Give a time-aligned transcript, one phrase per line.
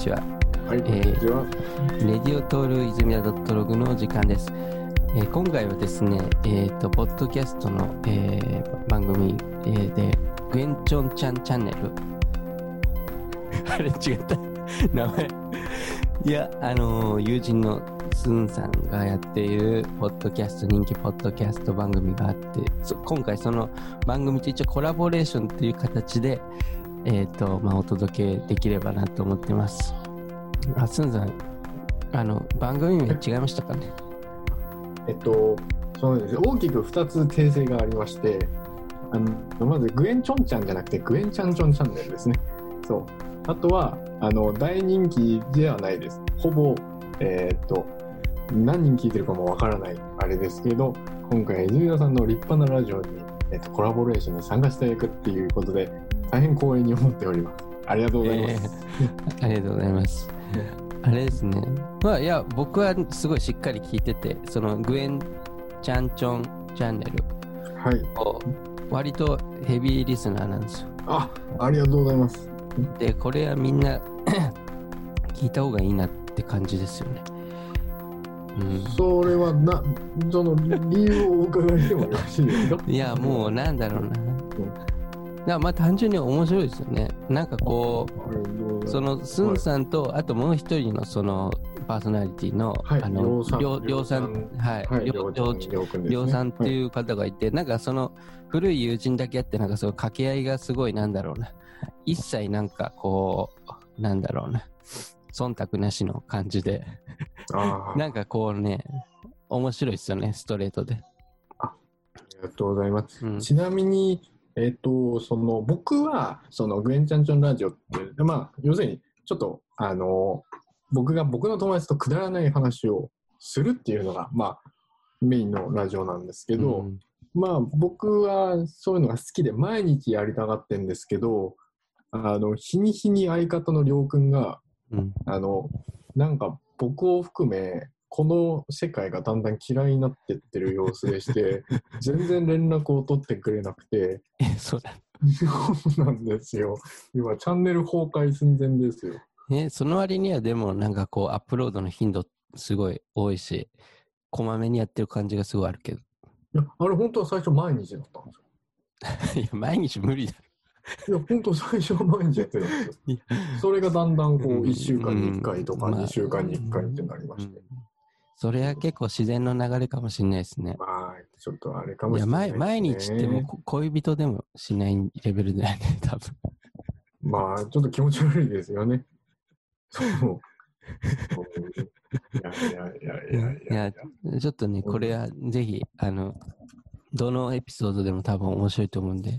[0.00, 0.16] ちは。
[0.66, 1.44] はい、こんえーにちは。
[1.98, 4.50] レディオトール泉田ドットログの時間です。
[5.14, 9.36] えー今回はですね、えっ、と、ポッドキャストの、えー番組、
[9.66, 10.16] えーで、
[10.50, 11.90] グエンチョンちゃんチャンネル。
[13.70, 14.38] あれ違った。
[14.94, 15.28] 名前。
[16.24, 17.82] いや、あのー友人の
[18.14, 23.68] スンさんがやっているポッドキャスト、人気ポッドキャスト番組があって、そ今回その
[24.06, 26.40] 番組と一応コラボレーションという形で、
[27.04, 29.94] えっ、と、まあ、お届けできればなと思ってます。
[30.76, 31.32] あ、スンさん、
[32.12, 33.90] あの、番組名違いましたかね？
[35.06, 35.56] えっと、
[35.98, 38.38] そうです大きく2つ訂正がありまして、
[39.12, 42.34] あのまずグエンチョンちゃんじゃなくてグエンチャンチョンチャンネルですね。
[42.86, 43.06] そう。
[43.50, 46.20] あとは、あの、大人気ではないです。
[46.38, 46.74] ほぼ、
[47.18, 47.86] えーっと、
[48.52, 50.94] 何人聞いてるかもわからないあれですけど、
[51.30, 53.18] 今回、泉田さんの立派なラジオに、
[53.50, 55.90] えっと、コラボレーションに参加していくっていうことで、
[56.30, 57.64] 大変光栄に思っております。
[57.86, 58.86] ありがとうございます。
[59.42, 60.28] ありがとうございます。
[61.02, 61.62] あれですね。
[62.02, 65.18] まあ、いや、僕はすごいしっかり聞いてて、そのグエン
[65.82, 66.42] チャンチョン
[66.76, 67.24] チャンネル
[67.76, 68.00] はい。
[68.18, 68.38] を
[68.90, 70.88] 割とヘビーリスナーなんですよ。
[71.06, 71.28] あ、
[71.58, 72.48] ありがとうございます。
[72.98, 73.98] で、これはみんな
[75.34, 77.22] 聞いた方がいいなって感じですよね。
[78.60, 78.84] うん。
[78.96, 79.82] それはな、
[80.30, 80.54] その
[80.90, 82.82] 理由をお伺いしてもよろしいですか？
[82.86, 84.10] いや、もうなんだろうな。
[85.46, 87.08] だまあ単純に面白いですよね。
[87.28, 88.06] なんかこ
[88.82, 91.50] う、そのスンさんと、あともう一人のその
[91.86, 93.22] パーソナリティの、はいあの、
[93.80, 98.12] りょうさんん、はい、はい、りょうさんっていう方がいて、なんかその
[98.48, 101.52] 古い友人だけあって、なんかその掛け合いがすごいなんだろうな。
[102.04, 103.50] 一切なんかこ
[103.98, 104.66] う、なんだろうな。
[105.32, 106.84] 忖度なしの感じで、
[107.96, 108.84] なんかこうね、
[109.48, 111.02] 面白いですよね、ストレートで。
[111.58, 111.72] あ
[112.36, 113.26] りがとうございます。
[113.26, 113.40] うん。
[113.40, 114.20] ちなみに、
[114.60, 120.42] えっ、と、その、僕は、その、グエンチャンチョンラジオって、まあ、要するに、ちょっと、あの、
[120.92, 124.60] 僕が僕の友達とくだらない話をするっていうのが、まあ、
[125.20, 126.98] メインのラジオなんですけど、うん
[127.34, 131.54] まあ、僕はそういうのが好きで毎日やりたがってんですけど、
[132.10, 134.60] あの、日に日に相方のりょうくんが、
[134.90, 135.12] うん。
[135.26, 135.68] あの、
[136.16, 141.64] なんか僕を含め、この世界がだんだん嫌いになってってる様子でして、
[142.02, 144.98] 全然連絡を取ってくれなくて、え、そうだ。
[145.32, 146.76] そうなんですよ。
[147.14, 149.14] 今、チャンネル崩壊寸前ですよ。
[149.52, 152.24] え、その割にはでもなんかこうアップロードの頻度
[152.56, 153.68] すごい多いし、
[154.30, 155.98] こまめにやってる感じがすごいあるけど。
[155.98, 156.02] い
[156.54, 158.32] や、あれ本当は最初毎日だったんで
[159.32, 159.42] すよ。
[159.42, 160.32] いや、毎日無理だ。
[161.06, 163.18] いや、本当最初は毎日やってたんですよ。
[163.60, 167.89] それがだんだんこう、うん1週間に1回とかうんまあ2週間に1回ってなりましてうん。
[168.40, 170.74] それは結構自然の流れかもしれないですね。
[170.78, 173.18] まあ、ちょっとあれかもいや、しれない毎ですね。
[173.18, 176.34] 毎日ってもこ恋人でもしないレベルだよね、多分。
[177.20, 179.04] まあ、ちょっと気持ち悪いですよね。
[179.90, 180.06] そう。
[180.08, 180.12] い
[182.42, 182.94] やいやいやい
[183.34, 184.40] やいやいや。
[184.40, 186.34] ちょっとね、これはぜひ、あの、
[187.12, 189.38] どのエピソードでも多分面白いと思うんで、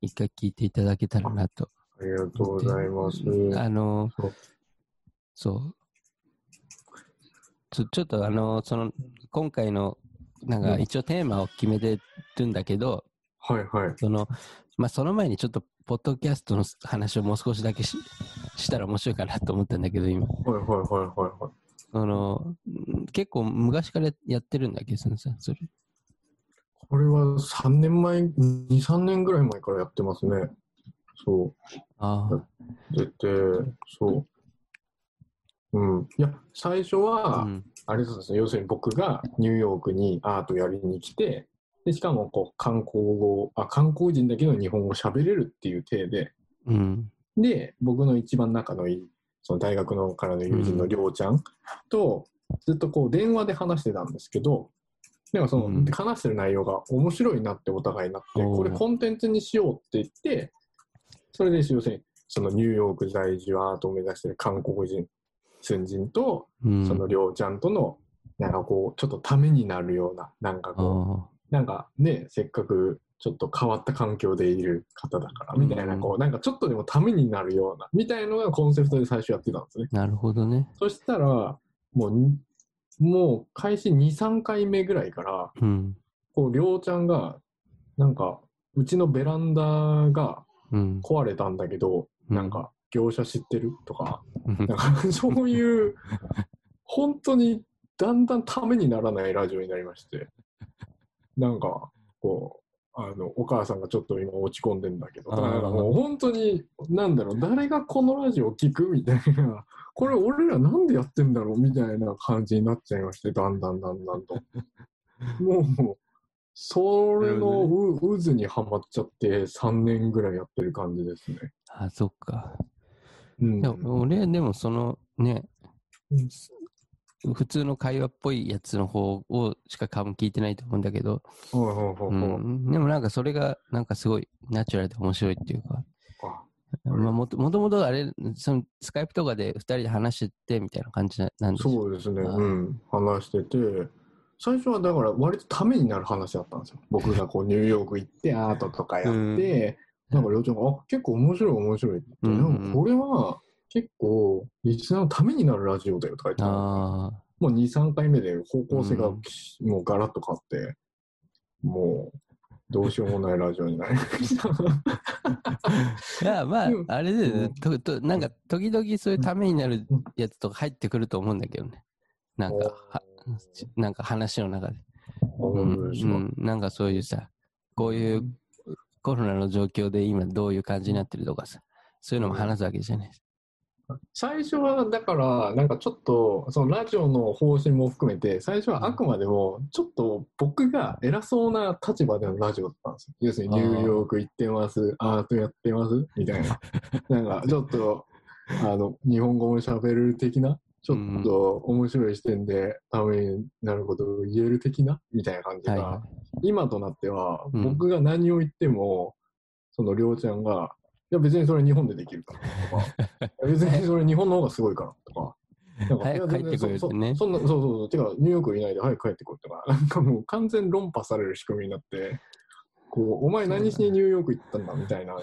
[0.00, 1.68] 一回聞いていただけたらなと。
[2.00, 3.18] ありがとうございます。
[3.58, 4.08] あの
[5.34, 5.74] そう。
[7.76, 8.92] ちょちょっとあの、その、
[9.30, 9.98] 今回の、
[10.42, 11.98] なんかうん一応テーマを決めて
[12.38, 13.04] るんだけど、
[13.38, 13.94] はいはい。
[13.96, 14.28] その、
[14.78, 17.96] まあ、その前にちょっと、ポッドキャストの話をもう少しだけし
[18.56, 20.26] したら面白いかなと思ったんだけど、今。
[20.26, 21.52] はいはいはいはいはい。
[21.92, 25.60] その、ん結構昔からやってるんだっけ、そのさ、それ。
[26.88, 30.48] これは3年前、2、3年ぐらい前からやってますね。
[31.24, 31.54] そ
[31.98, 32.46] ああ、う。
[32.92, 33.12] 出て、
[33.98, 34.26] そ
[35.72, 35.78] う。
[35.78, 36.08] うん。
[36.18, 37.64] いや、最初は、うん。
[37.84, 41.46] あれですね、要するに僕がニューヨークにアートやりに来て、
[41.84, 46.32] でしかもこう観光語あ、観光人だけど日本語喋れるっていう体で、
[46.66, 47.12] うん。
[47.36, 49.06] で、僕の一番仲のいい、
[49.42, 51.44] その大学のからの友人のりょうちゃん
[51.90, 52.26] と、
[52.66, 54.70] ずっとこう電話で話してたんですけど、
[55.32, 60.52] でもその、うん話してる内容が面白いなってお互いになって、これコンテンツにしようって言って、
[61.32, 65.06] それで要するに、そのニューヨーク在住アートを目指してる韓国人、
[65.60, 66.86] 寸人と、うん。
[66.86, 67.98] そのりょうちゃんとの、
[68.38, 79.88] なんかこう、ちょっとためになるような、なんかこう、あなんかね、せっかくちょっと変わった環境でいる方だから、みたいな、うんこう、なんかちょっとでもためになるような、みたいのがコンセプトで最初やってたんですね。
[79.92, 80.68] あ、なるほどね。
[80.74, 81.58] そしたら、
[81.94, 82.38] もうに、
[82.98, 85.96] もう開始2、3回目ぐらいから、うん。
[86.34, 87.38] こう、りょうちゃんが、
[87.96, 88.40] なんか、
[88.74, 89.62] うちのベランダ
[90.12, 91.00] がうん。
[91.02, 93.72] 壊れたんだけど、なんか、業者知ってる？
[93.84, 95.94] とか、うん、なんか そういう、
[96.84, 97.62] 本当に
[97.98, 100.28] だんだんためにならないラジオになりまして、
[101.36, 101.90] なんか、
[102.20, 102.66] こう、
[102.98, 105.40] あの、お母さんがちょっと今落ち込んでんだけど、あー。
[105.40, 109.64] なんかもう本当に、なんだろう、誰がこのラジオを聞くみたいな。
[109.94, 114.42] これ俺らなんでやってんだろうみたいな感じになっちゃいまして、だんだんだんだんと。
[115.40, 115.98] もう、
[116.54, 121.52] それのう渦にはまっちゃって3年ぐらいやってる感じですね。
[121.68, 122.56] あ、そっか。
[123.40, 123.60] うん。
[123.60, 125.44] でも俺、でもそのね、
[126.10, 126.28] うん。
[127.34, 131.22] 普通の会話っぽいやつの方をしか多分聞いてないと思うんだけど、
[131.52, 135.82] でもなんかそれがなんかすごいナチュラルで面白いっていうか、
[136.84, 141.74] あまあ、もともとあれ、そのスカイプとかで2人で話しててみたいな感じななんですよ。
[141.74, 143.58] そうですね、うん、話してて、
[144.38, 146.80] 最初はだから割とためになる話だったんですよ。
[146.90, 149.78] 僕がこうニューヨーク行ってアートとかやって、
[150.10, 152.06] なんかりょうちゃんが、あ、結構面白い面白いって。
[152.22, 152.62] うんうん。
[152.62, 159.68] でもこれは結構リスナーのためになるラジオだよとか言ってたもう2、3回目で方向性がうん。
[159.68, 160.76] もうガラッと変わって、
[161.62, 162.18] もう
[162.70, 164.48] どうしようもないラジオになりました。
[164.48, 166.22] あ。
[166.22, 167.54] いや、まあうん、あれで、うん。
[167.54, 169.86] ととなんか時々そういうためになる
[170.16, 171.82] やつとか入ってくると思うんだけどね。
[172.36, 173.02] なんか、は
[173.76, 174.76] なんか話の中で。
[175.38, 177.28] うん、なんかそういうさ、
[177.74, 178.24] こういう
[179.06, 181.60] コロナの状況で今どういう感じになってるとかさ、
[182.00, 183.22] そういうのも話すわけじゃないです。
[184.12, 193.14] 最初はだからなんかちょっとそのラジオの方針も含めて最初はあくまでもちょっと僕が偉そうな立場でのラジオだったんですよ。
[193.20, 196.58] 要するにニューヨーク行ってますアートやってますみたいな。
[197.08, 198.06] なんかちょっと
[198.64, 205.00] あの日本語も喋れる的なちょっと面白い視点でためになることを言える的な？
[205.12, 206.02] みたいな感じが、はいは
[206.42, 207.62] 今となってはうん。
[207.64, 209.16] 僕が何を言っても、
[209.72, 210.70] そのりょうちゃんが
[211.10, 215.36] いや別にそれ日本でできるからとか 別にそれ日本の方がすごいからとか。
[215.78, 217.14] なんか早く帰ってくれってね。
[217.16, 217.88] そそんなそうそうそう。
[217.90, 222.18] てか、ニューヨークいないで早く帰ってこいとか、なんかもう完全論破される仕組みになって、
[222.96, 225.16] こう、お前何しにニューヨーク行ったんだみたいな、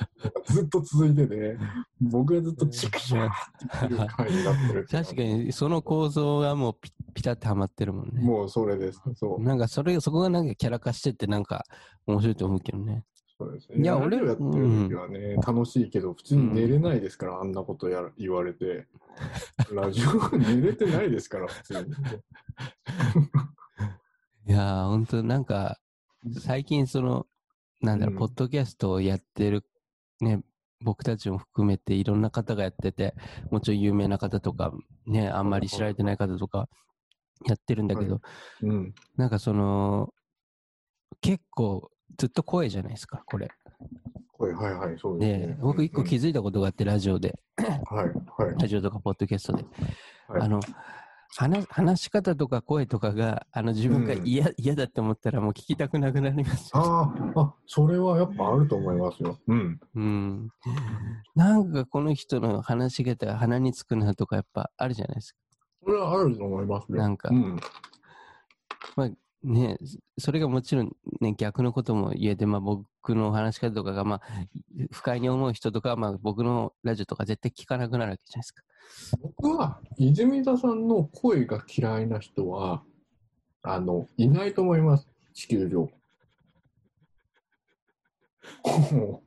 [0.48, 1.58] ずっと続いてて、
[2.00, 8.22] 僕がずっとチクシャーっていう感じになってる 確かにその構造がもうピピタッとはまってるもんね。
[8.22, 9.02] もうそれです。
[9.14, 9.42] そう。
[9.42, 11.66] なんかそれ、そこがなんかキャラ化してってなんか
[12.06, 13.04] 面白いと思うけどね。
[13.38, 13.82] そうですね。
[13.82, 18.86] いや俺ラジオやってる時はね、楽しいけど、普通に寝れないですから、あんなことやら言われて。
[19.74, 21.90] ラジオ寝れてないですから、普通に。
[24.46, 25.78] いやー、本当なんか、
[26.34, 27.26] 最近その、
[27.80, 29.64] なんだろう、うんポッドキャストをやってる、
[30.20, 30.42] ね、
[30.80, 33.14] 僕たちも含めていろんな方がやってて、
[33.50, 34.72] もちろん有名な方とか、
[35.06, 36.68] ね、あんまり知られてない方とか
[37.46, 38.20] やってるんだけど、は
[38.62, 38.94] うん。
[39.16, 40.12] なんかその、
[41.20, 43.48] 結構ずっと声じゃないですか、これ。
[44.38, 48.60] はいはいはい、そうですでね。、僕一個気づづいたことがあって、ラジオで、はいはい。
[48.60, 49.64] ラジオとかポッドキャストで、
[50.28, 50.60] はいあの、
[51.36, 56.82] 話話し方とか声とかが、あの自分がうん嫌、嫌だって思ったらもう聞きたくなくなりますよ。
[56.82, 59.38] あーあ、それはやっぱあると思いますよ。
[59.46, 59.80] うん。
[59.94, 60.48] うん。
[61.34, 65.38] なんかこの人の話し方が鼻につくなとかやっぱあるじゃないですか。
[65.84, 66.98] それはあると思いますよ。
[66.98, 67.60] なんかうん。
[69.44, 69.78] ね
[70.18, 74.20] それがもちろんね、逆のことも言えて、まあ僕の話し方とかがまあ
[74.90, 78.62] 不快に思う人とかまあ僕のラジオとか絶対聞かなくなるわけじゃないですか。
[79.20, 82.82] 僕は、泉田さんの声が嫌いな人は、
[83.62, 85.08] あの、いないと思います。
[85.34, 85.90] 地球上。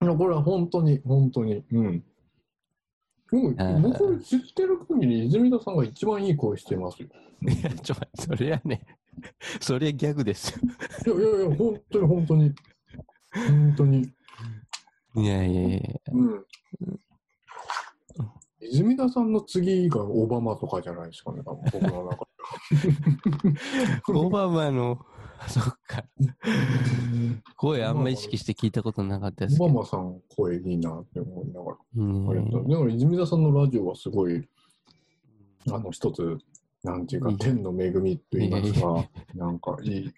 [0.00, 1.64] これは本当に、本当に。
[1.72, 2.04] うん。
[3.34, 7.08] 僕あー僕知ってる限り、泉田さんが一番いい声してますよ。
[7.42, 8.86] いや、ちょ、それはね、
[9.60, 10.54] それはギャグです
[11.06, 11.18] よ。
[11.18, 12.54] いやいやいや、本当に本当に。
[13.48, 14.12] 本当に。
[15.16, 15.80] いやいやいや
[16.12, 16.44] うん。
[18.60, 22.26] 泉田さんの次がオバマとかじゃないですかね、僕の中
[24.14, 25.04] オバマの、
[25.48, 26.04] そっか。
[27.56, 29.64] 声あんま意識して聞いたことなかったですで。
[29.64, 29.74] オけど。
[29.74, 31.76] バマさん声いいなって思いながら。
[31.96, 34.48] うんありがとうだから泉田さんのラジオはすごい、
[35.70, 36.38] あの、一つ、
[36.82, 40.12] なんていうか天の恵みと言いますか、なんかいい、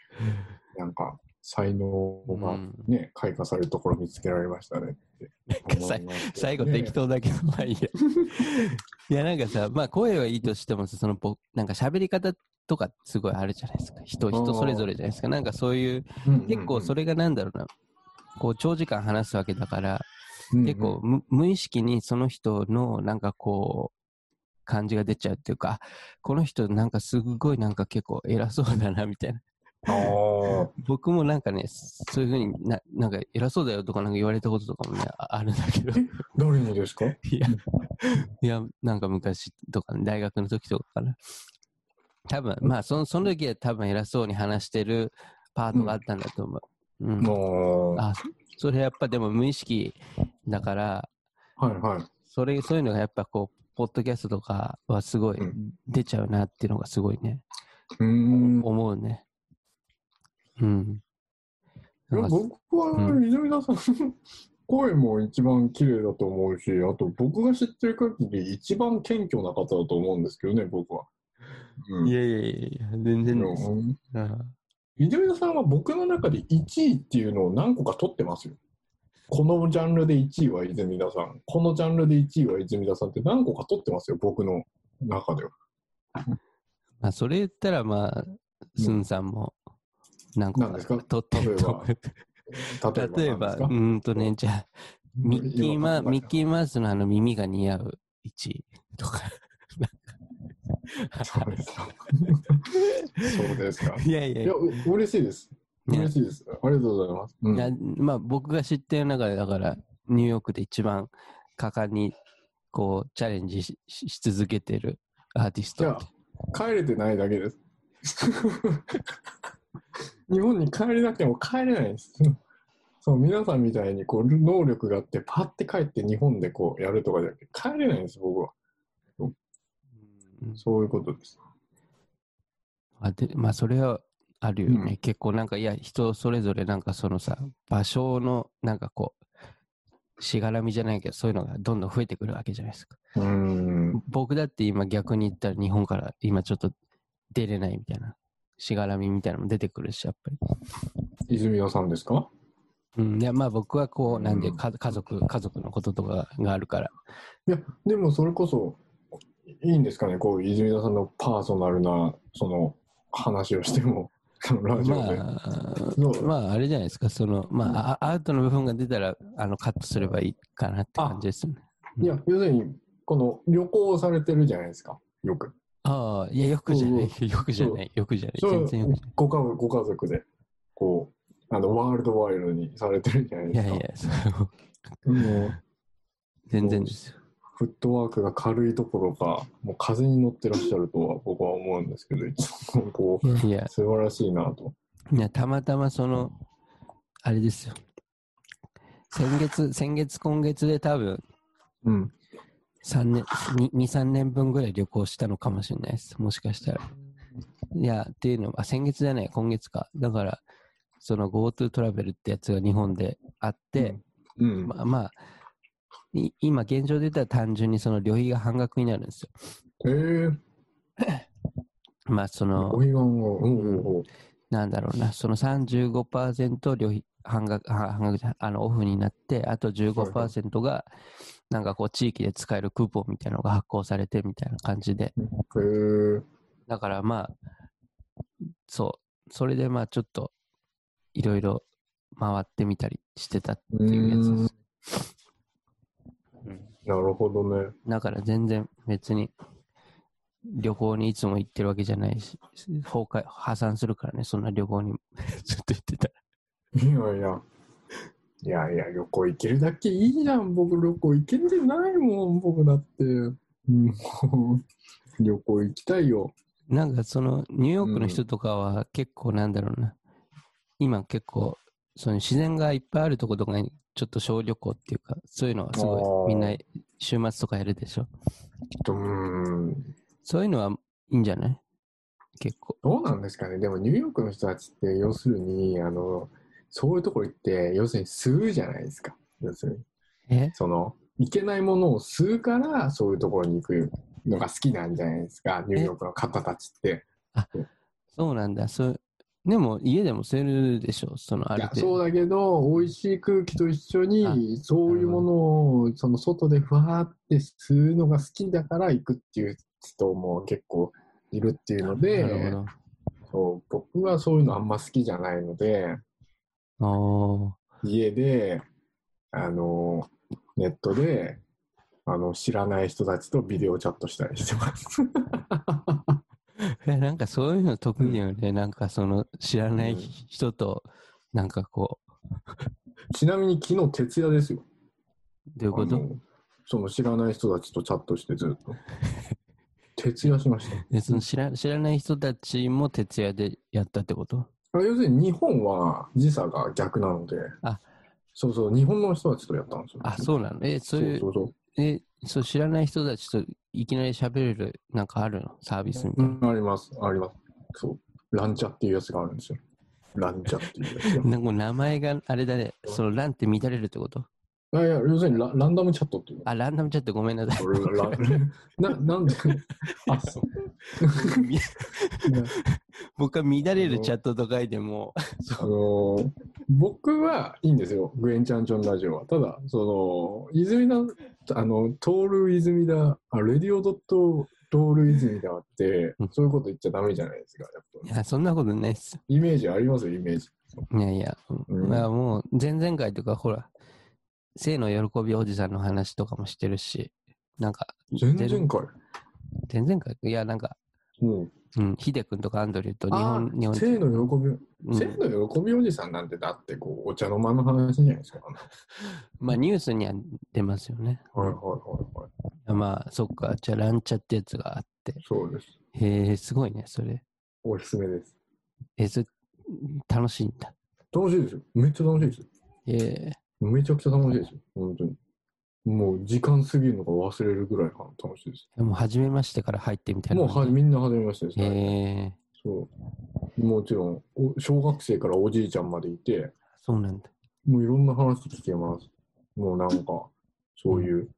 [0.76, 1.18] なんか、
[1.48, 4.96] 才能がうんね、開花されるところ見つけられましたね
[5.52, 6.32] って思いますけどね。
[6.34, 7.88] 最後適当だけど、まあいいや。
[9.10, 12.34] いや、なんかさ、まあ声はいいとしてもさ、そのぼ、なんか喋り方
[12.66, 14.00] とかすごいあるじゃないですか。
[14.04, 15.28] 人、人それぞれじゃないですか。
[15.28, 16.04] なんかそういう、
[16.48, 17.66] 結構それ、れがなんだろうな、
[18.38, 20.00] こう長時間話すわけだから、
[20.52, 23.96] 結構無無意識にその人のなんかこう、
[24.64, 25.80] 感じが出ちゃうっていうか、
[26.20, 29.40] この人なんかすごいなんか結構偉そうだなみたいな。
[29.88, 35.92] ああ、僕もなんかね、そういうふうにな、なんか偉そうだよとかなんか言われたこととかもね、ああるんだけど。
[36.36, 37.04] 誰にですか？
[37.30, 37.46] いや、
[38.42, 41.14] いや、なんか昔とか、ね、大学の時とかかな。
[42.28, 45.12] 多分、まあ、その、その時は多分偉そうに話してる
[45.54, 46.60] パートがあったんだと思う。
[47.00, 47.20] うん。
[47.20, 48.12] もう、あ、
[48.56, 49.94] それやっぱでも無意識
[50.48, 51.08] だから、
[51.56, 52.04] はいはい。
[52.24, 57.40] それ、そういうのがやっぱこう、ポッドキャストとかはすごいうん出ちゃうなっていうのがすごいね、
[58.00, 58.62] うーん。
[58.64, 59.22] 思うね。
[60.60, 61.00] うん。
[62.10, 64.14] 僕はう泉田さん、
[64.66, 71.06] 声も一番綺麗だと思うし、あと僕が知ってる限り一番謙虚な方だと思うんですけどね、僕は。
[71.90, 73.70] うんいやいやいや全然です。
[73.70, 74.56] うんうん
[74.98, 78.54] 泉田さんは僕の中で1位っていうのを何個か取ってますよ。
[79.28, 84.64] このジャンルで1位は泉田さん、このジャンルで1位は泉田さんって何個か取ってますよ、僕の
[85.02, 85.50] 中では。
[87.00, 88.24] まあ、それ言ったら、まあ、
[88.74, 89.52] スンさんも
[90.36, 90.98] 何個か何ですか？
[91.08, 91.84] 取ってると。
[93.16, 94.66] 例えばうんとね、じゃあ、
[95.16, 98.64] ミッキーマ今ミッキーマウスのあの耳が似合う1位
[98.96, 99.20] とか。
[101.24, 101.88] そうですか。
[103.36, 103.96] そうですか。
[104.02, 105.50] いやいやいや、う嬉しいです。
[105.86, 106.44] ね嬉しいです。
[106.48, 107.36] ありがとうございます。
[107.42, 109.76] うんいやまあ僕が知ってる中でだから
[110.08, 111.08] ニューヨークで一番
[111.56, 112.14] 果敢に
[112.70, 114.98] こうチャレンジししし続けてる
[115.34, 116.06] アーティストって
[116.54, 117.58] 帰れてないだけです。
[120.30, 122.12] 日本に帰れなくても帰れないです。
[123.00, 128.52] そう皆さんみたいにこう能力があってパッて帰って日本でこうやるとかじゃなくて帰れないんです僕は。
[129.20, 129.34] うん。
[130.56, 131.38] そういうことです。
[132.98, 134.00] あでまあそれは
[134.40, 134.96] あるよね、うん。
[134.96, 137.38] 結構なんかいや人それぞれなんかそのさ
[137.68, 139.26] 場所のなんかこう
[140.22, 142.96] しがらみじゃないけどそういうのがどんどん増えてくるわけじゃないですか。
[143.16, 144.02] うーん。
[144.08, 146.72] 僕だって今逆に言ったら日本から今ちょっと
[147.32, 148.16] 出れないみたいな
[148.58, 151.36] しがらみみたいなのも出てくるしやっぱり。
[151.36, 152.28] 泉谷さんですか？
[152.96, 156.90] うん、いやまあ僕はこう、なんでうんか家族、家族のこととかがあるから。
[157.46, 158.78] いやでもそれこそ
[159.62, 162.74] いいんですかねこう泉田さんのパーソナルなその
[163.12, 164.10] 話をしても
[164.40, 171.62] そのラジオで、まあ、まああれじゃないですか、その、まあ、あアウトの部分が出たら、あの、カットすればいいかなって感じですよね。
[171.98, 175.54] いや要するにこの旅行をされてるじゃないですかよく
[175.86, 180.24] ああ、いや、よくじゃない、 よくじゃない、よくじゃない、全然よくじゃご家族ご家族で
[180.74, 183.76] こうあのワールドワイルドにされてるじゃないない。
[183.76, 184.14] いですか。
[184.14, 184.36] やいや、
[184.96, 185.62] それももう
[186.46, 187.16] 全然ですよ。
[187.58, 193.64] フットワークが軽いところかもう風に乗ってらっしゃるとは僕は思うんですけどいつもこいやいや。
[193.66, 194.74] う、素晴らしいなと。
[195.12, 196.32] いや、たまたまその、
[197.22, 197.74] あれですよ。
[199.10, 201.22] 先月、先月、今月で多分、
[201.84, 202.12] うん
[202.86, 206.20] 3年、2、3年分ぐらい旅行したのかもしれないです。
[206.22, 206.80] もしかしたら。
[207.74, 209.88] いや、っていうのは、あ先月じゃない、今月か。
[209.96, 210.40] だから、
[211.00, 213.98] その GoTo トラベルってやつが日本であって、
[214.38, 215.10] うんまあまあ、
[216.12, 219.30] い今現状で言ったら単純にその旅費が半額になるんですよ。
[219.84, 220.36] えー、
[222.06, 224.02] まあそのうんうんうん
[224.48, 230.84] なんだろうな、その35%旅費半額、は半額あのオフになって、あと15%が、
[231.50, 235.14] なんかこう地域で使えるクーポンみたいなのが発行されてみたいな感じで。
[236.66, 237.30] だからまあ、
[238.66, 238.98] そ
[239.28, 240.32] う、それでまあちょっと、
[241.14, 241.62] いろいろ
[242.18, 244.54] 回ってみたりしてたっていうやつです。
[246.84, 249.32] なるほどねだから全然別に
[250.44, 252.38] 旅行にいつも行ってるわけじゃないし、
[252.84, 254.94] 崩壊、破産するからね、そんな旅行に
[255.44, 256.14] ずっと行ってたら。
[256.82, 257.42] いやいや
[258.42, 260.54] いやいや旅行行けるだけいいじゃん。
[260.54, 263.36] 僕旅行行けてないもん僕だって、う
[263.68, 263.92] ん、
[265.18, 266.32] 旅行行きたいよ。
[266.68, 269.94] なんかそのニューヨークの人とかは結構なんだろうな、
[270.78, 271.56] 今結構
[271.96, 276.54] その自然がいっぱいあるとことかにちょっと小旅行っていうか、そういうのはすごいみんな
[276.98, 278.06] 週末とかやるでしょ。
[278.88, 279.76] うん。
[280.22, 280.70] そういうのは
[281.10, 281.58] いいんじゃない？
[282.38, 282.76] 結構。
[282.82, 283.58] どうなんですかね。
[283.58, 286.28] でもニューヨークの人たちって要するにあの
[286.68, 289.78] そういうところ行って要するに吸うじゃないですか要する
[290.28, 290.50] にえ？
[290.54, 293.90] そのいけないものを吸うからそういうところに行く
[294.26, 297.04] のが好きなんじゃないですかニューヨークの方たちって
[298.16, 298.68] そうなんだ。
[298.68, 299.00] そう
[299.44, 301.16] でも家でも吸えるでしょ。
[301.16, 301.68] そのある。
[301.74, 305.32] そうだけど美味しい空気と一緒にそういうもの
[305.82, 310.90] をその外でふわーって吸うのが好きだから行くっていう人も結構
[311.30, 312.64] いるっていうのでほ
[313.30, 315.96] そう僕はそういうのあんま好きじゃないので
[317.82, 318.62] 家で
[319.30, 320.08] あの
[320.56, 321.38] ネットで
[322.04, 325.02] あの知らない人たちとビデオチャットしたりしてます。
[326.86, 328.52] えなんかそういうの得意だよね。
[328.52, 330.82] なんかその知らない人と、
[331.32, 334.64] なんかこう、ちなみに昨日徹夜ですよ。
[335.56, 336.00] どういうこと？
[336.64, 338.74] その知らない人たちとチャットしてずっと。
[339.96, 340.76] 徹夜しました。
[340.90, 344.38] でその知ら知らない人たちも徹夜でやったってこと？
[344.38, 344.46] あ
[344.82, 347.78] 要するに日本は時差が逆なので、あ
[348.34, 350.00] そうそう、日本の人たちとやったんですよ。
[350.04, 350.60] あ、そうなの？
[350.62, 353.42] え、そういうそうそうえ、そう、知らない人たちと
[353.72, 355.56] いきなり喋れる、なんかあるの？
[355.62, 356.50] サービスみたいな。
[356.50, 357.32] あります、あります。
[357.74, 358.36] そう。
[358.36, 359.58] ランチャっていうやつがあるんですよ。
[360.14, 361.24] ランチャっていうやつが。
[361.30, 362.74] なんか名前があれだね。
[362.86, 364.20] そのランって乱れるってこと？
[364.20, 364.24] あ
[364.84, 366.42] いや、要するにラランダムチャットっていうの。
[366.46, 367.66] あ、ランダムチャットごめんなさい。
[368.80, 369.34] ラな、なんで、
[370.10, 371.40] あ、そう。
[371.40, 371.58] み
[373.18, 375.14] 僕は乱れるチャットと書いても、
[375.60, 376.30] あのー
[376.68, 379.26] 僕はいいんですよ、グエンチャンチョンラジオは。
[379.26, 387.68] ただ、その、泉田、あの、トール泉田、あレディオドットトール泉田ってうん、そういうこと言っちゃダメじゃないですか、
[388.04, 389.18] いや、そんなことないっす。
[389.28, 390.48] イメージありますよ、イメージ。
[390.92, 391.36] いやいや、
[391.68, 393.68] うんまあもう、前々回とか、ほら、
[394.56, 397.12] 性の喜びおじさんの話とかもしてるし、
[397.58, 398.80] なんか、全然かい。
[399.72, 400.30] 前々回い？
[400.30, 400.76] や、なんか、
[401.20, 401.48] も
[401.78, 404.58] うん、ヒデ君とかアンドリューとう、日あ本、日本、性の喜び、う
[404.90, 408.40] ん性の喜びおじさんなんて、だって、こう、お茶の間の話じゃないですか。
[409.40, 410.14] まあニュースには
[410.52, 411.20] 出ますよね。
[411.34, 412.28] はいはいはいは
[412.68, 412.72] い。
[412.72, 415.14] まあ、そっか、じゃあランチャってやつがあって。
[415.26, 415.78] そうです。
[415.92, 417.22] へえ、すごいね、それ。
[417.62, 418.36] おすすめです。
[418.96, 419.22] え、そ
[420.08, 420.72] 楽しいんだ。
[421.12, 421.60] 楽しいですよ。
[421.74, 422.46] めっちゃ楽しいですよ。
[422.86, 422.96] え
[423.30, 424.60] えめちゃくちゃ楽しいですよ。
[424.74, 425.16] 本当に。
[425.84, 427.90] もう時間過ぎるのが忘れるぐらい
[428.22, 428.68] 楽しいです。
[428.76, 430.66] でも、初めましてから入ってみたいなもうは。
[430.66, 432.34] みんな初めましてです、へね。
[432.36, 432.88] えそ
[433.56, 433.64] う。
[433.64, 436.52] もちろんお、小学生からおじいちゃんまでいて、
[436.84, 437.30] そうなんだ。
[437.66, 439.08] もういろんな話聞けます。
[439.56, 440.26] もうなんか、
[440.76, 441.28] そういう、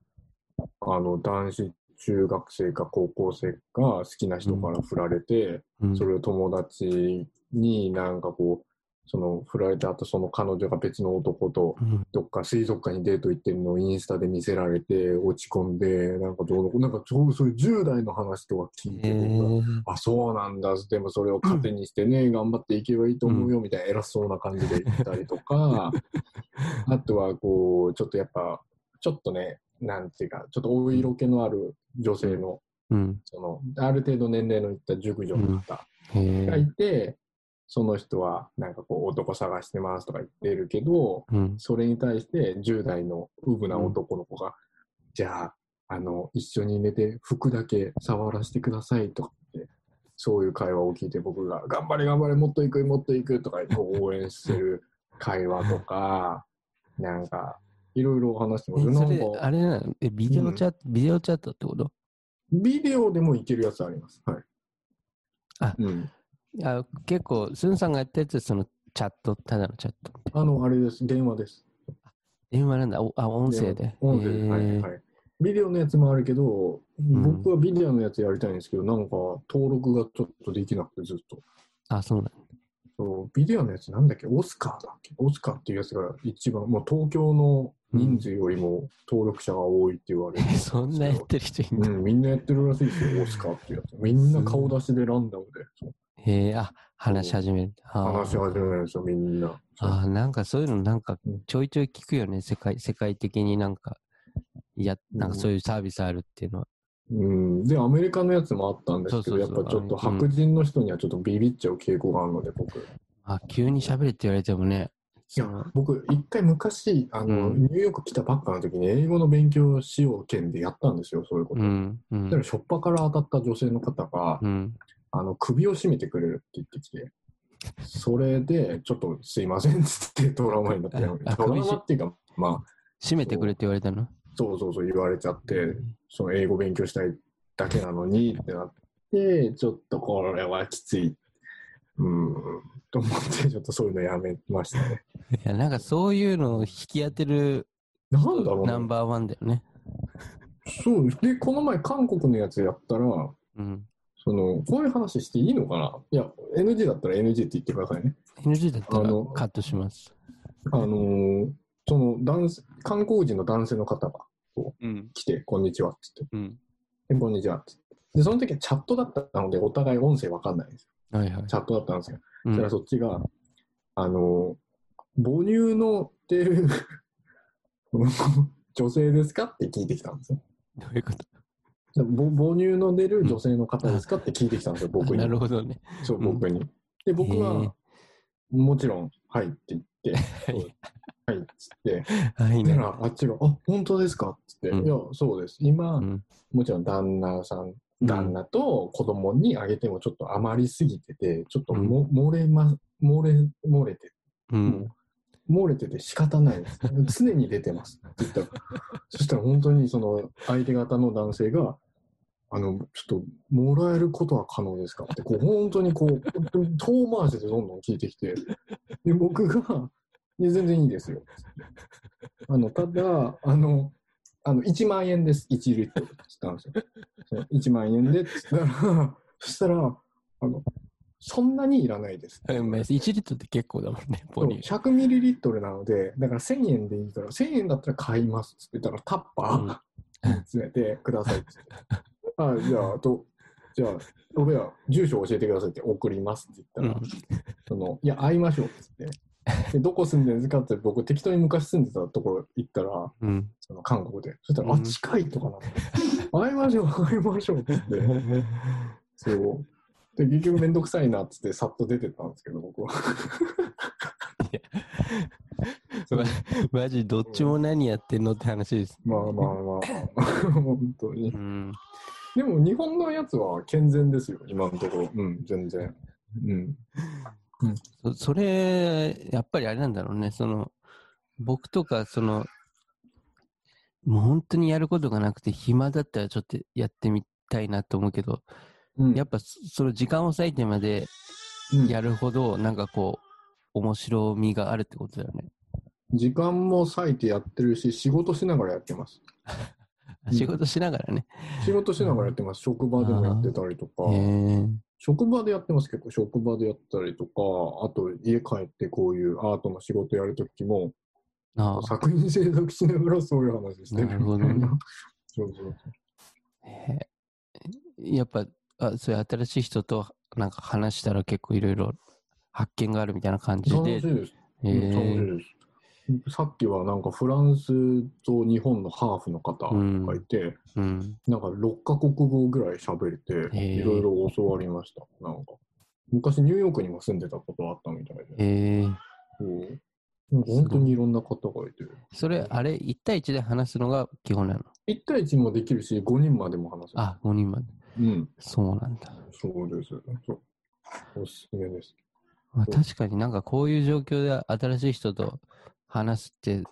[0.81, 8.68] あの、男子中学生か高校生が好きな人から振られて、うん、それを友達になんかこう、
[9.09, 12.07] その振られた後、その彼女が別の男とうん。
[12.12, 20.75] どっか水族館にデート行ってるのをインスタで見せられて落ち込んで、なんかどうのなんかそうそういう10代の話とか聞いへて、あ、そうなんだ。
[20.91, 25.93] でもそれを糧にしてね、頑張っていけばいいと思うよみたいな偉そうな感じで言ったりとか、
[26.87, 28.61] あとはこう、ちょっとやっぱ、
[29.00, 33.21] ちょっとね、なんていうか、ちょっとお色気のある女性の、うん。
[33.25, 35.80] その、ある程度年齢のいった熟女の方
[36.15, 37.17] がいて、
[37.71, 41.54] その人はなんかこう男探してますとか言ってるけど、うん。
[41.59, 44.54] それに対して10代のウブな男の子が、
[45.13, 45.54] じゃあ、
[45.89, 49.69] あの、一緒に寝て服だけ触らせてくださいとかって、
[50.17, 54.83] そういう会話を聞いて僕が、頑張れ頑張れ、もっと行く、もっと行くとかこう応援してる
[55.19, 56.47] 会話とか、
[56.99, 57.59] なんか、
[57.95, 58.95] いろいろ話してます。
[58.95, 59.95] それ、あれなの？
[60.00, 61.93] え、ビデオチャット、ビデオチャットってこと？
[62.50, 64.23] ビデオでもいけるやつあります。
[64.25, 64.43] はい。
[65.61, 66.11] あうん。
[66.62, 70.12] あ結構、スンさんがやったやつはそのチャット、ただのチャット。
[70.32, 71.06] あの、あれです。
[71.06, 71.64] 電話です。
[72.50, 73.02] 電話なんだ。
[73.02, 73.94] おあ、音声で。
[74.00, 75.02] 音声で、はい、はい。
[75.40, 79.16] ビデオのやつもあるけど、ん僕はビデオのやつやりたいんですけど、なんか
[79.49, 81.38] 登録がちょっとできなくてずっと。
[81.88, 82.30] あ、そうなんだ。
[82.97, 84.26] そうビデオのやつなんだっけ？
[84.26, 85.14] オスカーだっけ？
[85.18, 91.88] オスカーっていうやつが一番、もう東京の人数よりも登録者が多いって言われるんですけど、 そんなやってる人いんだ。
[91.88, 93.97] うん、みんなやってるらしいですよ、オスカーっていうやつ。
[94.02, 95.50] みんな顔出しでランダムで
[96.25, 97.73] へえ、あ、話し始める。
[97.85, 99.61] 話し始めるんですよ、みんな。
[99.81, 102.43] あー、なんかそういうのなんかうんちょいちょい聞くよね。
[102.43, 103.97] 世界、世界的になんか、
[104.76, 106.67] いや、なんかそういうサービスあるっていうのは。
[107.11, 112.87] うん、で、アメリカのやつもあったんですけど、そうそうそうやっぱちょっとうん白人の人にはちょっとビビっちゃう傾向があるので、僕。
[113.25, 114.91] あ、急に喋れって言われてもね。
[115.37, 121.61] いや、僕、一回昔、あの、うんニューヨーク来たばっかの時に英語の勉強しよう件でやったんですよ、そういうこと。
[121.61, 124.75] うん、うだから、ん、しょっぱから当たった女性の方が、うん。
[125.10, 127.12] あの、首を絞めてくれるって言ってきて、
[127.82, 132.64] それで、ちょっとすいませんっつってトラウマになって、あトラウマっていうか、まあ、
[133.02, 134.08] 閉めてくれって言われたの？
[134.34, 135.76] そうそうそう言われちゃって、
[136.08, 137.14] その英語勉強したい
[137.56, 138.73] だけなのにってなっ
[139.10, 141.14] て、ちょっとこれはきつい。
[141.99, 142.34] うん、
[142.92, 143.10] と思っ
[143.42, 145.02] て、ちょっとそういうのやめましたね。
[145.44, 147.66] いや、なんかそういうのを引き当てる
[148.10, 149.62] なんだろうなナンバーワンだよね。
[150.82, 153.04] そうで、この前、韓国のやつやったら、
[153.56, 153.86] うん。
[154.28, 155.97] その、こういう話していいのかな？
[156.10, 158.14] いや、NG だったら NG って言ってくださいね。
[158.43, 160.14] NG だったらあのカットします。
[160.71, 161.50] あのー
[161.88, 164.21] その男性、韓国人の男性の方が
[164.82, 165.08] うん。
[165.14, 166.58] 来て、こんにちはって言って、うん。
[167.08, 167.97] でこんにちはって言って。
[168.19, 171.19] で、その時はチャットだったので、お互い音声わかんないんですよ。
[171.19, 171.47] はいはい。
[171.47, 172.19] チャットだったんですよ。
[172.45, 173.23] うんそしたらそっちが、
[173.95, 176.69] あのー母乳のっていう
[177.91, 178.10] この
[178.75, 179.45] 女性ですか？
[179.45, 180.41] って聞いてきたんですよ。
[180.76, 181.17] どういうこと？
[181.17, 181.41] ぼ
[181.95, 185.29] 母乳の出る女性の方ですかって聞いてきたんですよ、僕にな。
[185.29, 185.81] るほどね。
[186.03, 186.65] そう、うん僕に。
[187.05, 187.75] で、僕は、
[188.51, 190.15] もちろん、はいって言って、
[190.53, 190.77] はい
[191.27, 192.05] はいっつって、
[192.37, 195.59] はいら、あっちが、あ、本当ですかっつって、うんいや、そうです。
[195.61, 196.25] 今、うん。
[196.53, 203.33] もちろん旦那さん旦那と子供にあげてもちょっと余りすぎてて、ちょっとも、漏れま、漏れ、
[203.69, 204.13] 漏れて、
[204.53, 204.89] うん。
[205.50, 206.80] 漏れてて仕方ないです。
[207.19, 208.47] 常に出てますって言ったら、
[209.08, 211.76] そしたら本当にその相手方の男性が、
[212.50, 218.34] あの、ちょっと、もらえることは可能ですかって、こう、本当にこう、本当に遠回しでどんどん聞いてきて、
[219.04, 219.91] で、僕が、
[220.39, 221.23] い全然いいですよ。
[222.49, 223.93] あの、ただ、あの、
[224.45, 226.80] あの、1万円です、1リットルって言ったんで
[227.26, 227.45] すよ。
[227.52, 229.99] 1万円でって言ったら、そしたら、
[230.41, 230.63] あの、
[231.21, 232.43] そんなにいらないです。
[232.49, 234.63] うんまあ1リットルって結構だもんね、ポニー。
[234.63, 241.47] 100ミリリットルなので、だから1000円でいいから、1000円だったら買いますって言ったら、タッパー詰めてくださいって。
[242.37, 243.25] あじゃあ、あと、
[243.75, 243.99] じゃあ、
[244.37, 247.00] 俺は住所教えてくださいって送りますって言ったら、
[247.67, 249.19] その、いや、会いましょうって言って。
[249.73, 253.50] でどこ住んでるんですかって僕適当に昔住んでたところ行ったら、うん。
[253.61, 254.37] その韓国で。
[254.43, 255.67] そしたら、うんあ、近いとかなって。
[256.31, 258.45] 会いましょう、会いましょうって言って。
[259.17, 259.67] そう。
[260.19, 262.93] で、結局めんどくさいなっつってさっと出てったんですけど、僕は。
[266.11, 268.99] ママジどっちも何やってんのって話です。
[269.04, 271.37] まあまあまあ、本当にう。
[271.37, 271.73] ん。
[272.35, 275.11] でも日本のやつは健全ですよ、今のところ。
[275.15, 275.95] うん、全然。
[276.47, 276.76] うん。
[278.02, 280.31] そそれ、やっぱりあれなんだろうね。
[280.31, 280.73] その、
[281.39, 282.45] 僕とか、その、
[284.04, 288.43] もう本当にやることがなくて暇だったらちょっとやってみたいなと思うけど、
[288.99, 291.06] うん、やっぱそその時間を割いてまで
[291.73, 293.19] うんやるほど、なんかこ
[293.75, 295.52] う、面白みがあるってことだよね。
[296.13, 299.21] 時間も割いてやってるし、仕事しながらやってます。
[300.26, 301.26] う ん仕事しながらね。
[301.65, 302.61] 仕事しながらやってます。
[302.63, 304.04] 職場でもやってたりとか
[304.99, 306.11] 職場でやってます、結構。
[306.11, 307.32] 職場でやったりとか、
[307.84, 310.93] あと家帰ってこういうアートの仕事やるときも、
[311.87, 314.78] 作品制作しながらそういう話してるなるほどねみたいな。
[315.26, 315.75] そうそう
[316.63, 316.99] へ
[318.02, 318.47] えやっぱ、
[318.78, 321.93] あそういう新しい人となんか話したら結構いろいろ
[322.52, 324.02] 発見があるみたいな感じ楽しでい。
[324.02, 324.32] です。
[324.64, 325.43] へうん楽しいえで
[326.30, 326.34] す。
[326.34, 329.69] さっきはなんかフランスと日本のハーフの方
[330.06, 331.17] がいて、うん。
[331.26, 335.06] なんか6カ国語ぐらい喋れて、いろいろ教わりました。
[335.21, 335.52] なんか。
[336.10, 338.23] 昔ニューヨークにも住んでたことあったみたいで。
[338.38, 338.88] へえ
[339.38, 341.84] そう本当にいろんな方がいて。
[342.12, 347.00] それ、あれ、1対1で話すのが基本なの？1対1もできるし、5人までも話せる。
[347.00, 347.64] あ、5人まで。
[347.99, 348.28] うん。
[348.39, 349.13] そうなんだ。
[349.32, 349.91] そうです。
[350.26, 350.41] そう。
[351.17, 351.95] おすすめです。
[352.52, 355.41] まあ、確かになんかこういう状況で新しい人と
[355.87, 356.63] 話すって、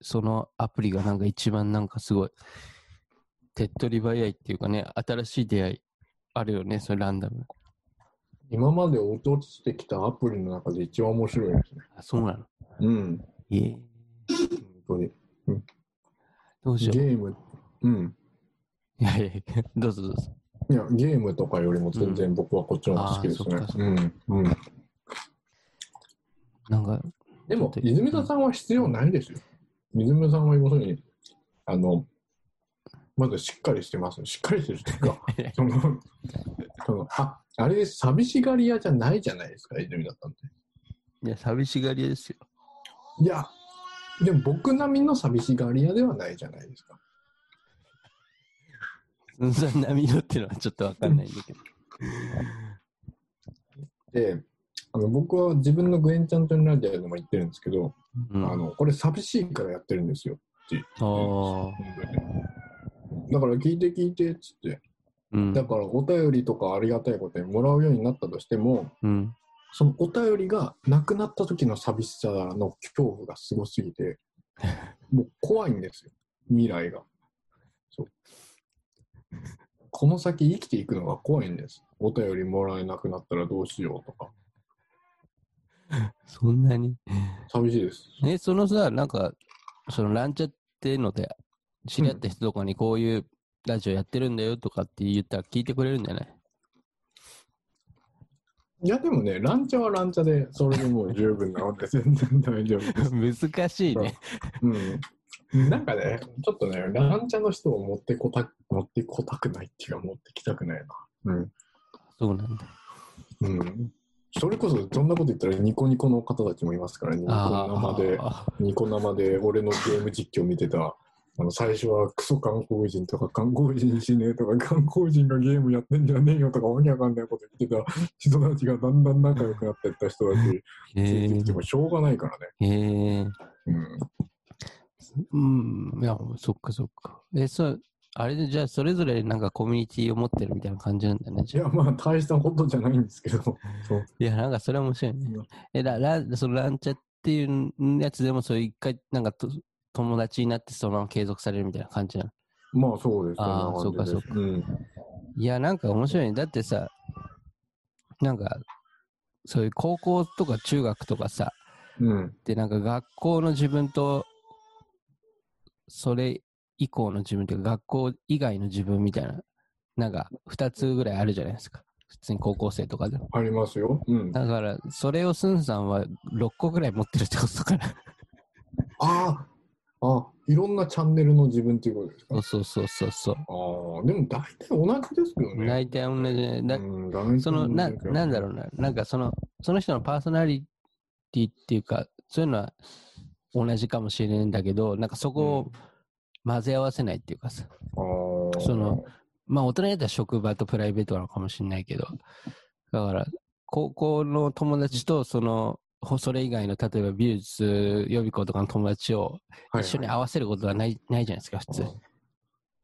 [0.00, 2.30] そのアプリがなんか一番なんかすごい、
[3.54, 5.80] 手っ取り早いっていうかね、新しい出会い
[6.34, 7.46] あるよね、それランダム。
[8.50, 11.82] 今まで落としてきたアプリの中で一番面白いですね。
[11.96, 12.46] あ、そうなの
[12.80, 13.24] うん。
[13.48, 13.78] いえ。
[14.86, 15.10] 本当に。
[16.64, 16.96] どうしよう。
[16.96, 17.36] ゲーム、
[17.82, 18.16] うん。
[18.98, 20.39] いやいや、どうぞどうぞ。
[20.70, 24.12] いや、ゲームとかよりも全然僕はこっちの方が好きですねうん。
[24.28, 24.56] うん。
[26.68, 27.02] なんか、
[27.48, 29.38] でも泉田さんは必要ないですよ。
[29.94, 31.02] 泉田さんは要するに、
[31.66, 32.06] あの、
[33.16, 34.24] まずしっかりしてます。
[34.24, 35.20] しっかりしてるっていうか、
[35.54, 36.00] その、
[36.86, 40.46] その、あ、あれ寂しがり屋じゃないじゃないですか、泉田さんって。
[41.26, 42.36] いや、寂しがり屋ですよ。
[43.18, 43.44] いや、
[44.24, 46.96] でも僕並みの寂しがり屋ではないじゃないですか。
[49.52, 51.58] そんな波乗ってるのはちょっとわかんないんだけど。
[54.12, 54.42] で、
[54.92, 57.94] あの僕は自分のグエンちゃんとのラジオでも言ってるんですけど、
[58.30, 62.10] うん、あの、これ寂しいからやってるんですよってあ本当に
[63.32, 64.80] だから聞いて聞いてっつって、
[65.32, 65.52] うん。
[65.52, 69.34] だからお便りとかありがたいことにもらうようになったとしても、うん。
[69.72, 74.18] そのお便りがなくなった時の寂しさの恐怖がすごすぎて、
[75.12, 76.10] もう怖いんですよ、
[76.48, 77.02] 未来が。
[77.90, 78.06] そう。
[79.90, 81.82] この先生きていくのが怖いんです。
[81.98, 84.30] お便りもらえなくなったらどうしようとか。
[86.26, 86.96] そんなに？
[87.48, 88.08] 寂しいです。
[88.24, 89.32] え、そのさ、なんか、
[89.90, 91.28] そのランチャっていうので、
[91.88, 93.26] 知り合った人とかにこういう
[93.66, 96.34] ラジオやってるんだよとかって言ったら聞いてくれるんじゃない？
[98.82, 103.48] いや、でもね、ランチャはランチャで、それでもう十分なので、全然大丈夫です。
[103.50, 104.14] 難しいね。
[104.62, 105.00] うん。
[105.52, 110.84] なんかね、ちょっとね、ランチャの人を持ってこた持ってこたくないっていうか、持ってきたくない
[111.24, 111.32] な。
[111.32, 111.52] うん。
[112.18, 112.64] そうなんだ。
[113.40, 113.92] うん。
[114.38, 120.94] それこそ、そんなこと言ったら、ニコニコの方たちもいますから、ニコ生で、あニコ生で俺のゲーム実況見てた、
[121.38, 130.62] あの最初はクソ韓国人とか、韓国人しねえとか、韓国人がゲームやってんじゃねえよとか、わけわかんないこと言ってた人たちがだんだん仲良くなっていった人たち、
[130.94, 132.46] ついてきてもしょうがないからね。
[132.60, 132.66] え。
[132.66, 133.26] へえ。
[133.66, 133.98] うん。
[135.32, 136.00] うん。
[136.02, 137.22] いや、そっかそっか。
[137.34, 137.82] え、そう、
[138.14, 141.44] あれでじゃあそれぞれなんかコミュニティを持ってるみたいな感じなんだね。
[141.46, 144.06] いや、まあ、大したことじゃないんですけど、そう。
[144.18, 145.42] いや、なんかそれは面白いね。
[145.72, 149.50] え、ララそのランチャっっていうやつでも、そう一回、なんかと
[149.92, 152.30] 友達になってそのまま継続されるみたいな感じなの？
[152.72, 153.40] まあそうです。
[153.42, 154.64] あーそうかそううん。
[155.36, 156.32] いや、なんか面白いね。
[156.32, 156.88] だってさ、
[158.22, 158.56] なんか、
[159.44, 161.52] そういう高校とか中学とかさ、
[162.00, 162.34] うん。
[162.46, 164.24] で、なんか学校の自分と、
[165.90, 166.40] それ
[166.78, 169.40] 以降の自分っていうか、学校以外の自分みたいな、
[169.96, 171.82] なんか二つぐらいあるじゃないですか。
[172.06, 173.28] 普通に高校生とかでも。
[173.32, 174.00] ありますよ。
[174.06, 174.32] うん。
[174.32, 177.94] だから、それをスンさんは6個ぐらい持ってるってことかな。
[179.00, 179.46] あ
[180.00, 182.42] あ、あいろんなチャンネルの自分っていうことですか？
[182.42, 183.34] そうそうそうそう。
[183.36, 185.66] ああ、でも大体同じですよね。
[185.66, 186.62] 大体同じね。
[186.62, 186.76] だ
[187.22, 190.64] うん、そのな、なんだろうな、なんかその、その人のパーソナリ
[191.32, 192.72] ティっていうか、そういうのは
[193.54, 195.72] 同じかもしれないんだけど、なんかそこを
[196.44, 197.64] 混ぜ合わせないっていうかさ、
[197.96, 198.60] あー。
[198.60, 199.04] その、
[199.46, 202.06] まあ大人になったら職場とプライベートなのかもしれないけど、
[202.92, 203.26] だから、
[203.66, 209.38] 高校の友達とその、ほそれ以外の、例えば美術予備校とかの友達を
[209.70, 211.84] はい一緒に合わせることはない,、ないじゃないですか、普通。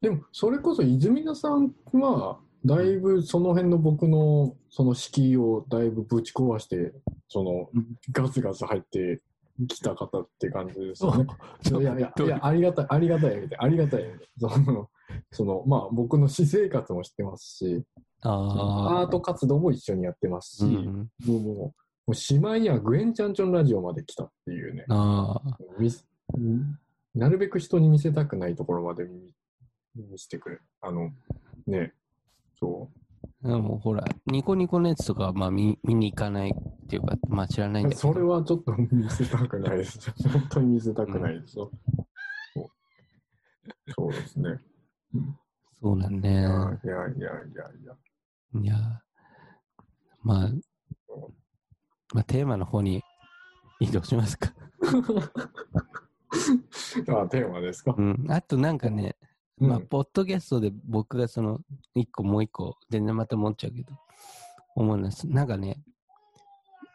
[0.01, 6.93] でも、それこそ泉田さんは、だいぶその辺の僕のその敷居をだいぶぶち壊して、
[7.27, 7.69] その
[8.11, 9.21] ガツガツ入って
[9.67, 11.25] きた方って感じですよね。
[11.69, 14.27] いやいや、いや、ありがたい、ありがたい意味で、ありがたい意味で。
[14.37, 14.89] その、
[15.31, 17.83] そのまあ僕の私生活も知ってますし、
[18.21, 21.73] あアート活動も一緒にやってますし、あ、うん、もうも
[22.07, 24.85] う、しまいにはグエンチャンチョンラジオまで来たっていうね。
[27.15, 29.33] なるべく人に見せたくないところまで見
[29.95, 30.59] 見せてくれ。
[30.81, 31.11] あの、
[31.65, 31.93] ね、
[32.59, 32.89] そ
[33.43, 36.53] でもほら、ニコニコのやつとかはまあ見見に行かないっ
[36.87, 37.89] ていうか、まあ知らないんう。
[37.89, 38.13] だけど。
[38.13, 40.11] それはちょっと見せたくないです。
[40.29, 41.71] 本当に見せたくないですよ。
[42.53, 42.69] そう
[43.93, 44.59] そうですね。
[45.81, 46.29] そうなんね。
[46.31, 47.21] いやいやいやい
[47.85, 47.95] や。
[48.61, 49.03] いや、
[50.23, 50.49] まあ、
[52.13, 53.03] まあテーマの方に
[53.79, 54.51] 移動しますか。
[54.81, 54.87] あ、
[57.27, 57.93] テーマですか？
[57.97, 58.25] うん。
[58.29, 59.15] あとなんかね、
[59.59, 61.59] うんまあ、ポッドキャストで僕がその、
[61.95, 63.93] 一個もう一個、全然また持っちゃうけど、
[64.75, 65.27] 思うんです。
[65.27, 65.77] なんかね、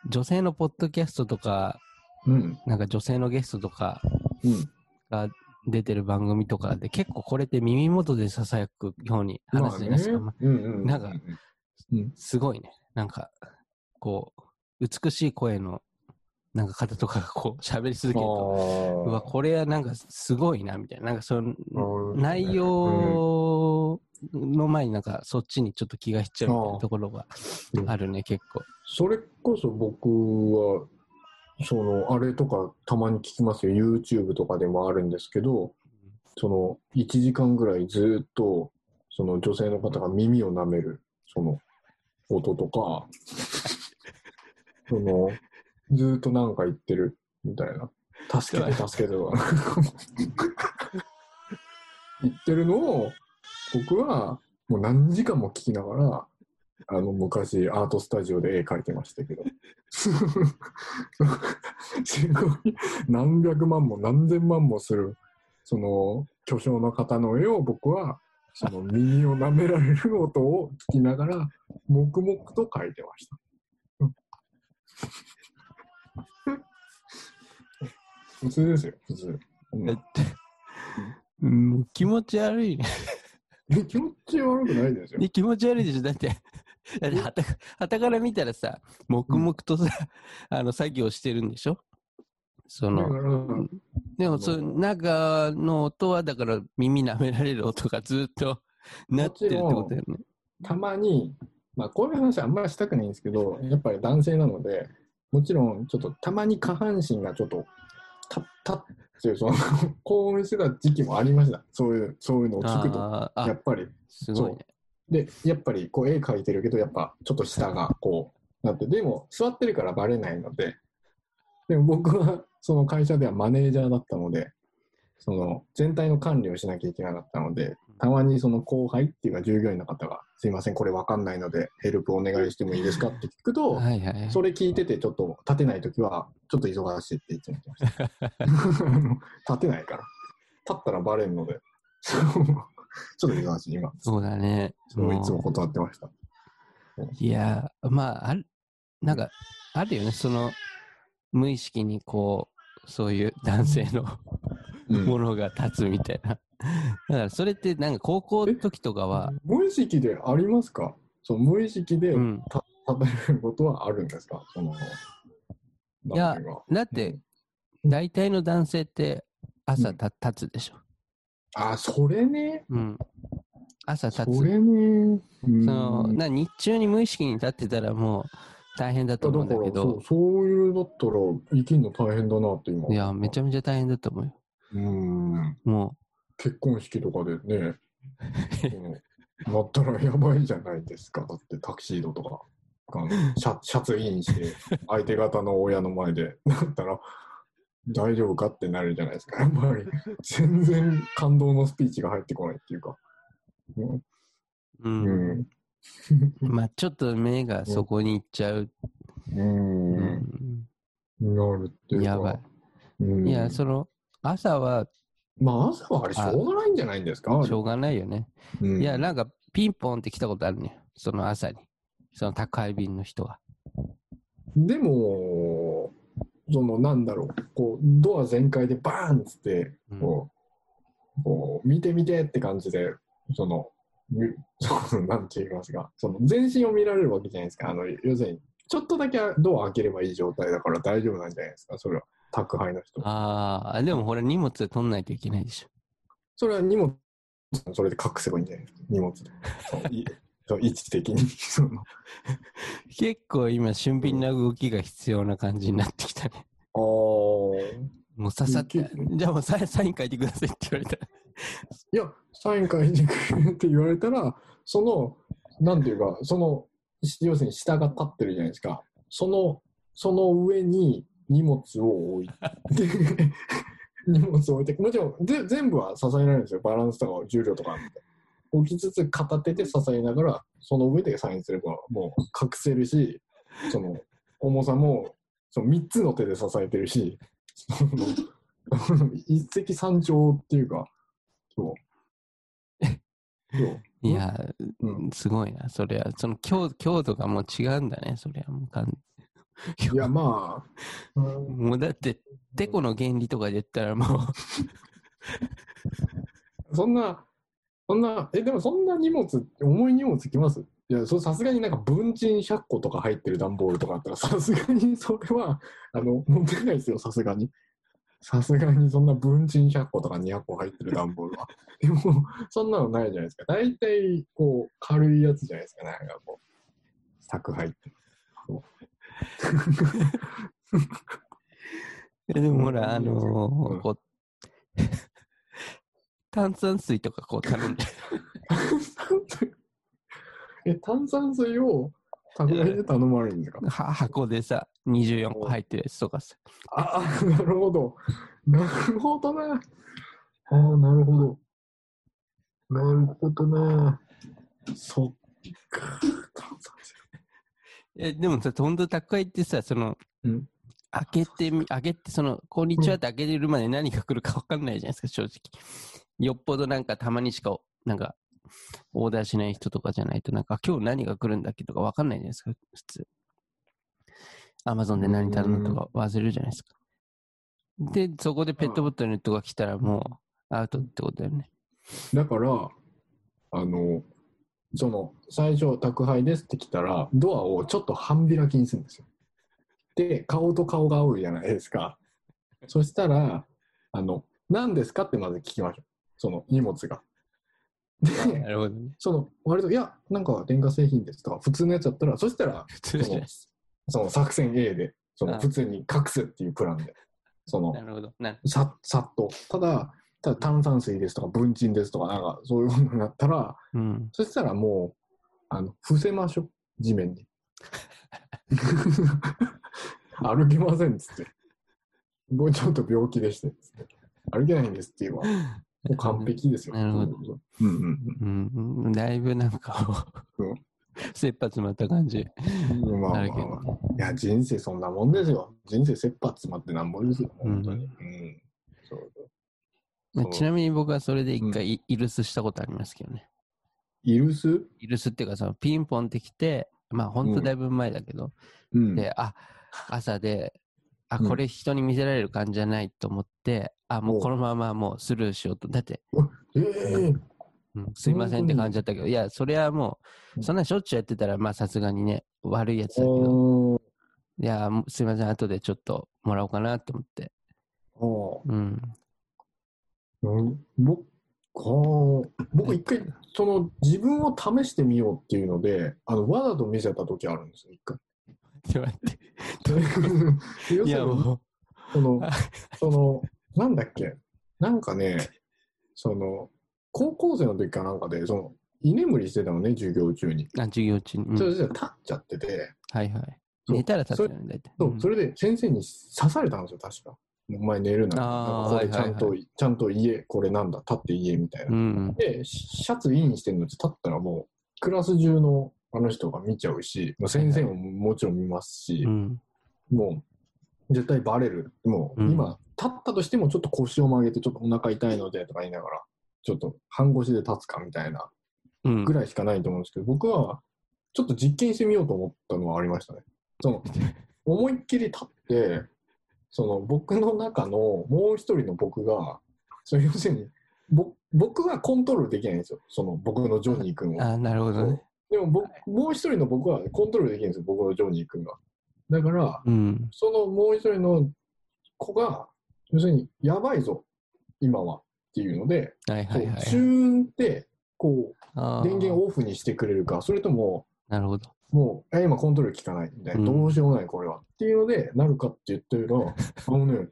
[0.08, 1.78] 女性のポッドキャストとか、
[2.26, 2.58] うん。
[2.66, 4.00] なんか女性のゲストとか
[4.44, 4.70] うん。
[5.10, 5.28] が
[5.66, 10.18] 出てる番組とかで、結構これって耳元で囁くように話すじゃないですか。
[10.20, 10.86] まあうんうん。
[10.86, 11.12] なんか
[11.92, 12.70] うん、すごいね。
[12.94, 13.30] なんか、
[13.98, 14.32] こ
[14.80, 15.82] う、美しい声の、
[16.54, 21.06] なんか方とかがこう、 喋り続けると、うわ、これはなんかすごいな、みたいな。
[21.06, 21.54] なんかその、
[22.14, 24.00] 内容
[24.32, 27.26] の前になんかそっちにちょっと気がしちゃうみたいなところが
[27.86, 28.60] あるね、結構。
[28.84, 30.86] それこそ僕は、
[31.64, 33.72] その、あれとかたまに聞きますよ。
[33.74, 35.72] YouTube とかでもあるんですけど、
[36.36, 38.70] その、1時間ぐらいずっと、
[39.10, 41.58] その女性の方が耳を舐める、その、
[42.28, 43.06] 音とか、
[44.88, 45.28] その、
[45.92, 47.90] ずっとなんか言ってる、みたいな。
[48.40, 49.38] 助けて、助けてとか。
[52.22, 53.12] 言ってるのを、
[53.74, 56.26] 僕は、もう何時間も聞きながら、
[56.86, 59.44] あの、昔、アートスタジオで絵描いてましたけど。
[59.90, 60.10] す
[62.28, 62.74] ごい、
[63.08, 65.16] 何百万も何千万もする、
[65.64, 68.20] その、巨匠の方の絵を僕は、
[68.54, 71.48] その耳を舐められる音を聞きながら、
[71.88, 73.38] 黙々と描いてました。
[78.42, 79.38] 普通ですよ、普通。
[79.72, 80.22] うんだって、
[81.42, 82.84] うん、気持ち悪いね。
[83.88, 85.20] 気持ち悪くないですよ。
[85.28, 86.02] 気持ち悪いでしょ？
[86.02, 86.28] だって、
[87.00, 87.42] だってはた、
[87.78, 88.78] はたから見たらさ、
[89.08, 89.86] 黙々とさ、
[90.50, 91.78] あの、作業してるんでしょ？
[92.68, 93.68] その、ら、
[94.18, 98.60] でも、その中の音は、だから耳舐められる音がずっと
[99.08, 100.16] なってるってことだよね。
[100.62, 101.34] たまに、
[101.76, 104.88] まあ、こういう話あんまりしたくないんですけど、やっぱり男性なので、
[105.32, 107.64] もちろん、ちょっとたまに下半身がちょっと、
[108.32, 108.84] たったっ
[109.22, 109.54] ていう、その、
[110.02, 111.62] 興奮してた時期もありました。
[111.72, 113.32] そういう、そういうのを聞くと。
[113.36, 113.86] やっぱり。
[114.08, 114.66] すごいね。
[115.08, 120.76] で、やっぱり、こう、絵描いてるけど、やっぱ、ちょっと下が、こう、なって、でも、座ってるからバレないので、
[121.68, 124.52] でも僕は、その会社ではマネージャーだったので、
[125.24, 134.30] その、全体の管理をしなきゃいけなかったので、たまにその後輩っていうか従業員の方が、すいません、これわかんないので、ヘルプお願いしてもいいですかって聞くと、はいはい。
[134.30, 138.04] それ聞いてて、ちょっと立てないときは、ちょっと忙しいって言ってました。
[139.48, 140.02] 立てないから。
[140.68, 141.60] 立ったらバレるので、
[142.00, 142.22] そ う
[143.16, 143.92] ちょっと忙しい、今。
[144.00, 144.74] そうだね。
[144.88, 146.10] そういつも断ってました。
[147.20, 148.44] いやー、まあ、ある、
[149.00, 149.30] なんか、
[149.74, 150.50] あるよね、その、
[151.30, 152.48] 無意識にこ
[152.86, 154.51] う、そういう男性のうん
[155.00, 156.30] ものが立つみたいな。
[156.30, 156.42] だか
[157.08, 160.94] ら、それって、なんか高校の時とかは、無意識でありますか？
[161.24, 162.42] そう無意識でうん。
[162.46, 164.44] 立てることはあるんですか？
[164.52, 166.36] その、いや
[166.70, 167.18] だって、
[167.84, 169.24] 大体の男性って
[169.66, 170.74] 朝た立つでしょ。
[171.54, 172.64] あ、それね。
[172.68, 172.98] うん。
[173.86, 174.34] 朝立つ。
[174.36, 175.20] それね。
[175.44, 178.24] うんそのな日中に無意識に立ってたらもう
[178.78, 181.12] 大変だとだ思うんだけどそう、そういうだったら
[181.50, 182.88] 生きるの大変だなって今。
[182.88, 184.34] いや、めちゃめちゃ大変だと思うよ。
[184.74, 185.56] うん。
[185.64, 185.96] も
[186.36, 187.76] 結婚式とかでね、
[188.74, 189.02] うん
[189.52, 191.26] なったらやばいじゃないですか。
[191.28, 192.42] だってタキシードとか。
[193.36, 194.54] シャシャツインして、
[194.86, 197.00] 相手方の親の前で、なったら、
[197.88, 199.42] 大丈夫かってなるじゃないですか。
[199.42, 199.84] やっぱり、
[200.22, 202.96] 全然感動のスピーチが入ってこないっていうか。
[203.76, 204.02] うんう、
[204.84, 205.06] うん。
[205.08, 205.46] うん
[206.40, 208.70] まあちょっと目がそこに行っちゃう。
[209.32, 210.66] ううんん、
[211.20, 212.04] なるっていうか。
[212.04, 212.40] やばい。
[213.00, 213.88] うんいや、その、
[214.22, 214.86] 朝は
[215.40, 217.42] まあ、朝はあれ、しょうがないんじゃないんですか？
[217.44, 218.28] しょうがないよね。
[218.60, 220.78] うんいや、なんかピンポンって来たことあるね。
[220.94, 221.56] その朝に。
[222.12, 223.38] その宅配便の人が。
[224.54, 225.92] でも、
[226.52, 230.28] そのなんだろう、こうドア全開でバーンっつって、うんこ
[231.18, 232.94] う、こう見て見てって感じで、
[233.34, 233.70] その、
[234.10, 234.28] み
[234.60, 237.70] そのなんて言いますか、その全身を見られるわけじゃないですか。
[237.70, 242.02] あの要するに、ちょっとだけドア開ければいい状態だから大丈夫なんじゃないですか、それは。
[242.32, 243.00] 宅配の人。
[243.06, 245.68] ああ、でもほら荷物取んないといけないでしょ。
[246.36, 246.94] それは荷物、
[247.72, 249.30] それで隠せばいいんじゃないですか、荷物 で。
[250.60, 251.22] 位置的に。
[252.98, 256.46] 結構今、俊敏な動きが必要な感じになってきたね。
[256.74, 261.08] あーもうささってじゃあもうサインサイン書いてくださいって言われたら。
[261.92, 265.16] いや、サイン書いてくれって言われたら、その、
[265.60, 266.66] なんていうか、その、
[267.20, 268.82] 要するに下が立ってるじゃないですか。
[269.08, 269.62] その、
[269.94, 272.34] その上に荷物を置いて、
[274.06, 276.60] 荷物を置いて、もちろんぜ全部は支えられるんですよ。
[276.60, 277.76] バランスとか重量とか。
[278.54, 283.20] 置きつつ片手で支えながら、その上でサインすればもう隠せるし、
[283.70, 283.98] その
[284.40, 285.14] 重さも
[285.50, 287.18] その3つの手で支えてるし、
[287.54, 290.86] その 一石三鳥っていうか、
[291.54, 291.74] そ
[292.80, 292.86] う。
[292.86, 293.82] そう。
[294.02, 294.34] いや、
[294.80, 295.68] うんすごいな。
[295.68, 298.16] それは、その強強度がもう違うんだね。
[298.16, 298.98] それはもう完
[299.92, 302.18] いや、まあ、うんもうだって、
[302.56, 304.04] てこの原理とかで言ったらも
[306.72, 307.24] そんな、
[307.88, 309.26] そんな、え、でもそんな荷物、
[309.60, 310.64] 重い荷物きます？
[310.88, 315.60] いや、さすがになんか文鎮100個とか入ってる段ボールとかあったら、さすがにそれは、
[315.92, 317.50] あの、持ってないですよ、さすがに。
[318.20, 321.46] さすがにそんな文鎮100個とか200個入ってる段ボールは。
[321.80, 323.44] でも、そんなのないじゃないですか。
[323.48, 327.92] 大体、こう、軽いやつじゃないですか、なんかこう、宅配って。
[332.28, 333.16] でもほら、あのう
[333.74, 333.98] んーこう、
[336.30, 337.84] 炭酸水とかこう頼んで、
[340.64, 341.90] え、炭酸水を
[342.36, 343.60] 宅配で頼まれるんですか？
[343.84, 346.36] は箱でさ、24個入ってるやつとかさ、
[346.70, 347.96] ああ、なるほど。
[348.46, 349.54] なるほどな。
[349.54, 349.60] あ
[350.54, 351.38] あ、なるほど。
[352.70, 354.00] なるほどな。
[354.74, 355.14] そっ
[355.68, 356.00] か。
[356.34, 356.74] 炭酸
[357.98, 360.48] えでもさ、ほんと宅配ってさ、その、うん
[360.94, 365.30] 開けてみ、開けて、その、こんにちはって開けてるまで何が来るか分かんないじゃないですか、正直。
[366.18, 368.14] よっぽどなんかたまにしか、なんか、
[368.92, 373.08] オーダーしない人とかじゃないと、なんか、今日何が来るんだっけとか分かんないじゃないですか、普通。
[374.64, 376.76] アマゾンで何頼むとか忘れるじゃないですか。
[377.78, 381.50] で、そこでペットボトルとか来たらもう、アウトってことだよね。
[382.12, 382.68] だから、
[383.52, 384.02] あの、
[384.74, 389.06] その、最初、宅配ですって来たら、ドアをちょっと半開きにするんですよ。
[389.94, 391.98] で、顔と顔が合うじゃないですか。
[392.66, 393.44] そしたら、
[393.92, 395.84] あの、何ですかってまず聞きましょう。
[396.16, 397.02] その荷物が。
[398.00, 398.90] で、なるほどね。
[398.98, 403.50] その、割と、いや、なんか電化製品ですとか、普通のやつだったら、そしたら、普通じゃないです。
[403.88, 406.94] その作戦 A で、そあの普通に隠すっていうプランで、
[407.46, 408.12] そのな、るほど。
[408.18, 409.28] なささっと。
[409.50, 414.08] ただ、ただ炭酸水ですとか、文鎮ですとか、なんかそういうものになったら、うん。
[414.12, 415.16] そしたらもう、
[415.48, 417.26] あの、伏せましょう、地面に。
[420.22, 421.26] 歩けませんっつって。
[422.32, 423.96] もうちょっと病気でして、つって
[424.30, 426.74] 歩けないんですって言えば、もう完璧ですよ。
[426.78, 430.06] なるほどうんうんうんうん、だいぶなんか、
[430.38, 430.54] うん
[431.14, 432.26] 切羽詰まった感じ
[432.84, 433.00] うん。
[433.00, 433.30] まあまあい
[433.96, 435.54] や、人生そんなもんですよ。
[435.64, 437.86] 人生切羽詰まってなんぼですよ、本当に。
[437.86, 438.42] ううん。
[438.84, 439.10] そう
[440.14, 443.28] まあちなみに僕はそれで一回イイルスしたことありますけどね。
[444.04, 444.60] イルス？
[444.80, 448.32] イルスっていうか、そのピンポンってきて、まあ本当だいぶ前だけど、
[448.74, 448.94] うん。
[448.96, 449.34] で、あ、
[449.88, 450.52] 朝で、
[451.08, 451.28] あ、うん。
[451.28, 455.68] これ人に見せられる感じじゃないと思って、あ、もうこのままもうスルーしようと。
[455.68, 456.00] だって、
[456.56, 457.14] ええ。
[457.76, 457.92] うん。
[457.94, 459.98] すいませんって感じだったけど、いや、それはも
[460.36, 460.42] う、うん。
[460.42, 463.80] そんなしょっちゅうやってたら、まあさすがにね、悪いやつだけど、
[464.40, 467.30] いや、すいません、後でちょっともらおうかなと思って。
[468.00, 468.82] うん。
[470.22, 471.04] うん、僕
[472.54, 473.02] 僕一回
[473.34, 477.98] その自分を試してみようっていうのであのわざと見せた時あるんですよ一回。
[478.68, 479.18] ちょっと待って。
[480.74, 481.40] 要するにいや、も
[481.92, 482.20] その
[482.78, 483.22] その
[483.54, 484.16] なんだっけ？
[484.58, 485.18] なんかね
[485.94, 486.50] その
[486.90, 490.44] 高校生の時かなんかでその居眠りしてたのね授業中に。
[490.44, 491.24] う、あ、授業中に。
[491.24, 493.38] うんそれで立っちゃってて、はいはい。
[493.68, 494.72] 寝たら立つよね、大体。
[494.78, 495.80] そうそれで先生に
[496.16, 497.16] 刺されたんですよ確か。
[497.50, 498.66] お前寝るな。
[498.70, 501.72] これちゃんと、はいちゃんと家これなんだ立って家みたいな。
[501.72, 502.14] うん。
[502.14, 509.40] で、シャツインしてるのって立ったらもう、クラス中のあの人が見ちゃうし、まあ先生ももちろん見ますしう、ん。
[509.90, 510.22] も
[510.90, 511.72] う、絶対バレる。
[511.84, 516.02] もう、うん今、立ったとしてもちょっと腰を曲げて、ちょっとお腹痛いのでとか言いながら、
[516.42, 518.28] ちょっと半腰で立つかみたいな
[518.84, 519.12] うんぐ。
[519.12, 520.60] らいしかないと思うんですけど、僕は、
[521.12, 523.20] ちょっと実験してみようと思ったのはありましたね。
[523.60, 523.82] その、
[524.44, 525.82] 思いっきり立って、
[526.52, 529.40] その僕の中のもう一人の僕が、
[529.84, 530.48] それ要するに、
[530.90, 532.80] ぼ僕はコントロールできないんですよ。
[532.88, 534.22] その僕のジョニー君を。
[534.22, 535.02] あ、なるほどね。
[535.30, 537.64] でも僕、もう一人の僕はコントロールできるんですよ。
[537.66, 538.52] 僕のジョニー君が。
[539.08, 540.08] だから、うん。
[540.12, 541.30] そのもう一人の
[541.96, 542.46] 子が、
[542.90, 544.04] 要するに、やばいぞ、
[544.60, 544.96] 今は。
[544.96, 545.00] っ
[545.34, 546.60] ていうので、はいはいはい。
[546.60, 551.50] チューンって、こう、電源をオフにしてくれるか、それとも、なるほど。
[551.72, 554.36] もう、え、今コントロール効かないみたいな、うんどうしようもない、これは。
[554.36, 556.16] っていうので、なるかって言ってるら、
[556.68, 557.08] あのね、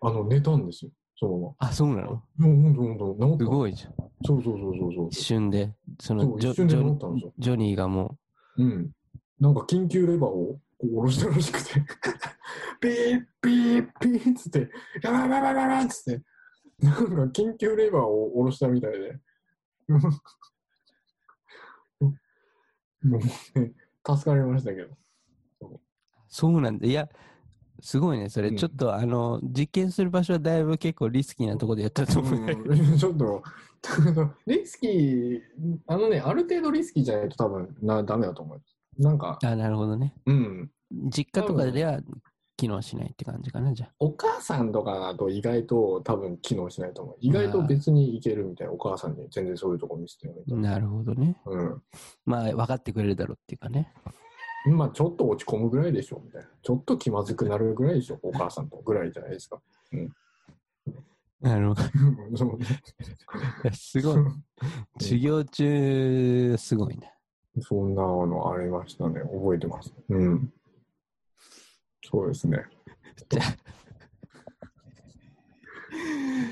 [0.00, 2.22] あの、寝たんですよ、そのあ、そうなの？
[2.36, 2.48] まま。
[2.48, 3.44] うん、ほんとほんと、治った。
[3.44, 3.94] すごいじゃん。
[4.24, 5.22] そうそうそうそうそう一。
[5.22, 8.16] 瞬で、そのそうジョ一瞬で治ったんですよジョニーがも
[8.56, 8.92] うん。
[9.40, 11.80] なんか緊急レバーをこう下ろしたらしくて、
[12.80, 14.70] ピーピーピーっつって、
[15.02, 16.22] やばいやばいやばいやばいっつって、
[16.86, 16.94] なん
[17.32, 19.18] か緊急レバーを下ろしたみたいで、
[23.02, 23.72] もうね、
[24.06, 24.88] 助かりましたけど。
[25.62, 25.80] う、
[26.28, 26.86] そうなんだ。
[26.86, 27.08] いや、
[27.80, 28.28] すごいね。
[28.28, 32.40] それ、うんちょっと、あの、実験する場所はだいぶ結構リスキーなところでやったと思う。
[32.40, 33.42] うん ちょっと、
[34.46, 35.40] リスキー、
[35.86, 38.62] あのね、ある程度リスキーじゃないと多分なダメだと思う。
[38.98, 40.14] なんか、あ、なるほどね。
[40.26, 40.70] うん。
[40.90, 42.00] 実家とかでは
[42.56, 47.16] 機能しないって感じかな、じゃお母さんとかだと意外と多分機能しないと思う。
[47.20, 50.58] 意外と別にいけるみたいな、お母さんに全然そういうとこ見せてよみたあ。
[50.58, 50.70] いな。
[50.70, 51.40] なるほどね。
[51.44, 51.82] うん。
[52.24, 53.92] まあ、分かってくれるだろうっていうかね。
[54.68, 56.48] まあちょっと落ち込むぐらいでしょみたいな。
[56.62, 59.60] ちょっと気まずくなるぐらいでしょお母さんとぐらいじゃないですか。
[61.40, 61.82] なるほど。
[63.72, 64.24] すごい。
[64.98, 67.12] 授業中、すごいね。
[67.60, 69.20] そんなのありましたね。
[69.20, 69.94] 覚えてます。
[70.08, 70.52] うん。
[72.08, 72.64] そうですね。
[73.28, 73.42] じゃ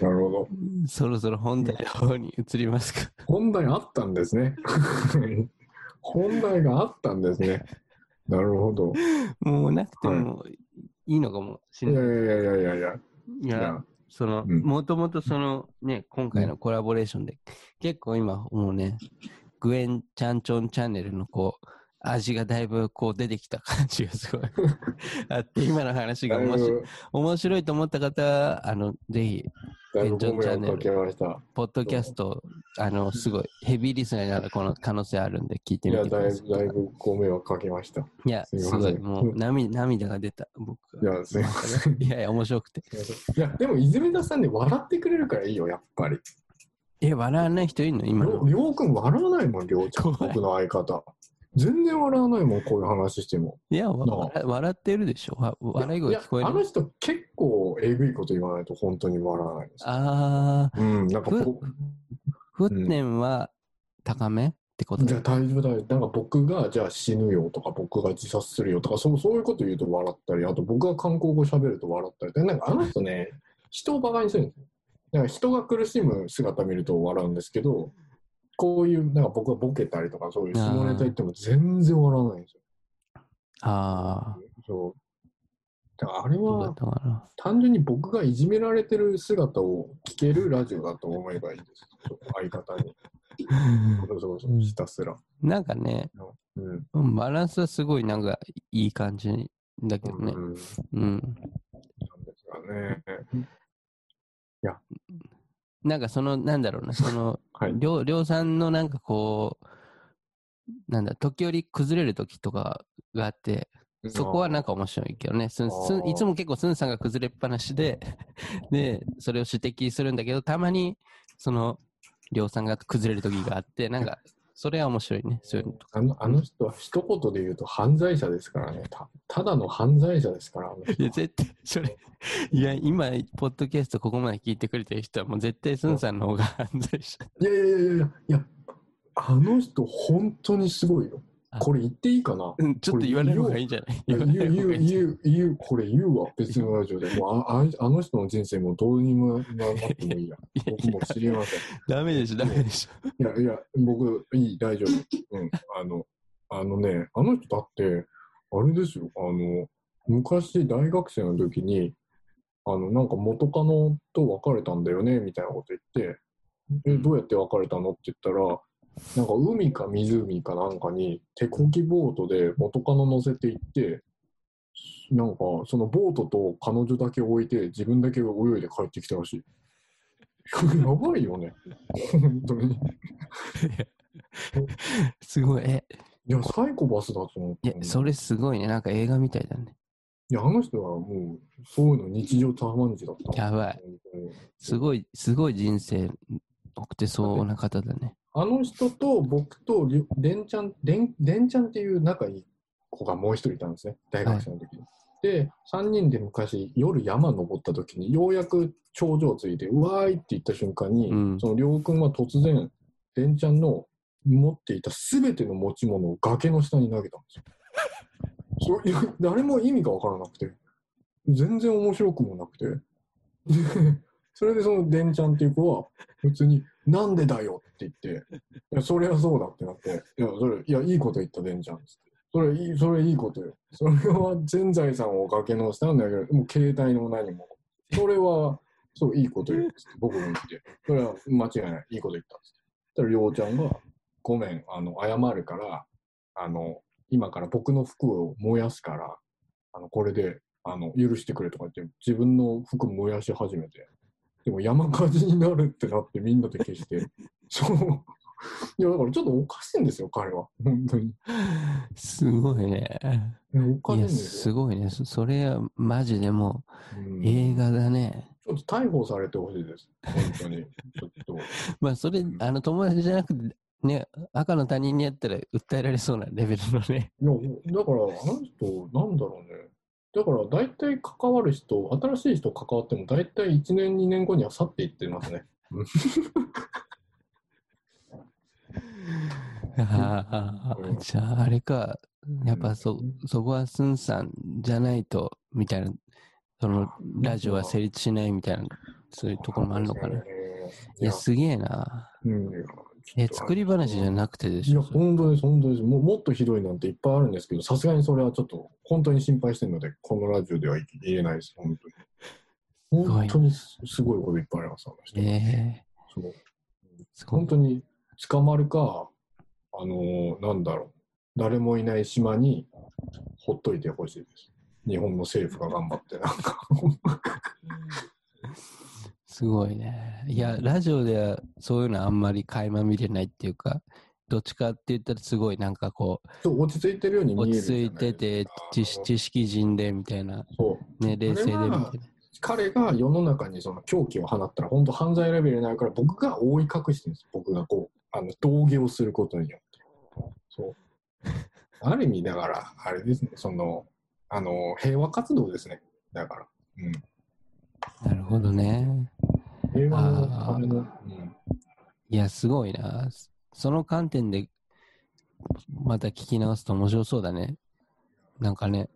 [0.03, 0.49] なるほど。
[0.85, 3.13] あ、そろそろ本題の方に移りますか。
[3.27, 4.57] 本題あったんですね。
[6.01, 7.65] 本題があったんですね。
[8.27, 8.93] なるほど。
[9.41, 10.45] もうなくても
[11.07, 12.07] いいのかもしれないい。
[12.07, 12.95] やいやいやいや。
[13.43, 17.39] いやいや、その、うんもともとそのね、今回のコラボレーションで、
[17.79, 18.99] 結構今もうね、
[19.61, 21.67] グエン・チャンチョンチャンネルのこう、
[22.07, 24.51] 味がだいぶこう出てきた感じがすごい
[25.29, 26.83] あって、今の話が面白
[27.13, 29.45] 面白いと思った方は、あの、ぜひ、
[29.95, 31.41] だいぶご迷惑かけました。
[31.55, 32.43] ポッドキャスト、
[32.79, 38.01] あの、すごいヘビーリスナーならこの可能性あるんで聞いていや、みてくださだいぶ、だいぶご迷惑かけました。
[38.01, 41.19] いいや、すごい、もう涙涙が出た、僕は。
[41.19, 41.97] や、すいません。
[42.03, 42.83] いやいや、面白くて。
[43.37, 46.19] いや、でも、泉田さんね、笑ってくれるからいいよ、やっぱり。
[47.01, 48.05] え、笑わない人いるの？
[48.07, 48.45] 今の。
[48.47, 50.05] りょうくん笑わないもん、りょうちゃん。
[50.13, 51.05] 僕の相方。
[51.57, 53.59] 全然笑わないもん、こういう話しても。
[53.71, 55.37] いや、笑笑ってるでしょ。
[55.39, 56.65] わ笑い声や聞こえやあのる。
[56.65, 59.85] 人結構えぐいこと言わないと本当に笑わないです。
[59.87, 63.51] あうん、なんかふぼー、沸点は
[64.03, 65.21] 高めってことだじゃあ。
[65.21, 65.95] 大丈夫大丈夫。
[65.95, 72.33] なんか僕がじゃあ死ぬよとか僕が自殺するよとかそうそういうこと言うと笑ったり、あと僕が韓国語喋ると笑ったり。
[72.33, 73.31] でなんかあの人ね、
[73.71, 74.67] 人をバカにするんですよ。
[75.13, 77.93] なんか人が苦しむ姿見ると笑うんですけど、
[78.57, 82.61] こういうなんか僕がボケたりとかそういう下ネタ言っても全然笑わないんですよ。
[83.63, 85.29] ああ、そう。
[85.97, 87.29] だからあれは。
[87.37, 91.89] 単純に僕がいじめられてる姿を聞けるラジオだと思えばいいです。
[92.35, 92.95] 相方に。
[94.09, 95.17] そうそうそう、ひたすら。
[95.43, 96.11] なんかね、
[96.57, 96.87] うん。
[96.93, 98.39] うんバランスはすごいなんか
[98.71, 99.51] いい感じ
[99.83, 100.39] だけどねう。
[100.39, 100.55] ん。
[100.93, 101.21] うん。
[101.21, 101.35] なん
[102.25, 103.03] ですがね。
[105.85, 107.73] なんかその、なんだろうな、 その、はい。
[107.75, 109.67] りょうりょうさんのなんかこう、
[110.89, 113.69] なんだ、時折崩れる時とかがあって、
[114.09, 115.49] そこはなんか面白いけどね。
[115.49, 118.01] すんすんいつも結構スンさんが崩れっぱなしで、
[118.71, 120.97] で、それを指摘するんだけど、たまに、
[121.39, 121.79] その、
[122.33, 124.19] りょうさんが崩れる時があって、なんか、
[124.57, 125.41] それは面白いね。
[125.43, 125.99] そういうのとか。
[125.99, 128.85] あのあの人は一言で言うと犯罪者ですからね。
[128.89, 131.97] たただの犯罪者ですから、いや、絶対、それ、
[132.53, 137.25] いや、今、ポッドキャストここまで聞いてくれてる人は、もう絶対、スンさんの方が犯罪者。
[137.41, 138.47] いやいやいやいやいや、
[139.17, 141.34] あの人本当にすごいよあ。
[141.61, 142.55] これ言っていいかな？
[142.59, 144.03] うん、ちょっと言わない方がいいんじゃない？
[144.07, 145.05] いや言う言う方がいいんじゃない？
[145.05, 146.33] 言う言うこれ言うわ。
[146.37, 147.15] 別のラジオで。
[147.17, 149.45] もうあああの人の人生もうどうにもななっ
[149.97, 150.37] てもいいや。
[150.55, 151.61] いや僕も知りません。
[151.89, 153.09] ダメでしょ、ダメでしょ。
[153.09, 155.39] いやいや僕いい大丈夫。
[155.39, 156.07] うんあの
[156.51, 158.07] あのねあの人だって
[158.53, 159.11] あれですよ。
[159.17, 159.67] あの
[160.07, 161.93] 昔大学生の時に
[162.67, 166.19] あのなんか元カノと別れたんだよねみたいなこと言って
[166.87, 167.91] えどうやって別れたの？
[167.91, 168.59] って言ったら
[169.17, 174.03] なんか海か湖かなんかに手漕ぎボートで元カノ乗せて行って
[175.11, 179.45] なんかそのボートと彼女だけ置いて自分だけ泳いで帰ってきたらしい
[180.79, 181.55] やばいよね
[182.13, 182.79] 本当に
[185.23, 185.63] すごい。
[185.65, 185.85] え、
[186.27, 188.67] いやサイコパスだと思っていや、それすごいね。
[188.67, 189.77] なんか映画みたいだね。
[190.31, 193.81] いやあの人はもうそういうの日常茶飯事だったやばい。
[194.59, 196.11] すごい、すごい人生
[196.75, 198.15] 送ってそうな方だね。
[198.37, 202.45] あの人と僕とりょレンちゃん、レンレンちゃんっていう仲いい
[202.91, 204.85] 子がもう一人いたんですね、大学生の時に。
[205.23, 212.71] で、3人で昔、夜山登った時に、ようやく頂上ついて、うわーいって言った瞬間に、うんそのりょうくんは突然、
[213.15, 213.87] レンちゃんの
[214.27, 217.45] 持っていたすべての持ち物を崖の下に投げたんですよ。
[218.61, 220.53] そういや誰も意味がわからなくて、
[221.29, 222.67] 全然面白くもなくて。
[224.35, 225.87] それでそのデンちゃんっていう子は、
[226.19, 228.37] 普通に、なんでだよって言って、
[228.73, 232.13] いや、そりゃそうだってなって、いや、それ、いや、いいこと言った、デンちゃんっつって。
[232.33, 233.55] それいい、それいいことよ。
[233.71, 237.49] それは全財産を崖の下なんだけど、もう携帯も何も。
[237.93, 238.59] それは、
[238.95, 240.63] そう、いいことよっつって、僕も言って。
[240.85, 242.59] それは間違いない、いいこと言ったっつって。
[242.59, 243.71] そしたら、りょうちゃんが、
[244.23, 245.87] ごめん、あの、謝るから、
[246.35, 249.17] あの、今から僕の服を燃やすから、
[249.73, 253.89] あの、これで、あの、許してくれとか言って、自分の服燃やし始めて、
[254.45, 257.07] でも山火事になるってなってみんなで消して、
[257.49, 257.79] そう。
[258.77, 260.49] いや、だからちょっとおかしいんですよ、彼は。
[260.63, 261.07] 本当に。
[261.07, 261.15] い
[261.97, 262.99] すごいね。
[263.53, 264.43] やおかしいんですよ。
[264.43, 264.91] すごいね。
[264.91, 266.63] そそれはマジでも
[266.95, 268.29] うんう映画だね。
[268.45, 269.89] ちょっと逮捕されてほしいです。
[270.05, 270.65] 本当に。
[270.65, 271.37] ちょっと。
[271.81, 277.13] まあ、それ、あの、友達じゃなくて、ね、赤の他人にやったら訴えられそうなレベルのね。
[277.21, 277.33] いや、
[277.73, 279.71] だから、あの人、なんだろうね。
[280.15, 285.45] だから、大体関わる人、新しい人関わっても、大体1年、2年後には去っていってますね。
[289.77, 291.99] ああ、じゃあ、あれか。
[292.45, 295.93] やっぱそ、そこはスンさんじゃないと、みたいな、
[296.61, 296.91] その、
[297.21, 298.65] ラジオは成立しないみたいな、
[299.11, 300.21] そういうところもあるのかな。
[300.21, 300.23] い
[301.01, 302.09] いや、すげえな。
[302.25, 302.51] うん、
[303.17, 304.83] え、作り話じゃなくてでいや、しょ。
[304.83, 305.83] 本当です、本当です。
[305.83, 311.95] もうもっとひどいなんていっぱいあるんですけど、さすがにそれはちょっと、本当に心配してるので、このラジオでは言えないです、本当に。
[313.05, 315.21] 本当にすすごいこといっぱいあります、あの人。
[315.21, 315.85] ええ
[316.15, 316.33] そう
[317.27, 317.83] 本当に
[318.29, 319.09] 捕まるか、
[319.73, 320.93] あのーなんだろう、
[321.39, 322.67] 誰もいない島に
[323.39, 324.53] ほっといてほしいです。
[324.87, 326.61] 日本の政府が頑張って、なんか。
[329.35, 330.25] すごいね。
[330.29, 333.83] いや、ラジオではそういうのあんまり垣間見れないっていうか、
[334.29, 341.05] どっちかって言ったらすごいなんかこそう落ち着いてるようにう、見え落ち着るじゃないいてて、知識知識人でみたいな、そう。
[341.05, 341.91] ね、冷静でみたいな。
[342.41, 347.27] 彼が世の中にその狂気を放ったら本当犯罪レベルになるから僕が覆い隠してるんです。
[347.33, 350.33] 僕がこうあの同義をすることによって。
[350.49, 350.75] そう。
[351.83, 353.33] ある意味だからあれですね。
[353.35, 353.85] その
[354.29, 355.83] あの平和活動ですね。
[356.13, 356.47] だから。
[356.79, 356.93] うん。
[358.05, 359.09] なるほどね。
[359.75, 361.37] 平和のための、うん、
[362.09, 363.09] いや、すごいな。
[363.53, 364.49] その観点で、
[365.83, 367.57] また聞き直すと面白そうだね。
[368.39, 368.89] なんかね、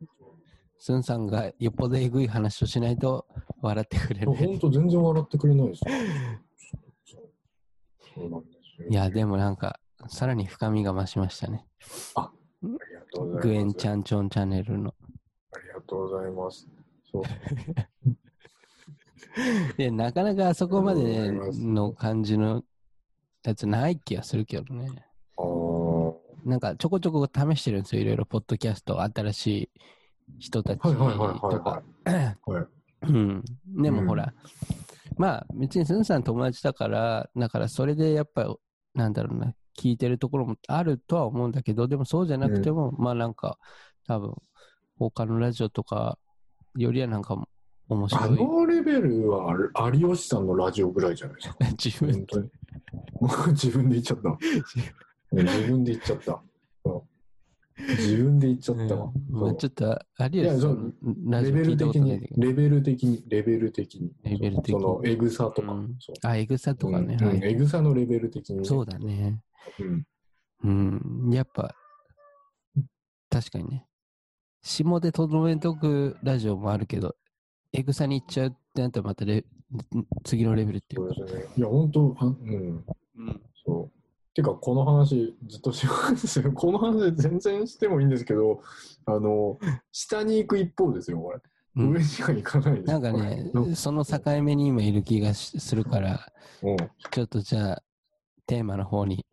[0.78, 3.26] スンさんがよっぽどえぐい話をしないと
[3.60, 4.32] 笑ってくれる。
[4.32, 7.22] 本当全然笑ってくれないですよ
[8.14, 11.66] そうなんですよいや、でもなんか、さらに深みが増しましたね。
[12.14, 12.30] あ
[12.62, 12.78] りが
[13.12, 14.94] とうございますグエンチャンチョンチャンネルの。
[15.52, 16.68] ありがとうございます
[17.10, 17.22] そう
[19.76, 22.62] で、なかなかあそこまでの感じの
[23.44, 25.04] やつない気がするけどね。
[26.44, 28.02] なんかちょこちょこ試してるんですよ。
[28.02, 29.70] いろいろポッドキャスト、新しい
[30.38, 31.82] 人たちとか。
[33.02, 33.44] うん。
[33.82, 34.32] でもうんほら、
[35.16, 38.54] まあ別にスンさん友達だから、だからそれでやっぱ、
[38.94, 43.58] なんだろうな、聞いてるところもあるとは思うんだけど、でもそうじゃなくても、まあなんか、
[44.06, 44.34] 多分、
[44.98, 46.18] 他のラジオとか
[46.76, 47.36] よりはなんか
[47.88, 48.30] 面あ白い。
[48.36, 49.54] のレベルは
[49.92, 51.56] 有吉さんのラジオぐらいじゃないですか。
[51.84, 52.50] 自分本当に。
[53.20, 54.28] も う自分で言っちゃった。
[54.30, 56.32] い自分で言っちゃった。
[56.32, 56.42] うん
[57.78, 59.12] 自分で言っちゃったわ。
[59.14, 62.20] うんまあ、ちょっと、有吉さ、うんレベル的に。
[62.36, 64.12] レベル的に、レベル的に。
[64.24, 65.80] レベル的にその、エグさとか。
[66.22, 67.16] あ、エグさとかね。
[67.44, 68.64] エグさのレベル的にね。
[68.64, 69.40] そうだね。
[69.78, 70.06] うん。
[70.64, 71.30] うん。
[71.32, 71.72] やっぱ、
[73.30, 73.86] 確かにね。
[74.60, 77.14] 下でとどめとくラジオもあるけど、
[77.72, 79.44] エグさに行っちゃうってなったらまたレ
[80.24, 81.14] 次のレベルっていか。
[81.14, 81.54] そううですね。
[81.56, 82.84] いや、本当はうん。
[83.18, 83.42] うん。
[83.66, 84.34] そう。
[84.34, 86.52] てか、この話、ずっとしますよ。
[86.54, 88.62] この話全然してもいいんですけど、
[89.04, 89.58] あの、
[89.92, 91.40] 下に行く一方ですよ、これ。
[91.76, 92.86] うん上には行かないです。
[92.88, 96.20] なんかねその境目に今いる気がしするから、
[96.62, 96.76] うん
[97.12, 97.82] ちょっとじゃあ、
[98.48, 99.26] テーマの方に。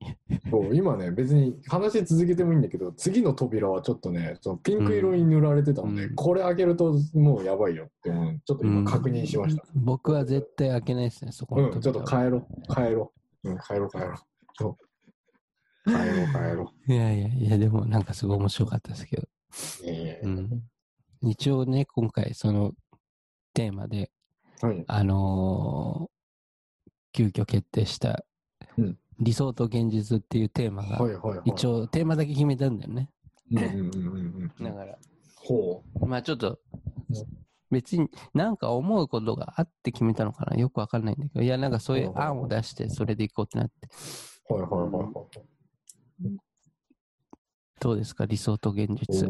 [0.51, 8.41] そう今ね、別に話続けてもいいんだけど、次の扉はちょっとね、そのピンク色に塗られてたので、うんこれ開けるともうやばいよって思う。
[8.45, 9.63] ちょっと今確認しました。
[9.73, 13.13] うん僕は絶対開けないですね、そこうん、ちょっと帰ろう、帰ろ
[13.43, 13.49] う。
[13.51, 14.15] うん、帰ろう、帰ろう。
[14.53, 14.77] そ
[15.85, 19.27] う帰ろう、帰ろいやいやいや、でもなんかすごい面白かったですけど。
[21.21, 22.73] 一応ね、今回その
[23.53, 24.11] テーマで、
[24.61, 24.83] はい。
[24.87, 26.15] あのー
[27.13, 28.25] 急遽決定した、
[28.77, 30.99] うん理想と現実っていうテーマが。
[31.45, 33.09] 一応テーマだけ決めたんだよね。
[33.51, 33.61] だ
[34.73, 34.97] から、
[35.35, 36.59] ほまあちょっと
[37.09, 37.15] うん、
[37.69, 43.89] 別になんか思うことがあって決めたのかなよくわかんないんだけど、いやなんかそういう案を出してそれでいこうってなって、
[44.49, 44.53] う。
[44.53, 45.09] はいはいはいは
[46.31, 46.37] い。
[47.79, 48.25] どうですか？
[48.25, 49.29] 理想と現実。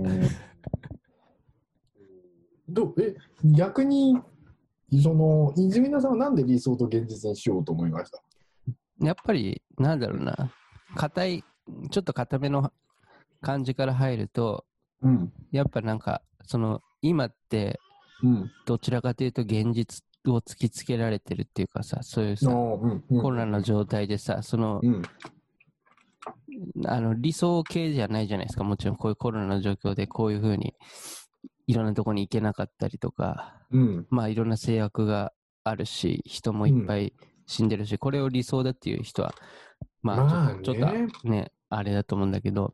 [2.70, 2.96] どう？
[3.02, 4.18] え逆に
[5.04, 8.24] その泉田さんはなんで理想と現実にしようと思いました？
[9.02, 10.52] やっぱり、なんだろうな、
[10.96, 11.44] 硬い、
[11.90, 12.72] ちょっと硬めの
[13.42, 14.66] 感じから入ると、
[15.02, 15.34] うん。
[15.52, 17.80] やっぱなんか、その、今って、
[18.24, 18.52] うん。
[18.66, 23.22] どちらかというと現実を突きつけられてるっていうかさ、そういうあさ、ーうんうん。
[23.22, 25.02] コロナの状態でさ、その、うん。
[26.88, 28.64] あの、理想系じゃないじゃないですか。
[28.64, 30.74] もちろんこういうコロナの状況でこういうふうに、
[31.68, 34.08] いろんなとこに行けなかったりとか、うん。
[34.10, 35.34] まあいろんな制約が
[35.64, 37.14] あるし、人もいっぱい
[37.46, 39.34] 死んでるし、これを理想だっていう人は、
[40.02, 40.60] ままあね。
[40.60, 42.74] あちょっと、ちょっとね、あれだと思うんだけど、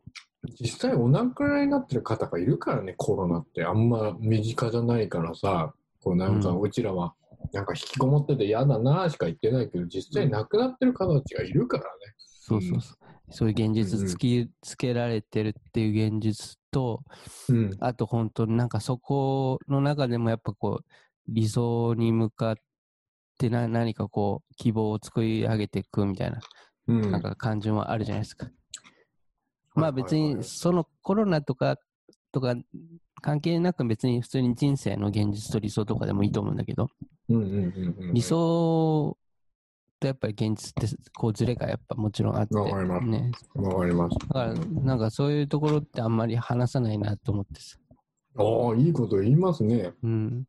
[0.60, 3.64] 実際お亡くなりになってる方がいるからねコロナって。
[3.64, 5.74] あんま身近じゃないからさ。
[6.04, 6.62] こうなんかうん。
[6.62, 7.14] うちらは
[7.54, 11.90] なんか引きこもってて嫌だなしか言ってないけど実際亡くなってる方たちがいるからね。
[12.18, 12.98] そうそうそう。
[13.34, 17.04] そういう現実突きつけられてるっていう現実と、
[17.50, 17.78] うん。
[17.80, 20.86] あと本当になんかそこの中でもやっぱこう、
[21.28, 22.56] 理想に向かっ
[23.42, 26.40] てな何かこう、希望を作り上げていくみたいな、
[26.88, 28.50] うんなんか感じもあるじゃないですか。
[29.74, 31.78] まあ別にそのコロナとか、
[32.32, 32.56] とか
[33.22, 36.88] 関係なく別に普通に人生の現実と理想とかでもいいと思うんだけど、
[38.14, 39.18] 理想
[40.00, 43.32] とやっぱり現実ってこうズレがやっぱもちろんあって、わかりますね。
[43.56, 47.78] わかりますだからなんかそういうところってあんまり話さないなと思ってさ。
[48.38, 50.46] ああいいこと言いますねうん。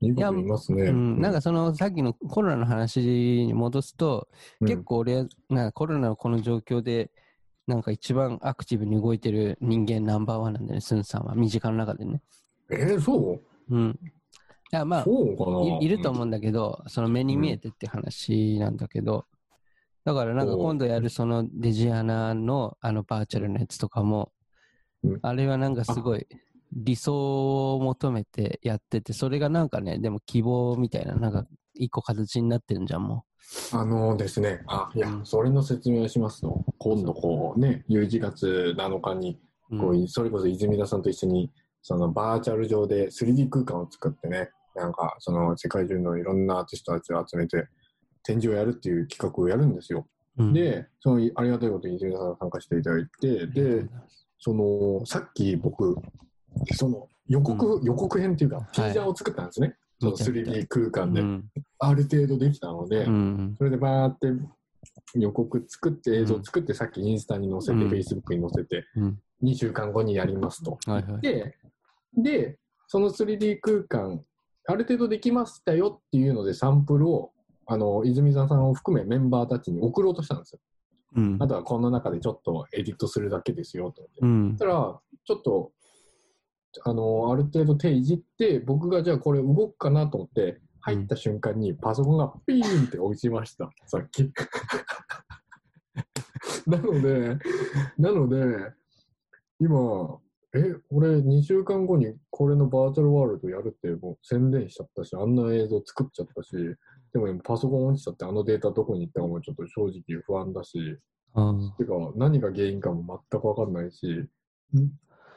[0.00, 0.84] いいこと言いますね。
[0.84, 4.28] うん、なんかそのさっきのコロナの話に戻すと、
[4.60, 7.10] 結構俺、なコロナのこの状況で、
[7.66, 12.22] なんか一番アクティブに動いてる人間ナンバーワンなんだよね、スンさんは、身近の中でね。
[12.70, 13.40] うんえー、そ
[13.70, 13.74] う。
[13.74, 13.98] うん。
[14.70, 19.26] いや、まあ、いいると思うんだけど、その目に見えてって話なんだけど、
[20.04, 24.32] だからなんか今度やるそのデジアナのあのバーチャルのやつとかも、
[25.02, 25.18] うん。
[25.22, 26.26] あれはなんかすごい
[26.72, 33.24] 理想を求めてやってて、それがなんかね、でも希望みたいな、なんか一個形になってるんじゃん、も
[33.72, 35.26] あのですね、あ、いやう、ん。
[35.26, 39.40] それの説明をしますと、今度こうね、11月7日に、
[39.70, 39.78] う。
[39.78, 41.50] こうんうそれこそ泉田さんと一緒に、
[41.82, 47.68] そのバーチャル上で 3D 空間を作ってね、なんかその世界中のいろんなアーティストたちを集めて、
[48.22, 50.06] 展示をやるっていう企画をやるんですよ。
[50.36, 53.86] うん、で、そのありがたいことに泉田さんが参加していただいて、で、
[54.38, 55.96] そのさっき僕、
[56.72, 59.76] その予告、予告編っていうか、ティーザーを作ったんですね。
[60.00, 61.44] その見た見た 3D 空間で、うん。
[61.78, 63.54] ある程度できたので、うん。
[63.58, 64.28] それでバーって
[65.14, 69.18] 予告作って映像作って、さっきインスタに載せて、うん Facebook に載せて、うん。
[69.42, 70.78] 2週間後にやりますと。
[70.86, 71.20] はいはい。
[71.20, 71.56] で、
[72.16, 74.24] で、その 3D 空間、
[74.66, 77.32] ある程度できましたよっていうので、サンプルを、
[77.66, 80.60] あの、泉沢さんを含めメンバーたちに送ろうとしたんですよ。
[81.16, 81.46] うんあ。
[81.46, 84.18] とはこの中でちょっとエディットするだけですよと思って。
[84.22, 84.58] うんそし。
[84.58, 85.72] たら、ちょっと、
[86.84, 94.32] あの、ある程度手いじって、僕がじゃあこれ動くかなと思って、入った瞬間にパソコンがピーンって落ちました、 さっき。
[96.66, 97.38] なので、
[97.98, 98.72] なので、
[99.60, 100.18] 今、
[100.54, 106.56] え、俺2週間後にこれのバーチャルワールドやるってもう宣伝しちゃったし、あんな映像作っちゃったし、
[107.12, 110.98] でも今パソコン落ちちゃってあのデータどこに行ったかもちょっと正直不安だし、
[111.34, 111.74] うん。
[111.76, 114.28] てか、何が原因かも全くわかんないし、ん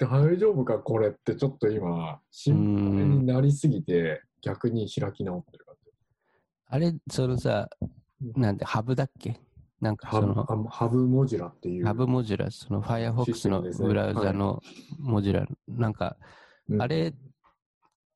[0.05, 5.91] 大丈夫かこれってちょっと今、心配になりすぎて、逆に開き直ってる感じ。
[6.67, 7.69] あれ、そのさ、
[8.35, 9.39] なんで、ハブだっけ？
[9.79, 11.85] なんかその、ハハブモジュラっていう。
[11.85, 14.61] ハブモジュラ、その Firefox のブラウザの
[14.99, 16.17] モジュラ、なんか、
[16.69, 17.13] うんあれっ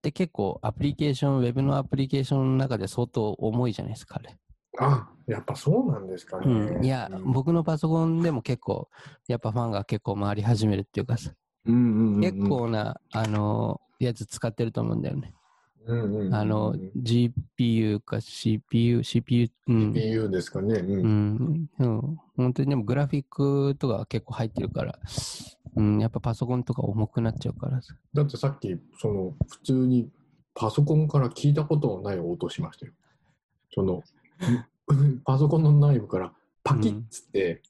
[0.01, 4.37] て結構アプリケーション、ウェブのアプリケーションの中で相当重いじゃないですか、あれ。
[4.79, 6.45] あ、やっぱそうなんですかね。
[6.45, 6.85] うん。
[6.85, 8.87] いや、うん僕のパソコンでも結構、
[9.27, 15.33] やっぱファンが結構回り始めるっていうかさ、うんうんうんうん結構な、あの、やつ使ってると思うんだよね。
[15.87, 19.93] うんうんうんうんあの、GPU か CPU、CPU、うん。
[19.93, 20.79] CPU ですかね。
[20.79, 20.83] う。
[20.83, 22.17] うんん、うん。
[22.35, 24.99] 本当にでもグラフィックとか結構入ってるから、
[25.75, 27.93] うん、やっぱパソコンとか重くなっちゃうからさ。
[28.13, 30.09] だってさっき、その、普通に
[30.55, 32.93] パソコンから聞いたことのない音しましたよ。
[33.73, 34.01] その、
[35.23, 37.61] パソコンの内部からパキッつって、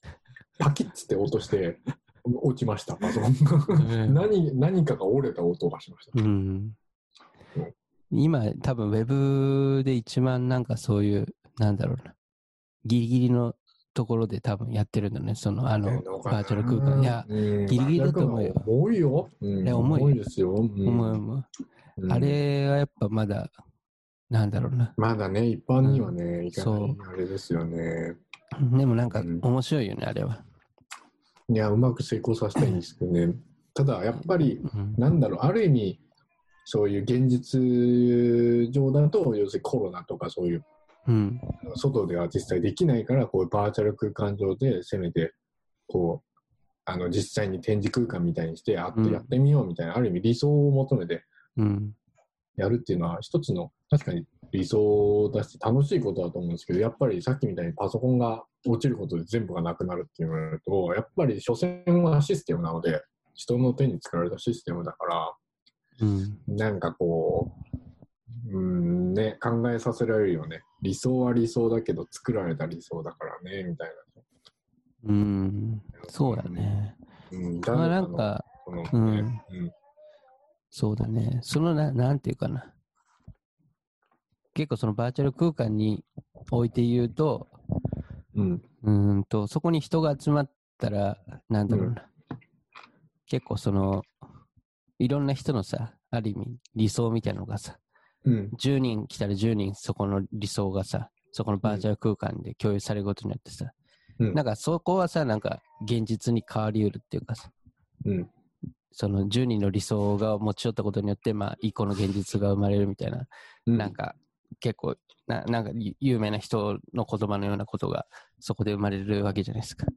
[0.57, 1.79] パキッつって音して、
[2.41, 4.03] 落ちました、パソコンが。
[4.03, 6.21] うん何、何かが折れた音がしました。
[6.21, 6.71] うん。
[8.11, 12.13] 今、多分ウェブで一番なんかそういう、なんだろうな、
[12.85, 13.55] ギリギリの
[13.93, 17.01] ところで多分やってるんだね、その、あの、バーチャル空間。
[17.01, 19.29] いや、うんギリギリだと思うよ重いよ。
[19.41, 20.51] うんいや重い重いですよ。
[20.51, 21.45] うん思う思う
[21.97, 23.49] うんあれはやっぱまだ、
[24.29, 24.93] なんだろうな。
[24.97, 28.15] まだね、一般にはね、いかないそう、あれですよね。
[28.77, 30.43] でもなんかうん面白いよね、あれは。
[31.49, 33.35] いや、うまく成功させたいんですけどね。
[33.73, 35.99] ただ、やっぱり、うんなんだろう、ある意味、
[36.63, 40.65] そういう現実上だと、要するにコロナとかそういう、
[41.07, 41.39] うん。
[41.75, 45.35] 外では実際できないから、こういうバーチャル空間上で、せめて、
[45.87, 46.39] こう、
[46.85, 51.23] あの、実際に展示空間みたいにして、あっうんてやってみようみたいな、ある意味理想を求めて
[51.57, 51.95] うん。
[52.57, 54.25] やるっていうのは、一つの、確かに
[54.55, 63.01] 理想だし、楽しいことだと思うんですけど、やっぱりさっきみたいにパソコンが落ちることで全部がなくなるっていうのと、やっぱり所詮はシステムなので、
[63.33, 65.35] 人の手に作られたシステムだから、
[66.01, 66.39] うん。
[66.47, 67.51] なんかこ
[68.51, 70.61] う、うんね、考えさせられるよね。
[70.81, 73.89] 理想は理想だけど作られた理想だからね、みたい
[75.05, 75.81] うん。
[76.07, 76.95] そうだね。
[77.31, 77.37] な。
[77.37, 79.39] うん、まあなんか、このねうんうん
[80.77, 81.39] そうだね。
[81.41, 82.73] そのな、なんていうかな。
[84.55, 86.03] 結構そのバーチャル空間に
[86.49, 87.47] おいて言うと、
[88.35, 91.17] うん、うーんと、そこに人が集まったら、
[91.49, 92.07] なんだろうな。
[93.27, 94.01] 結構その、
[94.97, 97.77] いろんな人のさ、ある意味理想みたいなのがさ、
[98.23, 103.71] うん、10人来たら10人そこの理想がさ、そこのバーチャル空間で共有されることによってさ、
[104.19, 104.33] うん。
[104.33, 107.49] なんかそこはさ、なんか現実に変わりうるっていうかさ、
[108.05, 108.29] うん、
[108.93, 113.27] その10人の理想が持ち寄ったことによって、まあ、一個の現実が生まれるみたいな、
[113.65, 113.77] うん。
[113.77, 114.15] なんか
[114.59, 114.95] 結構
[115.27, 118.05] な、なんかゆ有名な人の言葉のようなことが
[118.39, 119.87] そこで生まれるわけじゃないですか。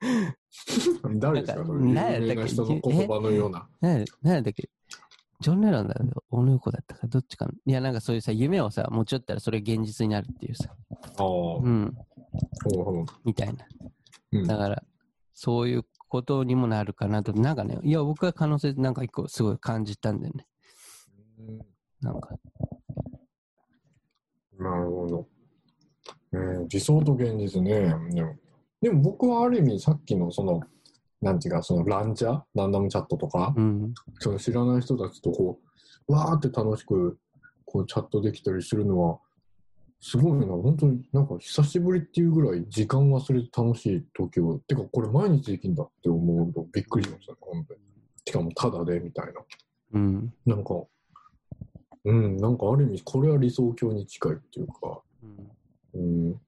[1.16, 1.64] 誰ですか？
[1.64, 3.68] なんかそれ有名な人の言葉のような。
[3.80, 4.68] なんなんだっけ？
[5.40, 7.52] ジョン・レノンだよ、オヌーコだったか、どっちかな。
[7.66, 11.94] いや、なんかそういうさ、夢をさ、持ち寄ったらそれ現実になるっていうさ、ああ、ほうん、う
[12.82, 13.04] ほう。
[13.24, 13.66] みたいな。
[14.32, 14.82] うんだから、
[15.34, 20.46] そういうことにもなるかなと、なんかね、いや、僕は可能性なんか一個すごい感じたんだよね。
[22.00, 22.30] なんか、
[24.58, 25.26] なるほど。
[26.32, 27.94] うん、理想と現実ね。
[28.10, 28.36] でも、
[28.80, 30.60] でも僕はある意味さっきのその、
[31.20, 32.42] なんていうか、そのランチャー？
[32.54, 35.58] ランダムチャットとか、うん、その知らない人たちとこ
[36.08, 37.18] う、わーって楽しく
[37.64, 39.18] こうチャットできたりするのは、
[40.00, 47.80] すごいな、本当になんか久しぶりっていうぐらい時間忘れて楽しい時を、てかこれ毎日できんだって思うとびっくりしましたね、本当に。
[48.26, 49.32] しかもタダでみたいな。
[49.94, 50.74] うん、なんか、
[52.04, 55.00] うん、なんかある意味これは理想郷に近いっていうか、
[55.94, 56.28] うん。
[56.28, 56.40] うん、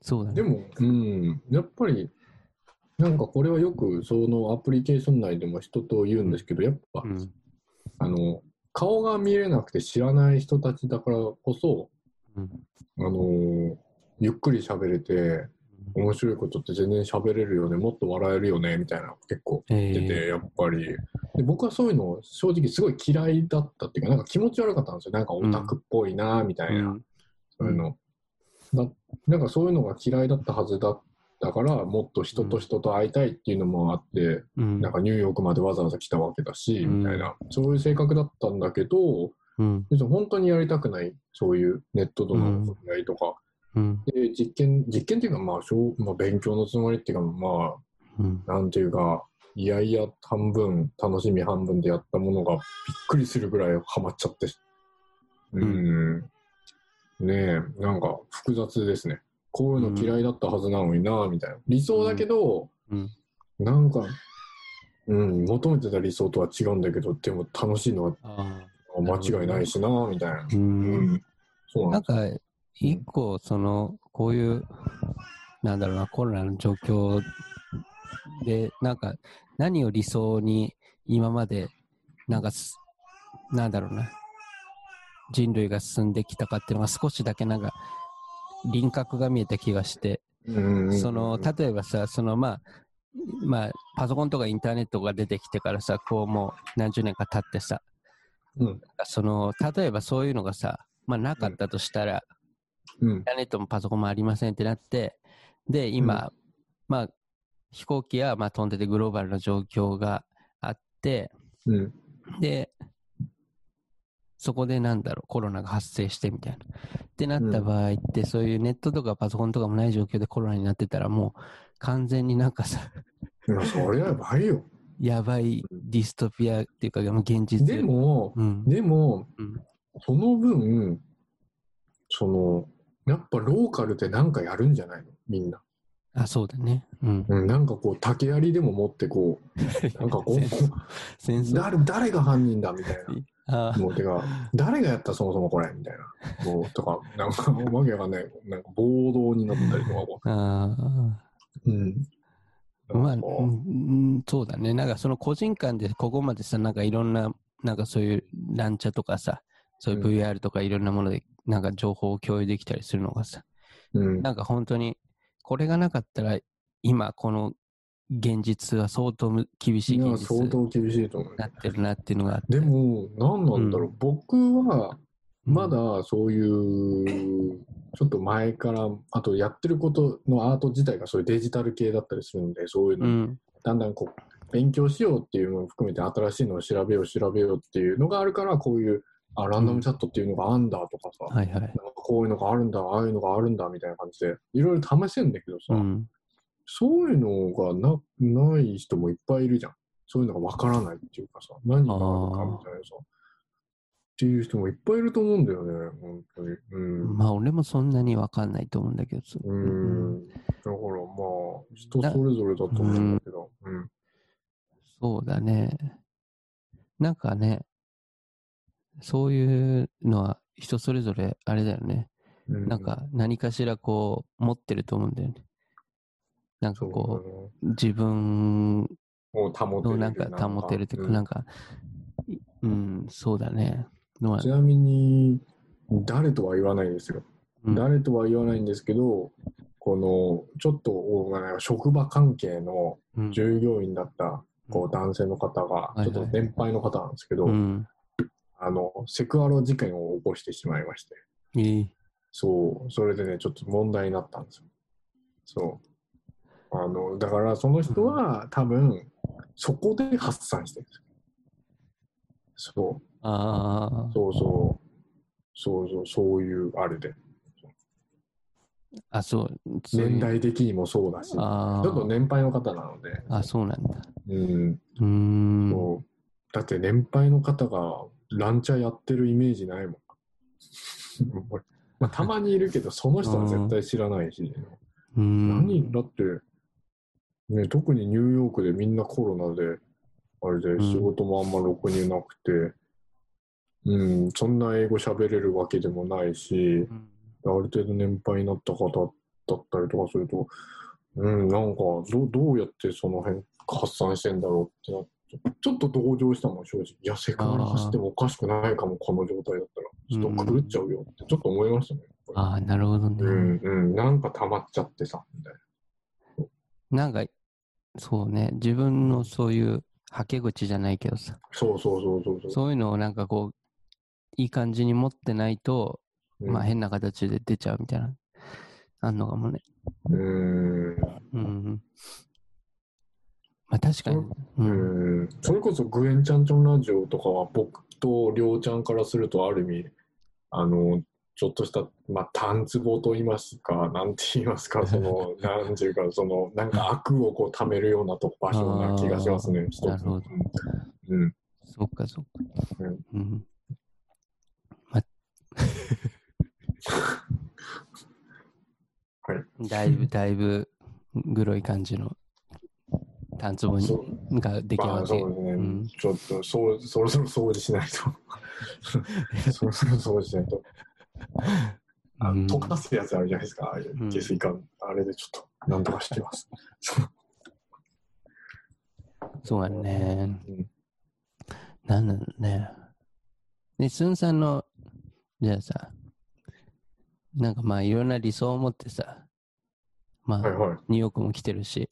[0.00, 0.36] そうだね。
[0.36, 2.10] でも、うん、やっぱり、
[2.98, 7.30] なんかこれはよくそのアプリケーション内でも人と言うんですけど、やっぱ、うん、
[7.98, 11.90] あの、顔が見れなくて知らない人たちだからこそ、
[12.36, 12.50] うん、
[12.98, 13.76] あの
[14.18, 15.46] ゆっくり喋れて、
[15.94, 20.84] 面白いことって全然喋れるよね、もっと笑えるよね、みたいな結構え言ってて、ー、やっぱり。
[21.36, 25.12] で僕はそういうの正直すごい嫌いだったっていうか、なんか気持ち悪かったんですよ。
[25.12, 27.04] なんかオタクっぽいな、みたいな、うん。
[27.58, 27.96] そういうの。
[28.74, 28.88] だ
[29.28, 31.00] なんかそういうのが嫌いだったはずだっ
[31.40, 36.98] たから、もっと人と人と会いたいっていうのもあって、うん、なんかニューヨークまでわざわざ来たわけだし、うん。
[36.98, 43.34] みたいな、そういう性格だったんだけど、うん、本当にやりたくない、そういうネットとの触れ合いとか、
[43.76, 47.74] うん、で実験、実験っていうか、まあ、小まあ、勉強のつもりっていうか、ま
[48.18, 49.24] うん、あ、なんていうか、
[49.56, 52.60] いやいや半分、楽しみ半分でやったものがびっ
[53.08, 54.46] くりするぐらいハマっちゃって、
[55.52, 56.20] うん、
[57.20, 59.20] ねえ、なんか複雑ですね。
[59.52, 61.56] こういうの嫌いだったはずなのにな、みたいな。
[61.68, 63.10] 理想だけど、うん
[63.60, 64.04] なんか、
[65.06, 68.66] うん、求めてた理想とは違うんだけど、でも楽しいのはあ
[69.00, 70.42] 間違いないしな、みたいな。
[70.48, 70.60] ーう。
[70.60, 71.22] うんん。
[71.68, 72.38] そうななんんです。
[72.38, 72.43] か、
[72.80, 74.64] 一個、その、こういう、
[75.62, 77.22] なんだろうな、コロナの状況
[78.44, 79.14] で、なんか、
[79.58, 80.74] 何を理想に
[81.06, 81.68] 今まで、
[82.26, 82.78] なんかす、
[83.52, 84.10] なんだろうな、
[85.32, 87.72] 人類が進んできたかっていうのが少しだけなんか、
[88.72, 90.60] 輪郭が見えた気がして、う
[90.90, 92.60] んその、例えばさ、その、まあ、
[93.44, 97.80] まあ、パソコンとかインターネットが出てきてからさ、こうもう何十年か経ってさ、
[98.58, 98.80] うん。
[99.04, 102.22] その、例えばそういうのがさ、まあなかったとしたら、
[103.00, 103.24] うんイン。
[103.24, 105.16] ターネットもパソコンもありませんってなって、
[105.68, 106.32] で、今、
[106.88, 107.08] まあ、
[107.72, 110.24] 飛行機はまあ飛んでてグローバルな状況が
[110.60, 111.30] あって、
[111.66, 111.92] うん。
[112.40, 112.70] で、
[114.38, 116.58] そこでなんだろう、コロナが発生してみたいな。
[116.58, 121.40] ってなった場合って、そういうネットとかパソコンとかもない状況でコロナになってたら、もう
[121.78, 122.92] 完全になんかさ、
[123.48, 124.64] いや、それはやばいよ。
[125.00, 127.66] やばいディストピアっていうか、現実。
[127.66, 129.62] でも、うん、でも、うん
[130.00, 131.00] その分、
[132.08, 132.68] その、
[133.06, 135.10] やっぱローカルでなんかやるんじゃないの？
[135.28, 135.60] みんな。
[136.16, 136.84] あ、そうだね。
[137.02, 137.26] うん。
[137.28, 140.40] うん、なんかこう、竹槍でも持ってこう、なんかこう。
[141.52, 142.94] 誰、誰が犯人だみたい
[143.46, 143.70] な。
[143.72, 144.22] あもうてか、
[144.54, 145.94] 誰がやったそもそもこれみたい
[146.44, 146.50] な。
[146.50, 148.30] もう、とか、なんか、わけわかんない。
[148.44, 150.76] なんか暴動になったりとかこあ
[151.66, 151.70] う。
[151.70, 152.02] うん。
[152.90, 154.72] あ、まあ、うん、そうだね。
[154.72, 157.34] なんかその個人間でここまでさ、なんかいろんな、
[157.64, 158.24] なんかそういう
[158.54, 159.42] ランチャとかさ、
[159.80, 163.42] そういう VR とかいろんなもので、なんか情報を共有できたりするのがさ、
[163.92, 164.22] うん。
[164.22, 164.96] なんか本当に、
[165.42, 166.38] これがなかったら、
[166.82, 167.52] 今この
[168.10, 171.34] 現実は相当む厳しい現実に相当厳しいと思う。
[171.36, 172.58] なってるなっていうのがあって。
[172.58, 173.88] でも、何なんだろう。
[173.88, 174.98] う僕は、
[175.46, 177.58] うん、まだそういう、
[177.96, 189.02] ちょっと前から、あとやってることのアート自体がそういうデジタル系だったりするので、そういうの、うん、だんだんこう、勉強しようっていうのを含めて新しいのを調べよう調べようっていうのがあるから、こういう、
[189.36, 191.60] あ、ランダムチャットっていうのがあんだとかさ、はいはい。
[191.60, 196.06] なんかこういうのがあるんだ、ああいうのがあるんだみたいな感じで、いろいろ試せんだけどさ、うん。
[196.66, 199.74] そういうのがなない人もいっぱいいるじゃん。
[200.06, 202.94] そういうのがわからないっていうかさ、何があるのかみたいなさ。
[202.96, 206.56] っていう人もいっぱいいると思うんだよね、本当に。
[206.70, 207.16] うん。
[207.16, 209.22] まあ俺もそんなにわかんないと思うんだけど。
[209.42, 210.28] ううんん。
[210.28, 213.50] だからまあ、人それぞれだと思うんだけど。
[213.64, 213.90] うん。
[215.00, 215.76] そうだね。
[217.00, 217.62] なんかね、
[219.00, 222.08] そういうのは人それぞれあれだよね。
[222.48, 225.34] うんなん、か何かしらこう持ってると思うんだよね。
[226.60, 228.88] なんかそうこだねう、自分
[229.32, 229.90] もう保てる。
[229.90, 231.44] のなんか保てるというか、うんなんか、
[232.26, 233.86] いうん、そうだね。
[234.40, 235.40] ちなみに、
[235.90, 237.22] 誰とは言わないですよ。
[237.64, 239.32] うん誰とは言わないんですけど、
[239.78, 240.92] この、ちょっと、
[241.58, 247.86] 職場関係のうん従業員だった、こう、男性の方が、ちょっと年配の方なんですけど、うん。
[248.66, 251.14] あの、セクハラ事件を起こしてしまいまして、
[251.56, 251.90] いい
[252.32, 254.64] そう、それでね、ちょっと問題になったんですよ。
[255.44, 255.80] そ
[256.72, 256.76] う。
[256.76, 259.06] あの、だからその人は多分、
[259.54, 261.02] そこで発散してるんですよ。
[262.56, 263.06] そう。
[263.22, 264.84] あそうそう。
[265.54, 267.14] そうそう、そういうあれで。
[269.10, 269.60] あ、あ、そう。
[269.92, 274.02] 年代的にもそうだし、ちょあっと年配の方なので、あ、あ、そうなんだ。
[274.28, 275.70] うん、うーん。
[275.70, 276.14] そう
[276.52, 278.06] だって年配の方が
[278.38, 279.96] ランチャーやってるイメージないもん。
[281.50, 281.62] 俺
[282.00, 284.52] まあ、たまにいるけど、その人は絶対知らないし、
[285.16, 286.22] 何だって、
[287.48, 289.78] ね、特にニューヨークでみんなコロナで、
[290.42, 292.74] あれで仕事もあんまろくになくて、
[293.86, 297.08] うん、そんな英語喋れるわけでもないし、うん。
[297.46, 300.46] ある程度年配になった方だったりとかすると、
[301.16, 305.13] うん、なんかど、どうやってその辺発散してんだろうってなって、
[305.60, 306.84] ちょっと同情したもん、正直。
[306.84, 309.86] いや、セクハラ走ってもおかしくないかも、この状態だったら。
[310.10, 312.00] ちょっと狂っちゃうよって、ちょっと思いましたね。
[312.34, 313.16] ああ、なるほどね。
[313.22, 315.54] うん、うん、なんか溜まっちゃってさ、みたい
[316.90, 317.04] な。
[317.04, 317.24] なんか、
[317.96, 322.50] そうね、自分のそういうはけ口じゃないけどさ、そうそうそうそうそう。
[322.50, 323.54] そういうのをなんかこう、
[324.36, 326.00] いい感じに持ってないと、
[326.40, 328.14] うんまあ変な形で出ちゃうみたいな、
[329.00, 329.62] あんのかもね。
[330.10, 331.20] うーん。
[331.32, 331.82] うん。
[333.74, 334.18] まあ確かに。
[334.18, 334.24] う。
[334.58, 335.28] うんん。
[335.40, 339.90] それこそグエンチャンチョンラジオとかは僕とりょうちゃんからするとある意味、
[340.50, 341.02] あの、
[341.34, 350.26] ちょっとした、まあ、単壺と言いますか、なんて言いますか、 その、なんていうか、その、なんか悪をこう溜めるようなとこ場所な気がしますね、一つなるほど
[351.08, 351.34] うん。
[351.64, 352.30] そっかそっか。
[352.78, 353.44] うんうん。
[354.92, 355.02] ま
[359.22, 359.44] はい。
[359.68, 360.70] だいぶ、だいぶ、
[361.16, 362.16] グロい感じの、
[363.38, 365.08] タンツボにそ、が出来上まあがって。
[365.08, 365.86] そうですね、うん。
[365.86, 367.96] ちょっとそうそろそろ掃除しないと。
[369.52, 370.62] そろそろ掃除しないと。
[372.18, 372.46] あうん。
[372.46, 373.66] 溶かすやつあるじゃないですか。
[373.66, 374.10] ああいううん。
[374.10, 376.48] 下水管、あれでちょっとなんとかしてます。
[376.80, 377.08] そう
[379.42, 380.40] そうやね。
[380.48, 380.70] うん。
[381.84, 382.70] なんだろうね。
[383.78, 384.64] で、スンさんの、
[385.40, 385.90] じゃあさ、
[387.34, 389.18] なんかまあいろんな理想を持ってさ、
[390.24, 390.78] まあ、はいはい。
[390.88, 391.90] ニューヨークも来てるし、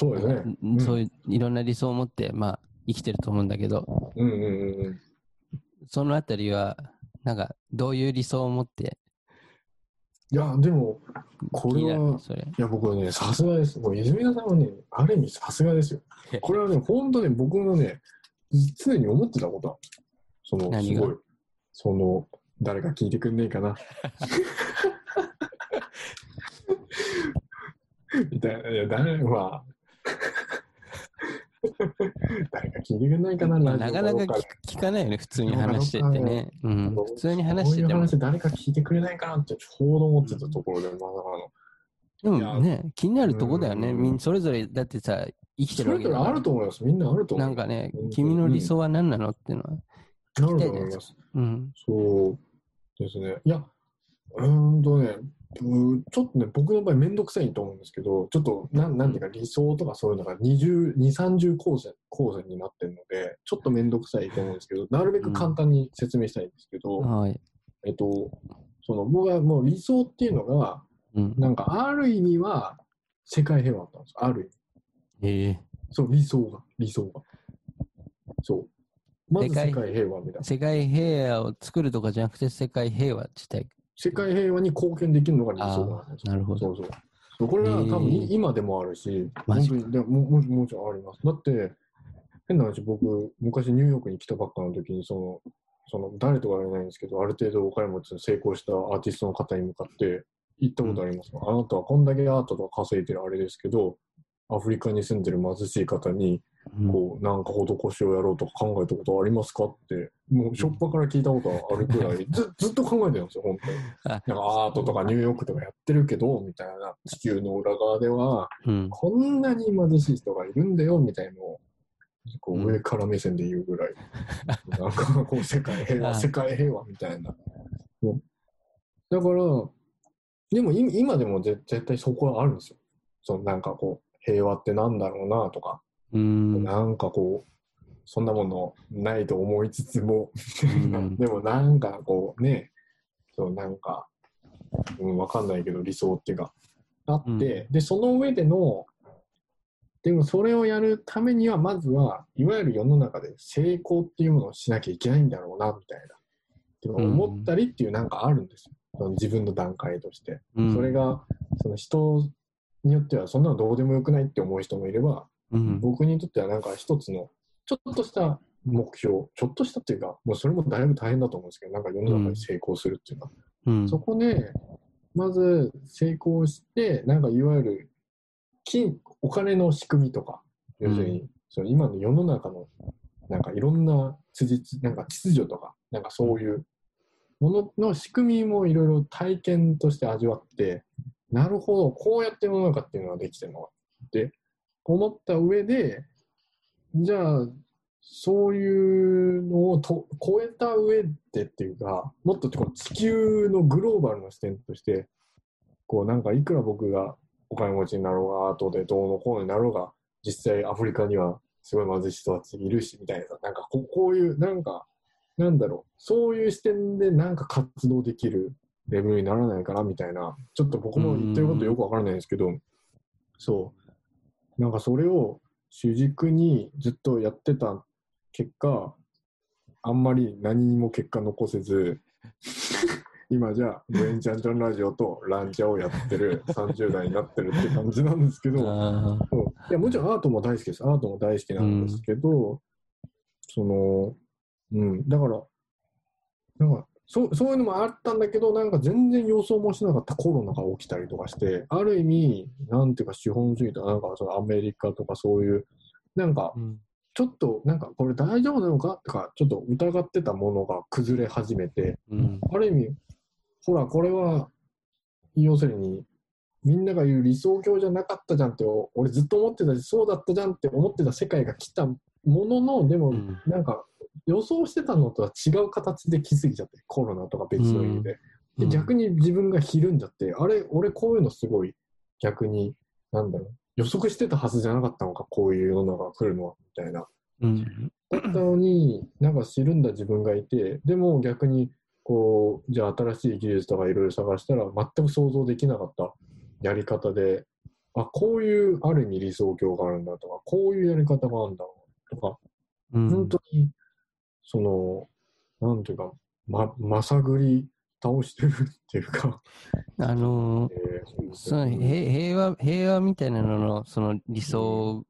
[0.00, 4.42] そうですねうんそういういろんな理想を持って、まあ生きてると思うんだけど、うんうんうん
[4.86, 5.00] うん。
[5.88, 6.74] そのあたりは、
[7.22, 8.96] なんかどういう理想を持って、
[10.32, 11.00] いやでも
[11.52, 12.42] これはそれ。
[12.42, 13.78] いや僕はねさすがです。
[13.78, 16.00] もう泉田さんはねある意味さすがですよ。
[16.40, 18.00] これはね本当ね僕もね
[18.82, 19.78] 常に思ってたこと。
[20.44, 21.16] そのすごい。
[21.72, 22.26] その
[22.62, 23.76] 誰か聞いてくんねえかな。
[28.30, 28.70] みたいな。
[28.70, 29.18] いや誰？
[29.18, 29.69] まあ
[32.52, 36.50] 誰か聞いてくんないかな なオかなか聞聞かないよね、普通に話しててね。
[36.62, 38.00] うん、普通に話こういうしてても。
[38.00, 41.50] 話誰か聞いてくれないかなってちょうど思ってたところでまさかの
[42.22, 43.90] でもね、気になるとこだよね。
[43.90, 45.26] うんみんそれぞれ、だってさ、
[45.56, 49.70] 生きてるわけだからそれぞれあると思いますみんなあると思うなんかねうん、君の理想は何なのっていうのは。
[49.70, 51.72] なると思いますうん。
[51.86, 52.38] そう
[52.98, 53.36] ですね。
[53.44, 53.64] いや、
[54.36, 55.24] うーんとね、う
[55.56, 67.40] ちょっとね、僕の場合めんどくさいと思うんですけど、ちょっと、なんなんていうか理想とかそういうのが20、2、30光線、光線になってるので、ちょっとめんどくさいと思うんですけど、なるべく簡単に説明したいんですけど、はい。
[67.84, 68.30] えっと、
[68.82, 70.82] その僕はもう理想っていうのが、
[71.14, 71.34] うん。
[71.36, 72.78] なんかある意味は
[73.24, 74.14] 世界平和だったんです。
[74.18, 74.50] ある意味。
[75.22, 77.22] ええそう、理想が、理想が。
[78.44, 78.68] そう。
[79.28, 80.44] まず世界平和みたいな。
[80.44, 83.68] 世界平和を作るとかじゃなくて、世界平和自体。
[84.02, 86.74] 世界平和に貢献できるのが理想なんですよなるほど。
[86.74, 86.86] そう
[87.38, 87.46] そう。
[87.46, 91.20] これは多分今でもあるし、本当にでももももちろんあります。
[91.22, 91.70] だって、
[92.48, 95.52] 変な話、僕、昔ニューヨークに来たばっかの時に、その、
[95.90, 100.24] その誰とか言わないんですけど、ある程度お金持ちの成功したアーティストの方に向かって
[100.60, 103.98] 言ったことあります、あなたはこんだけアートとか稼いでるあれですけど、
[104.48, 106.40] アフリカに住んでる貧しい方に、うん
[106.92, 113.78] こう、なんか施しをやろうとか考えたことはありますかって、もう、しょっぱから聞いたことはあるくらい、ずずっと考えてるんですよ、本当に。
[114.04, 118.88] あなんかアートとかニューヨークとかやってるけど、みたいな、地球の裏側では、うん。
[118.90, 121.60] こんなに貧しい人がいるんだよ、みたいのを、
[122.40, 122.64] こうん。
[122.64, 123.94] う上から目線で言うぐらい、
[124.78, 127.34] なんかこう、世界平あ和、世界平和みたいな。
[129.10, 129.68] だから、
[130.50, 132.76] でもい今でもぜ絶対そこはあるんですよ。
[133.22, 135.80] そのなんかこう、平和ってなんだろうなとか、
[136.12, 136.62] うん。
[136.64, 137.50] なんかこう、
[138.04, 140.30] そんなものないと思いつつも、
[140.66, 142.72] ん でもなんかこうね、
[143.36, 144.08] そうなんか、
[144.98, 146.52] うん、わかんないけど理想っていうか、
[147.06, 148.86] あって、で、その上での、
[150.02, 156.04] でもそれをやるためには、まずは、いわゆる世の中で成功っていうものをしなきゃいけないんだろうな、みたいな。
[156.04, 156.08] っ
[156.80, 158.72] ていうのを思ったりっていうなんかあるんですよ。
[158.96, 160.40] その自分の段階として。
[160.56, 161.22] うんそれ、が、
[161.62, 162.24] その人
[162.82, 165.80] によっては、そんなのどうでもよくないって思う人もいれば、うん。
[165.80, 167.30] 僕にとってはなんか一つの
[167.66, 173.32] ちょっとした目標ちょっとしたっていうかもうそれもだいぶ大変だと思うんですけどなんか世の中で成功するっていうのは、
[173.66, 173.88] うん。
[173.88, 174.52] そこで
[175.14, 177.90] まず成功してなんかいわゆる
[178.64, 180.42] 金お金の仕組みとか
[180.78, 182.68] 要するに、その今の世の中の
[183.28, 184.16] なんかいろんな
[184.82, 186.64] なんか秩序とかなんかそういう
[187.40, 190.84] ものの仕組みもいろいろ体験として味わって
[191.30, 193.68] なるほどこうやって世の中っていうのはできてるのか
[194.06, 194.32] って
[194.84, 196.04] 思った上で
[196.94, 197.48] じゃあ
[198.00, 205.06] そういうのをと超えた上でっていうかもっとこう地球のグローバルな視点として
[205.86, 207.14] こうなんかいくら僕が
[207.50, 209.90] お金持ちになろうが後でどうのこうになろうが
[210.24, 214.86] 実際アフリカにはすごい貧しい人たちいるしみたいななんかここういうなんか
[215.36, 218.52] なんだろうそういう視点でなんか活動できる
[218.88, 222.52] レベルにならないかなみたいなちょっと僕も言ってることよくわからないんですけど
[223.38, 223.79] そう。
[224.60, 225.40] なんかそれを
[225.70, 227.82] 主軸にずっとやってた
[228.30, 228.94] 結果
[229.82, 232.02] あんまり何にも結果残せず
[233.30, 238.58] 今じゃあ、ブエンチャンチャンラジオとランチャをやってる30代になってるって感じなんですけど、
[239.70, 240.84] いやもちろんアートも大好きです。
[240.84, 242.60] アートも大好きなんですけど、
[243.48, 244.16] その、
[244.72, 245.42] うん、だから、
[246.58, 255.66] なんかそうそういうのもあったんだけど、なんか全然予想もしなかったコロナが起きたりとかして、ある意味、なんていうか資本主義とか、なんかそのアメリカとかそういう、
[256.14, 256.78] なんかうん。
[257.12, 262.40] ちょっとなんかこれ大丈夫なのかとか、ちょっと疑ってたものが崩れ始めて、うん。
[262.48, 262.94] ある意味、
[263.66, 264.48] ほら、これは、
[265.34, 266.04] 要するに、
[266.62, 273.40] みんなが言う理想郷じゃなかったじゃんって俺ずっと思ってたしそうだったじゃんって思ってた世界が来たもののでもうん。
[273.46, 273.84] なんか
[274.26, 278.18] 予想してたのとは違う形で来すぎちゃってコロナとか別の意味で,、
[278.58, 281.74] で逆に自分がひるんじゃってあれ俺こういうのすごい
[282.20, 282.74] 逆に
[283.12, 287.06] なんだろう予測してたはずじゃなかったのかこういう世の中が来るのはみたいな。
[287.42, 287.92] うん。
[288.10, 291.70] だったのに、なんか知るんだ自分がいて、でも逆に、
[292.02, 296.12] こう、じゃあ新しい技術とかいろいろ探したら、全く想像できなかった
[296.62, 297.46] やり方で、
[297.94, 301.64] あ、こういうある意味理想郷があるんだとか、こういうやり方があるんだ
[302.10, 302.38] とか、
[302.92, 303.10] うん。
[303.10, 303.70] 本当に、
[304.52, 305.08] その、
[305.60, 306.12] なんていうか、
[306.48, 307.68] ま、まさぐり
[308.02, 308.54] 倒してるっ
[308.90, 309.40] ていうか、
[309.98, 315.04] あのーえーその平平和、平和みたいなのの、その理想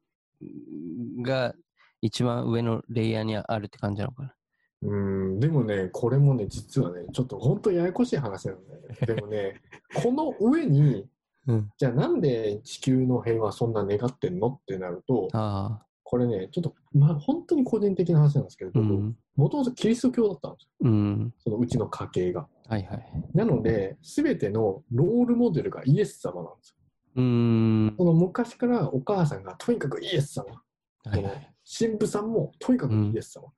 [1.22, 1.54] が
[2.02, 4.34] 一番上のレイヤーにあるって感じなのかな。
[4.82, 8.96] うん、でもね、これもね、実はね、ちょっと本当ややこしい話なんだよね。
[9.06, 9.62] でもね、
[10.02, 11.06] この上に、
[11.46, 11.70] うん。
[11.78, 15.28] じゃあなんで地球の平和そんな願ってんのってなると。
[16.02, 19.16] これね、ちょっと、まあ、本当に個人的な話なんですけれども、うん。
[19.40, 20.68] もともとキリスト教だったんですよ。
[20.80, 21.34] うん。
[21.38, 22.46] そのうちの家系が。
[22.68, 23.04] はいはい。
[23.34, 26.76] なので、すべてのロールモデルがイエス様なんですよ。
[27.16, 27.94] うーん。
[27.96, 30.62] その昔からお母さんがとにかくイエス様。
[31.04, 31.54] はいはい。
[31.78, 33.44] 神父さんもとにかくイエス様。
[33.44, 33.50] うん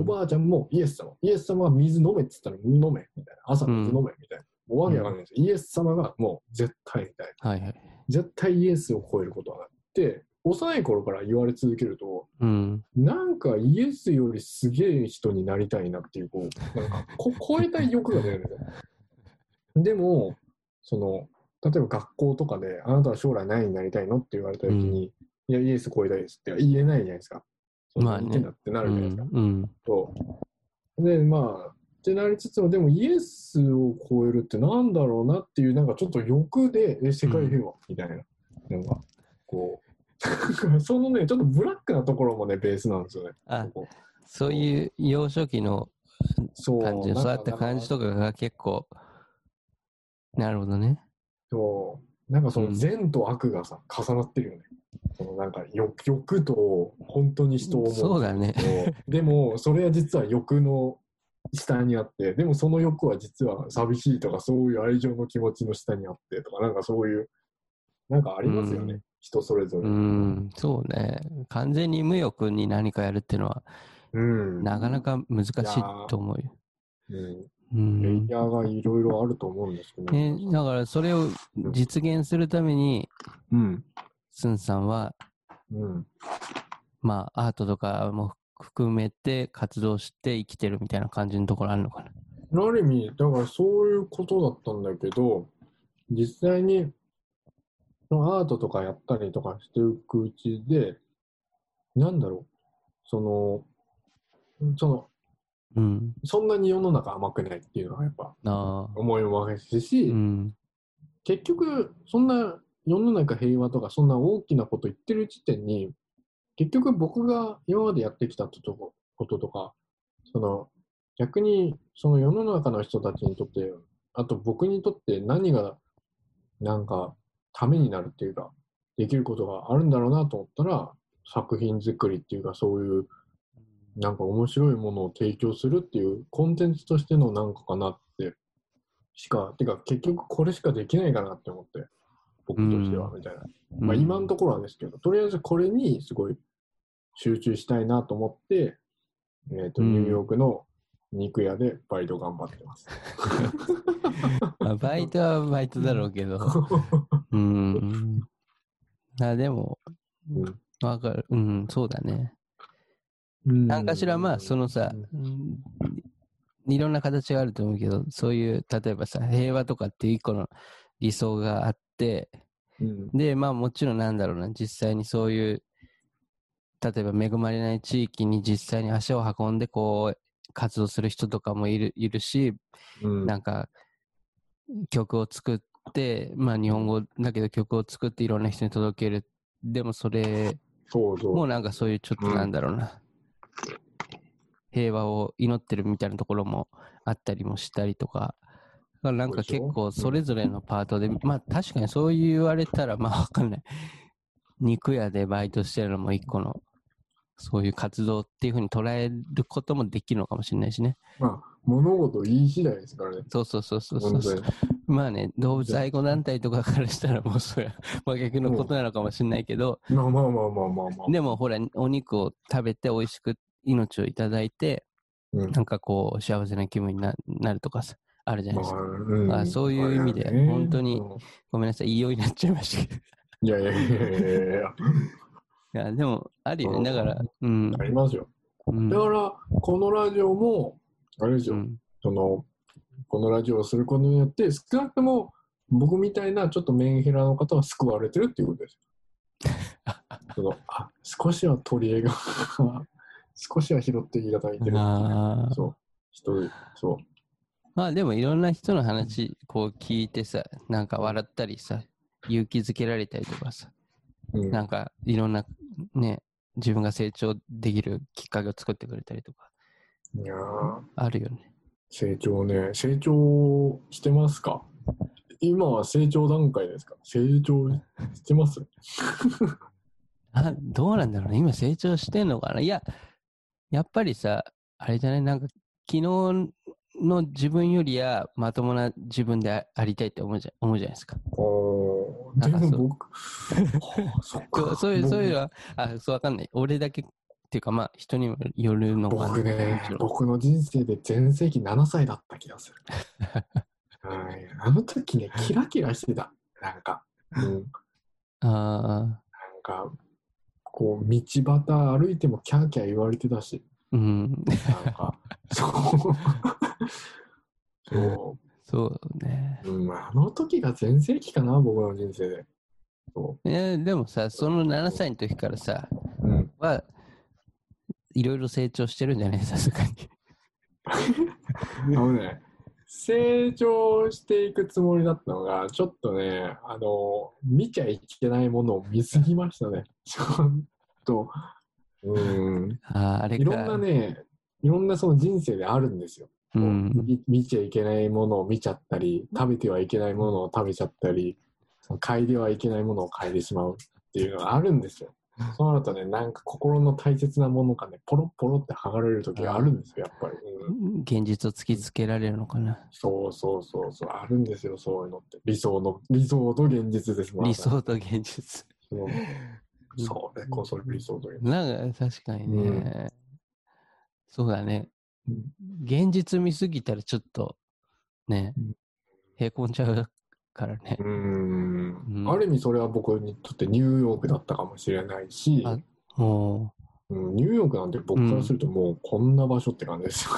[0.00, 1.12] おばあちゃんもイエス様。
[1.20, 3.42] イエス様は水飲めって言ったら飲めみたいな。
[3.44, 4.44] 朝水飲めみたいな。
[4.68, 5.46] もうわけわかんないですよ。
[5.46, 7.50] イエス様がもう絶対みたいな。
[7.50, 7.74] はいはい。
[8.08, 9.68] 絶対イエスを超えることはない。
[9.68, 12.84] って、幼い頃から言われ続けると、うん。
[12.94, 19.82] なんかイエスよりすげえ人になりたいなっていう、こう、なんかこ 超えたい欲が出るんですよ。
[19.82, 20.36] でも、
[20.82, 21.28] その、
[21.68, 25.12] 例えば学校とかで、あなたは将来何になりたいのって言われたときに、
[25.48, 27.44] いや、イエス超えたいですって言えないじゃないですか。
[27.96, 29.24] まあね言ってなるうじゃないですか。
[29.24, 29.28] ん。
[29.32, 29.70] うん。
[29.84, 30.14] そ
[30.98, 38.16] うで、まあ、ってなりつつも、でもイエスを超えるってなんだろうなっていう、なんかちょっと欲で、え、世界平和みたいな、
[38.70, 39.00] なんか、
[39.46, 39.85] こう、
[40.80, 43.30] そのね、ちょっとブラックなところもね、ベースなんですよね。
[43.46, 43.88] あここ
[44.26, 45.88] そういう幼少期の
[46.54, 48.86] そう感じ、そうやった感じとかが結構、
[50.34, 51.00] なるほどね。
[51.50, 54.62] そう、なんかそのうん善と悪がさ、重なってるよね。
[55.16, 57.94] そのなんか欲欲と本当に人を思う。
[57.94, 58.54] そうだね。
[59.06, 60.98] でも、それは実は欲の
[61.52, 67.28] 下にあって、でもその欲は実は寂しいとか、そういう愛情の気持ちの下にあってとか、なんかそういう、
[68.08, 68.94] なんかありますよね。
[68.94, 69.88] うん人それぞうれ。
[69.88, 71.20] ん、そうね。
[71.48, 73.62] 完全に無欲に何かやるっていうのは、
[74.12, 74.62] うん。
[74.62, 75.54] なかなか難しい
[76.08, 76.56] と思うよ。
[77.10, 77.46] うん。
[77.74, 78.02] うん。
[78.02, 81.28] レイヤーがいろいろあると思うんですけどね、だからそれを
[81.72, 83.08] 実現するために、
[83.50, 83.84] うん。
[84.30, 85.14] スンさんは、
[85.72, 86.06] うん。
[87.02, 92.04] まあ、アートとかも含めて活動して生きてるみたいな感じのところあるのか
[92.52, 92.62] な。
[92.62, 95.48] ある意味、だからそういうことだったんだけど、
[96.10, 96.92] 実際に
[98.10, 100.96] アートとかやったりとかしていくうちで、
[101.94, 102.46] なんだろう、
[103.08, 103.20] そ
[104.60, 105.08] の、その、
[105.76, 106.14] うん。
[106.24, 108.34] そんなに世の中甘くないっていうのはやっぱ。
[108.94, 110.54] 思いもですし、うん。
[111.24, 115.92] 結局、そんな世の中平和とか、そんな大きなこと言ってる時点に、
[116.56, 119.74] 結局僕が今までやってきたことこととか、
[120.32, 120.68] その、
[121.18, 123.72] 逆にその世の中の人たちにとって、
[124.14, 125.76] あと僕にとって何が、
[126.60, 127.14] なんか、
[127.58, 128.50] ためになるっていうか、
[128.98, 130.92] できることがあるんだろうなと思ったら、
[131.32, 133.08] 作品作りっていうか、そういう、
[133.96, 138.34] なんか面白いものを提供するっていうコンテンツとしてのなんかかなって、
[139.14, 141.88] しか、てか結局これしかできないかなって思って、
[142.46, 143.42] 僕としては、みたいな。
[143.80, 146.36] まあ今のところはですけど、とりあえずこれにすごい
[147.14, 148.76] 集中したいなと思って、
[149.52, 150.66] えっ、と、うんニューヨークの
[151.10, 152.86] 肉屋でバイト頑張ってます。
[154.60, 156.38] まあバイトはバイトだろうけど。
[157.36, 158.20] うん。
[159.20, 159.78] あでも、
[160.30, 161.24] うんわかる。
[161.30, 162.32] うん、そうだね。
[163.44, 165.58] 何かしら、まあ、そのさ、うん
[166.68, 170.48] いろんな形があると思うけど、そういう、例えばさ、平和とかっていう一個の
[170.98, 172.28] 理想があって、
[172.80, 175.62] うん、で、まあもちろんなんだろうな、実際にそういう、
[176.82, 182.52] 例えば恵まれない地域に実際に足を運んで、こう、活動する人とかもいるいるし、
[183.00, 183.68] うん、なんか、
[184.90, 185.64] 曲を作って、
[186.36, 189.24] まあ日本語だけど曲を作っていろんな人に届ける。
[189.62, 190.58] でもそれ
[190.88, 191.34] そうそう。
[191.34, 193.00] もうなんかそういうちょっとなんだろうな、
[194.70, 196.68] 平和を祈ってるみたいなところも
[197.04, 198.34] あったりもしたりとか、
[199.02, 203.62] だからなんか結構それぞれのパートで、まあ確かにそう言われたらまあわかんない。
[204.60, 206.62] 肉屋でバイトしてるのも一個の、
[207.36, 210.96] そういう活動っていうふうに捉えることもできるのかもしれないしね。
[211.18, 213.22] まあ、物事いい次第ですからね。
[213.30, 214.42] そうそうそうそうそう。
[214.86, 217.74] まあね、動物愛護団体とかからしたらもうそれは
[218.06, 221.10] 真逆のことなのかもしれないけど、まあまあまあまあまあまあ。
[221.10, 223.34] でもほら、お肉を食べて美味しく
[223.64, 224.84] 命をいただいて、
[225.32, 228.80] うんなんかこう、幸せな気分にななるとかさ、あるじゃないですか。
[228.80, 231.18] まあうんあそういう意味で本当にうん
[231.50, 233.00] ごめんなさい、いいようになっちゃいましたけど。
[233.42, 234.62] いやいやいやいやいやい
[235.72, 236.76] や、でも、あるよね。
[236.78, 237.76] うんだから、うん。
[237.78, 238.28] ありますよ。
[238.68, 240.78] うんだから、このラジオも、
[241.20, 242.44] あれですよ、うんその、
[243.08, 245.32] このラジオをすることによって、少なくとも
[245.68, 249.52] 僕みたいなちょっとメンヘラの方は救われてるっていうことですよ。
[250.34, 252.86] そのあ少しは取り柄が
[253.34, 254.78] 少しは拾っていただいてる。
[254.78, 255.76] あーそう。
[256.10, 256.98] 一人、そ
[257.74, 261.82] まあでもいろんな人の話こう聞いてさ、なんか笑ったりさ、
[262.28, 263.70] 勇気づけられたりとかさ、
[264.32, 264.40] う。
[264.40, 265.44] うん、なんかいろんな
[265.94, 266.22] ね、
[266.56, 269.50] 自分が成長できるきっかけを作ってくれたりとか、
[270.22, 270.80] いやー。
[270.96, 271.52] あるよね。
[271.90, 274.62] 成長ね、成長してますか？
[275.40, 276.94] 今は成長段階ですか？
[277.02, 277.70] 成長
[278.14, 278.60] してます？
[280.32, 281.38] あ、どうなんだろうね。
[281.38, 282.60] 今成長してんのかな？
[282.60, 282.82] いや、
[283.70, 284.44] やっぱりさ、
[284.78, 285.22] あれじゃない？
[285.22, 285.46] なんか
[285.88, 286.00] 昨日
[287.02, 291.16] の自分よりはまともな自分であありたいって思うじゃ思うじゃないですか。
[291.32, 292.40] おー。
[292.40, 293.10] でも僕、は
[294.18, 294.42] あそう
[294.94, 296.50] いう、僕そういうのは、あ、そうわかんない。
[296.52, 297.02] 俺だけ
[297.46, 299.28] っていうかまあ人にもよるのかな。
[299.28, 302.76] 僕ね僕の人生で全盛期7歳だった気がする。
[304.02, 306.32] はいあの時ね、キラキラしてた。
[306.60, 307.02] なんか、
[307.36, 307.64] うん、
[308.40, 309.18] あなん
[309.62, 309.90] か、
[310.62, 314.30] こう、道端歩いてもキャーキャー言われてたし、あ、うん。
[314.30, 315.18] なんか、
[315.52, 315.70] そう。
[317.88, 319.60] そそうね。
[319.64, 322.46] う、うん、あの時が全盛期かな、僕の人生で。
[323.14, 326.28] そえでもさ、その7歳の時からさ、う。
[326.28, 326.52] うん。
[326.58, 326.82] は、
[328.16, 329.40] いろいろ成長してるんじゃない？
[329.44, 329.90] さすがに。
[330.84, 332.40] あのね、
[332.86, 339.84] 成長していくつもりだったのが、ちょっとね、あの、見ちゃいけないものを見すぎましたね。
[340.04, 340.26] ちょっ
[341.04, 341.30] と、
[342.04, 342.78] うん。
[342.84, 343.42] ああ、あれか。
[343.42, 344.24] いろんなね、
[344.62, 346.28] いろんなその人生であるんですよ。
[346.54, 346.92] うん。
[347.04, 351.36] み見ちゃいけないものを見ちゃったり、食べてはいけないものを食べちゃったり、
[352.00, 355.12] 嗅いではいけないものを嗅いでしまうっていうのがあるんですよ。
[355.56, 360.36] そうなるとね、なんか心の大切なものがね、ポロッポロって剥がれる時があるんですよ、やっぱり。
[360.68, 362.88] うん現実を突きつけられるのかな。
[362.90, 365.38] そうそうそうそう、あるんですよ、そういうのって。
[365.44, 368.66] 理想の、理想と現実ですもん理想と現実。
[368.88, 369.08] そう
[369.98, 371.50] それこそ理想と現実。
[371.50, 373.36] なんか確かにね、う
[374.28, 374.88] そうだね。
[375.28, 375.44] うん
[375.82, 377.56] 現実見すぎたらちょっと
[378.28, 378.76] ねうん、
[379.36, 380.10] へこんじゃう
[380.56, 381.02] からねう。
[381.04, 385.78] んうんある意味それは僕にとってニューヨークだったかもしれないし、あ
[386.16, 386.72] も
[387.10, 390.32] うん、ニューヨークなんて僕からするともうこんな場所って感じですよ。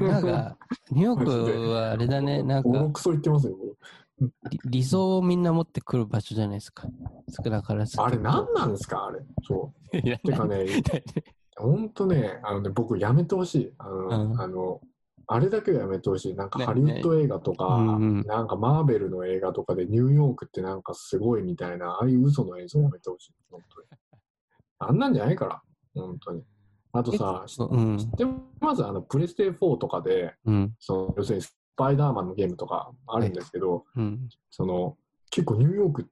[0.00, 0.56] う、なんか、
[0.90, 3.54] ニューヨークはあれだね、 なんかクソ言ってますよ。
[3.56, 3.76] 僕
[4.50, 6.88] 理理想をみんな持ってくる場所じゃないですか。
[7.28, 8.00] 少なからず。
[8.00, 9.20] あれ何なんですかあれ。
[9.46, 9.96] そう。
[9.98, 10.66] いやてかね、
[11.56, 13.72] ほんとね、あのね、僕やめてほしい。
[13.78, 14.80] あの、うんあの、
[15.26, 16.34] あれだけはやめてほしい。
[16.34, 23.32] なんかねハリウッド映画とか、ねうんうんなんかマーベルの映画とかでニューヨークってなんかすごいみたいな、ああいう嘘の映像やめてほしい。
[23.50, 23.88] 本当に。
[24.78, 25.62] あんなんじゃないから。
[25.94, 26.44] 本当に。
[26.92, 28.26] あとさ、知うん知って
[28.60, 28.84] ます？
[28.84, 30.74] あの、プレステ4とかで、うん。
[30.78, 34.28] その要するにスパイダーマンのゲームとかあるんですけど、うん。
[34.50, 34.96] その、
[35.30, 36.06] 結構ニューヨーク、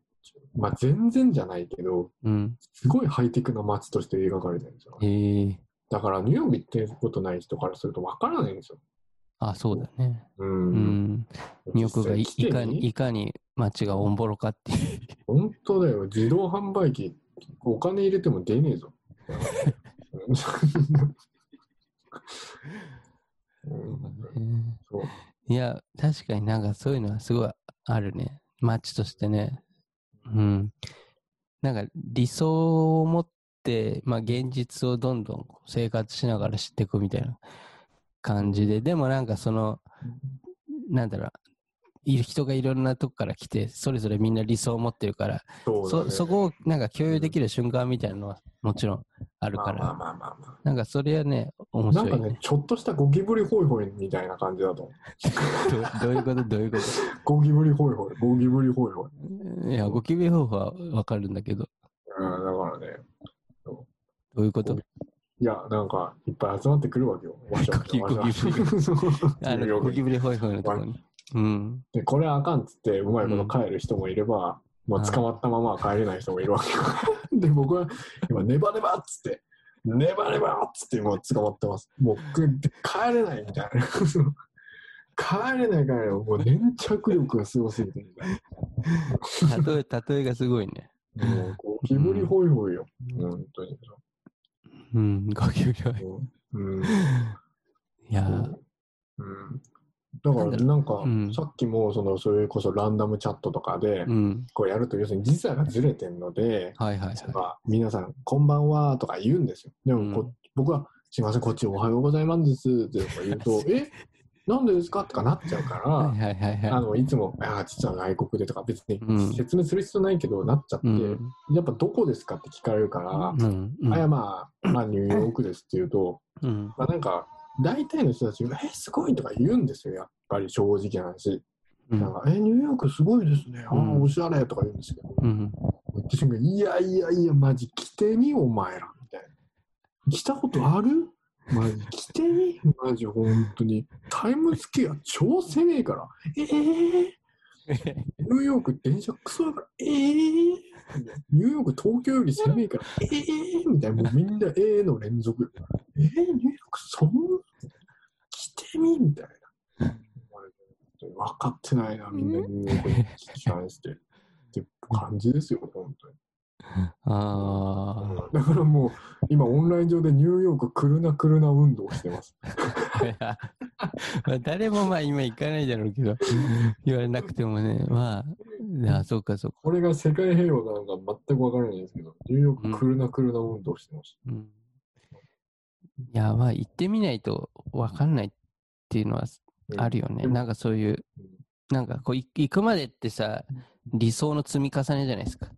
[0.56, 2.56] まあ全然じゃないけど、うん。
[2.72, 4.98] すごいハイテクな街として描かれてるんですよ。
[5.02, 5.60] ええ
[5.90, 8.78] だからニューヨーク行ってることない人からするとわからないんですよ。
[9.40, 10.22] あ、そうだね。
[10.36, 10.44] う。
[10.44, 10.72] うん
[11.14, 11.26] ん。
[11.72, 15.00] ニューヨークがいかに、いかに街がオンボロかっていう。
[15.26, 16.04] 本当だよ。
[16.04, 17.16] 自動販売機、
[17.62, 18.92] お金入れても出ねえぞ。
[25.48, 27.50] いや、確かになんかそういうのはすごい
[27.86, 28.40] あるね。
[28.60, 29.62] 街としてね。
[30.26, 30.70] うん。
[31.62, 33.28] なんか理想を持っ
[33.64, 37.38] て、まあ現実をどんどん生活しながら知っていくみたいな
[38.22, 39.80] 感じで、でもなんかその、
[40.90, 41.32] なんだろう、
[42.04, 45.88] 人がいろんなとこから来て、それぞれみんな理想を持ってるから、そね。
[45.90, 49.02] そそこをなんか共有できる瞬間みたいなのはもちろん
[49.38, 49.96] あるから、
[50.64, 51.92] なんかそれはね、面あ。
[51.92, 52.28] なん白いね。
[52.28, 54.84] かね、ちょっとしたゴキブリホイホイみたいな感じだと。
[54.84, 54.94] 思う。
[56.00, 56.44] どどういうこと？
[56.44, 56.78] どういうこ
[57.24, 59.62] ゴキブリホイホイ、ゴキブリホイホイ。
[59.62, 61.68] といや、ゴキブリ方法はわかるんだけど、
[62.18, 62.96] うん、だからね、
[63.64, 63.86] ど
[64.36, 64.76] ういうこと？
[65.40, 67.34] いや、なんか、いっぱい集まってくるわけよ。
[67.50, 68.96] わしゃわしゃわしゃゴキブリそう
[69.42, 71.02] あの、ゴキブリホイホイのところに。
[71.34, 71.84] うん。
[71.92, 76.78] でこれあかんっつって、うまいこと帰る人もいれば、もう捕まったまま帰れない人もいるわけよ。
[77.32, 77.88] で、僕は
[78.28, 79.42] 今、ネバネバっつって、
[79.84, 81.88] ネバネバっつってもう捕まってます。
[81.98, 82.48] もうく
[82.82, 83.86] 帰れないみたいな。
[85.16, 86.08] 帰れない帰れない。
[86.08, 88.06] もう粘着力がすごすぎて
[89.64, 90.90] 例え、例えがすごいね。
[91.14, 91.26] な。
[91.26, 92.86] もうゴキブリホイホイよ。
[93.16, 93.78] 本当に。
[94.94, 95.28] うん、
[96.52, 96.82] うん。
[96.82, 98.26] いや、
[99.18, 99.62] うん。
[100.22, 101.04] だからなんか
[101.34, 104.06] さっきもそのそれこそランダムチャットとかで。
[104.52, 107.14] こうやると要するに時差がずれてるので、はいはい、
[107.66, 109.72] 皆さん、こんばんはとか言うんですよ。
[109.86, 113.90] でもこ、僕は、すいません、こっちおはようございますって言うと、え
[114.46, 115.04] なんでですか？
[115.04, 115.80] とかなっちゃうかい。
[115.88, 116.70] ら、はいはいはいはい。
[116.70, 121.30] あのいつも、あ実は外国でとか、別にうん説明する必要ないけど、なっちゃって、うん。
[121.54, 123.76] やっぱどこですかって聞かれるから、うん。
[123.80, 126.66] うんあいやまあ、まあ、ニューヨークですって言うと、うん。
[126.76, 127.26] まあ、なんか、
[127.62, 131.42] 大体の人たちが、え、すごいとか言うんですよ、やっぱり正直な話。
[131.90, 135.50] うんなんか、え、ニューヨークすごいですね、ああ、うんおしゃれとか言うんですけど、うん。
[135.94, 139.20] 言った瞬間、いやいやいや、マジ来てみ、お前ら、みたい
[140.06, 140.12] な。
[140.12, 141.10] 来たことある？
[141.52, 143.86] マジ来てみ、マジ本当に。
[144.08, 146.08] タイムズスケア超攻めえから。
[146.36, 147.14] ええ
[148.18, 149.66] ニューヨーク電車クソだから。
[149.78, 149.90] ええ
[151.30, 152.84] ニューヨーク東京より攻めえから。
[153.00, 154.02] ええみたいな。
[154.02, 155.52] もうみんなええの連続。
[155.96, 156.36] ええニューヨー
[156.70, 157.12] クそんな？
[158.30, 159.28] 来てみみたい
[159.78, 159.96] な。
[161.00, 163.06] 分かってないな、みんなニューヨークに
[163.44, 163.90] 関して。
[163.90, 163.94] っ
[164.52, 166.14] て感じですよ、本当に。
[167.04, 168.90] あ だからもう
[169.28, 172.36] 今オンライン上でニューヨーク来るな来るな運動をしてます。
[172.42, 173.04] あ。
[173.04, 173.38] いや
[174.26, 176.16] まあ誰もまあ今行かないだろうけど、
[176.84, 178.24] 言われなくてもね、まあ、
[178.60, 179.58] いや、そうかそうか。
[179.62, 184.48] これが世界平和かなんか全くわからないんですけど、ニューヨーク来るな来るな運動をしてましうん。
[186.12, 188.30] いや、まあ行ってみないとわかんないっ
[188.88, 189.24] ていうのは
[189.76, 189.84] た。
[189.84, 190.24] あるよね。
[190.24, 191.04] うんなんかそういう、
[191.70, 193.44] なんかこうい行くまでってさ、
[193.92, 195.48] 理想の積み重ねじゃないですか。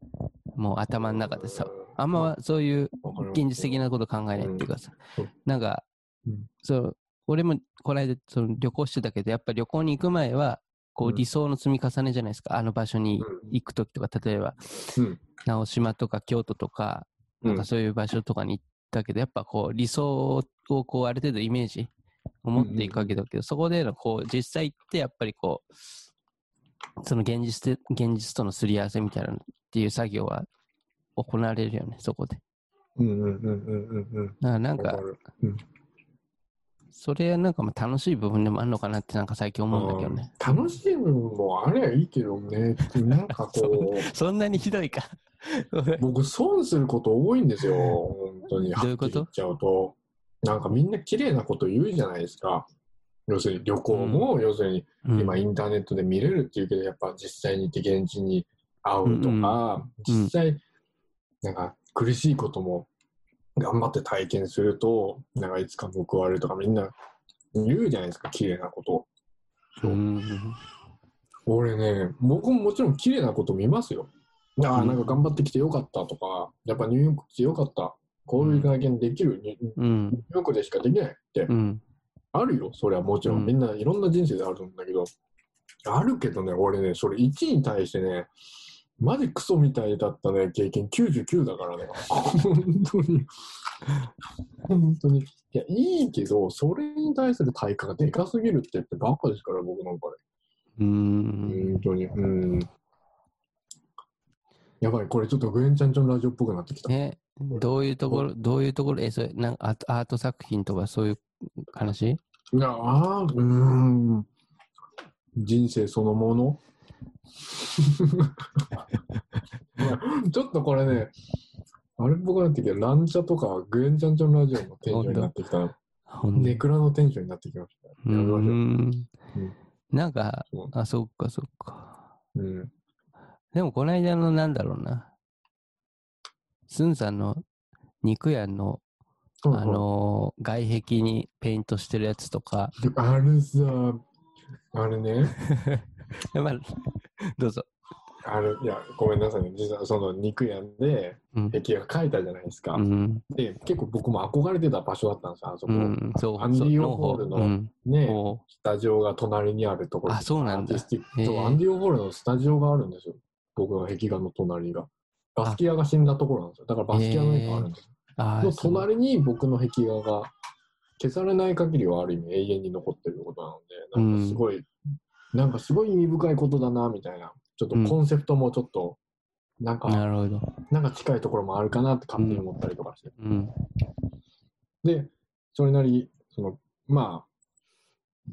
[0.56, 1.66] もう頭の中でさ、
[1.96, 2.90] あんまそういう
[3.32, 5.84] 現実的なこと考えないっていうかさうん、なんか
[6.26, 6.96] うん、そう、
[7.26, 10.60] 俺もこの間その旅行してたけど、やっぱり旅行に行く前は、
[10.94, 11.14] こううん。
[11.14, 12.56] 理想の積み重ねじゃないですか。
[12.56, 14.54] あの場所に行くときとか、例えば、
[14.98, 15.20] うん。
[15.46, 17.06] 直島とか京都とか、
[17.42, 21.88] なんかそういう場所とかに行ったけど、やっぱこう理想をこうある程度イメージ
[22.44, 25.74] を持っていくわけだけど、そこでのこう実際行ってやっぱりこう、
[27.04, 29.38] その現実で現実とのすり合わせみたいなの
[29.72, 30.44] っていう作業は
[31.16, 32.36] 行われるよね、そこで。
[32.98, 34.26] うんうんうんうんうんうん。
[34.26, 35.16] だからなんか、わる
[36.90, 40.30] それはなんかまあ楽しい部分でもあるのかなってなんか最近思うんだけどね。
[40.46, 45.08] うん楽しい部分もあれはいいけどね、なんかこう、 そんなにひどいか。
[46.00, 48.72] 僕損すること多いんですよ、本当に。
[48.72, 49.12] どういうこと？
[49.14, 49.96] 言っちゃうと。
[50.42, 52.66] なんかみんな綺麗なこと言うじゃないですか。
[53.26, 58.46] 要するに旅行も、要するにうん今インターネットで見れるっていうけど、やっぱ実際に行って現地に
[58.82, 60.56] 会うとか、うん実際、
[61.42, 62.86] なんか苦しいことも
[63.58, 66.90] 頑張って体験すると、なんかいつか報われるとかみんな
[67.54, 69.06] 言うじゃないですか、綺麗なこと。
[69.82, 70.22] うん。
[71.46, 74.08] 俺ね、僕ももちろん綺麗なこと見ますよ。
[74.64, 74.88] ああ、うん。
[74.88, 77.94] なんか頑張ってきてよかったとか、やっぱニューヨーク来てよかった。
[78.24, 81.82] こういう体験できる、ニュニうんューヨークでしかできないってうん。
[82.32, 83.44] あるよ、それはもちろん。
[83.44, 85.04] みんないろんな人生であるんだけど、
[85.86, 88.26] あるけどね、俺ね、それ1に対してね、
[89.02, 91.88] マジクソみたいだったね、経験99だからね。
[92.08, 93.26] 本当に。
[94.68, 95.20] 本当に。
[95.20, 100.06] いや、いいけど、それに対する対価がでかすぎるって言ってバカですから、僕なんか
[100.78, 100.86] うね。
[100.86, 102.04] ん本当に。
[102.06, 102.60] うん。
[104.78, 106.92] やばい、これちょっとグエンちゃんちょんラジオっぽくなってきた。
[106.92, 111.18] え、どういうところ、どういうところ、え、それ、なんかアート作品とかそういう
[111.72, 112.10] 話？
[112.10, 112.16] い
[112.52, 114.26] や、ああ、うーん。
[115.36, 116.60] 人生そのもの？
[120.32, 121.10] ちょっとこれね、
[121.98, 125.78] あれっぽくなってきて、ランチャとかグエンちゃんちょんラジオのテンションになってきた。
[126.04, 127.88] ほんネクラのテンションになってきました。
[127.88, 128.40] うやめましょう。
[128.40, 128.90] んうん
[129.92, 132.16] なんか、あ、そっかそっか。
[132.34, 132.72] うん。
[133.52, 135.12] でもこの間のなんだろうな。
[136.66, 137.36] スンさんの
[138.02, 138.80] 肉屋の、
[139.44, 143.94] あのー外壁にペイントしてるやつとか、あれさ、
[144.72, 145.26] あれね、
[146.34, 146.54] まあ、
[147.38, 147.64] どうぞ。
[148.24, 149.52] あれ、いや、ごめんなさいね。
[149.56, 151.50] 実はその肉屋でうん。
[151.50, 152.74] 壁が描いたじゃないですか。
[152.74, 153.22] うん。
[153.30, 155.72] で、結構僕も憧れてた場所だったんですよ、あそこ。
[155.72, 156.12] うん。
[156.18, 156.40] そう。
[156.40, 157.70] アンディオホールのそううん。
[158.48, 163.14] スタジオが隣にあるところあそうなんだアンディオホールのスタジオがあるんですよ。
[163.56, 164.86] 僕の壁画の隣が。
[165.34, 166.66] バスキアが死んだところなんですよ。
[166.66, 168.52] だからバスキアの絵があるんですよ。
[168.60, 170.32] 隣に僕の壁画が
[171.00, 173.58] 消されない限りはある意味永遠に残ってることなの
[174.04, 174.62] で、なんかすごい、
[175.32, 177.32] なんかすごい意味深いことだな、みたいな。
[177.56, 178.98] ちょっとコンセプトもちょっと、
[179.60, 180.40] なんか、なるほど。
[180.70, 183.10] なんか近いところもあるかなって勝手に思ったりとかして。
[183.18, 183.50] うん。
[184.84, 185.08] で、
[185.54, 187.32] それなり、その、まあ、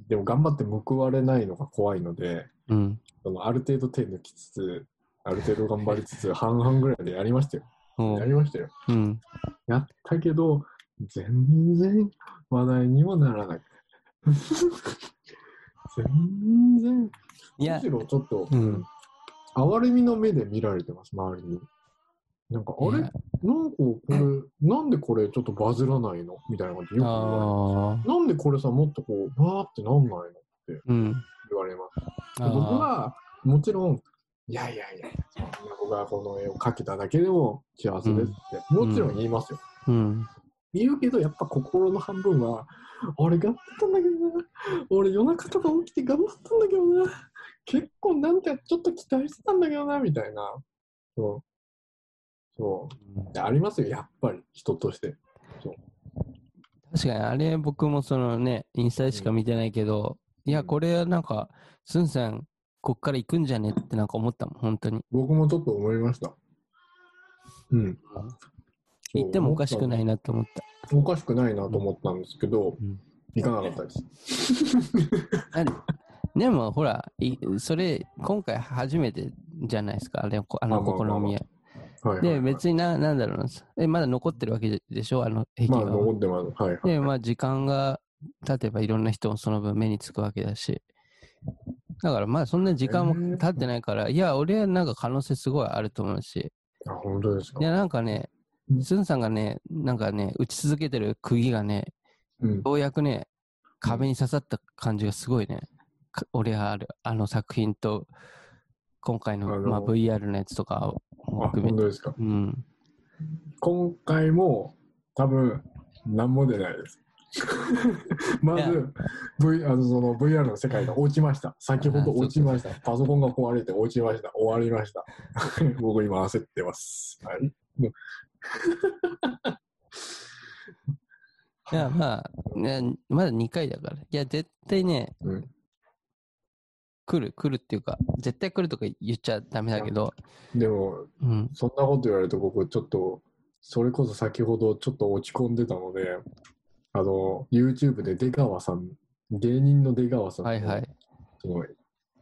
[0.07, 2.99] でも頑張って報われないのが怖いので、うん。
[3.23, 4.85] そのある程度手抜きつつ、
[5.23, 7.63] ある程度頑張りつつ、 半々ぐらいでやりましたよ。
[8.17, 8.69] やりましたよ。
[8.87, 9.21] うん。
[9.67, 10.65] やったけど、
[11.01, 12.09] 全然
[12.49, 13.61] 話題にもならない。
[16.03, 17.11] 全然。
[17.75, 18.83] むし、ろちょっと、うん
[19.55, 21.59] 哀れみの目で見られてます、周りに。
[22.49, 22.91] なんか、あれ？
[22.91, 23.11] なんか
[23.41, 24.17] これ、
[24.61, 26.37] なんでこれちょっとバズらないの？
[26.49, 28.07] みたいなことよく言われます。
[28.07, 30.25] なんでこれさ、もっとこう、わーってなんないの？
[30.85, 31.13] うん。
[31.49, 32.41] 言われます。
[32.41, 34.01] あー僕は、もちろん、
[34.47, 38.33] いやいやいや、そんな僕がこの絵を描けただけでも幸せですっ
[38.69, 39.59] て、もちろん言いますよ。
[39.87, 40.27] うん。
[40.73, 42.67] 言うけど、やっぱ心の半分は、
[43.17, 44.45] 俺頑張ったんだけどな。
[44.89, 47.11] 俺夜中とか起きて頑張ったんだけどな。
[47.65, 50.55] 結構なんてちょっと期待してたんだけどな、みたいな。
[51.15, 51.43] そう。
[52.57, 52.89] そ
[53.35, 53.39] う。
[53.39, 55.15] ありますよ、やっぱり、人として。
[56.91, 61.49] 確かに、あれ僕もそのね、インスタでしか見てないけど、いや、これはなんか、
[61.85, 62.47] スンさん、
[62.81, 65.01] こっから行くんじゃねってなんか思ったもん、本当に。
[65.11, 66.33] 僕もちょっと思いました。
[67.71, 67.99] うん。
[69.13, 70.95] 行ってもおかしくないなと思った。
[70.95, 72.99] おかしくないなと思ったんですけど、うん
[73.35, 74.03] 行かなかったです。
[76.35, 79.31] でも、ほら、いそれ、今回初めて
[79.67, 82.21] じゃないですか、あれ、こあの試みは。
[82.21, 83.45] で、別にな、なんだろうな、
[83.77, 85.85] え、まだ残ってるわけでしょ、あの壁まあ。
[85.85, 86.63] 残ってます。
[86.63, 86.81] はいはい。
[86.85, 87.99] で、まあ、時間が
[88.45, 90.81] 経てばいろんな人もその分目につくわけだし。
[92.01, 96.51] だから、まあ、そんな時間も経ってないから、いや、俺はなんか可能性すごいあると思うし。
[96.87, 97.59] あ、本当ですか？
[97.59, 97.63] い。
[97.63, 98.29] や、なんかね
[98.69, 101.93] う、んスンさんがね、なんかね、打ち続けてる釘がね、
[102.41, 102.55] うん。
[102.55, 103.27] ようやくね、
[103.79, 105.61] 壁に刺さった感じがすごいね。
[106.11, 108.07] か俺はある、あの作品と、
[109.01, 111.01] 今回の、あのまあ、VR のやつとかを
[111.43, 111.75] あ、含めて。
[111.75, 112.13] 本当ですか？
[112.17, 112.65] うん。
[113.59, 114.75] 今回も
[115.15, 115.61] 多分
[116.05, 116.99] 何も出ないです。
[118.41, 118.91] まず、
[119.39, 121.55] v、あのその VR の世界が落ちました。
[121.59, 122.69] 先ほど落ちました。
[122.81, 124.31] パソコンが壊れて落ちました。
[124.33, 125.05] 終わりました。
[125.79, 127.19] 僕今焦ってます。
[127.23, 127.51] はい。
[131.71, 133.97] いや、まあ、ね、まだ2回だから。
[133.97, 135.49] いや、絶対ね、うん
[137.09, 140.13] 来る、来るっていうか、絶対来るとか言っちゃダメだけど、
[140.53, 141.49] でも、うん。
[141.53, 143.23] そんなこと言われると僕ちょっと、
[143.61, 146.19] それこそ先ほどちょっと落ち込んでたので、
[146.93, 148.91] あの、YouTube で出川さん、
[149.31, 150.89] 芸人の出川さんのはいはい。
[151.41, 151.65] その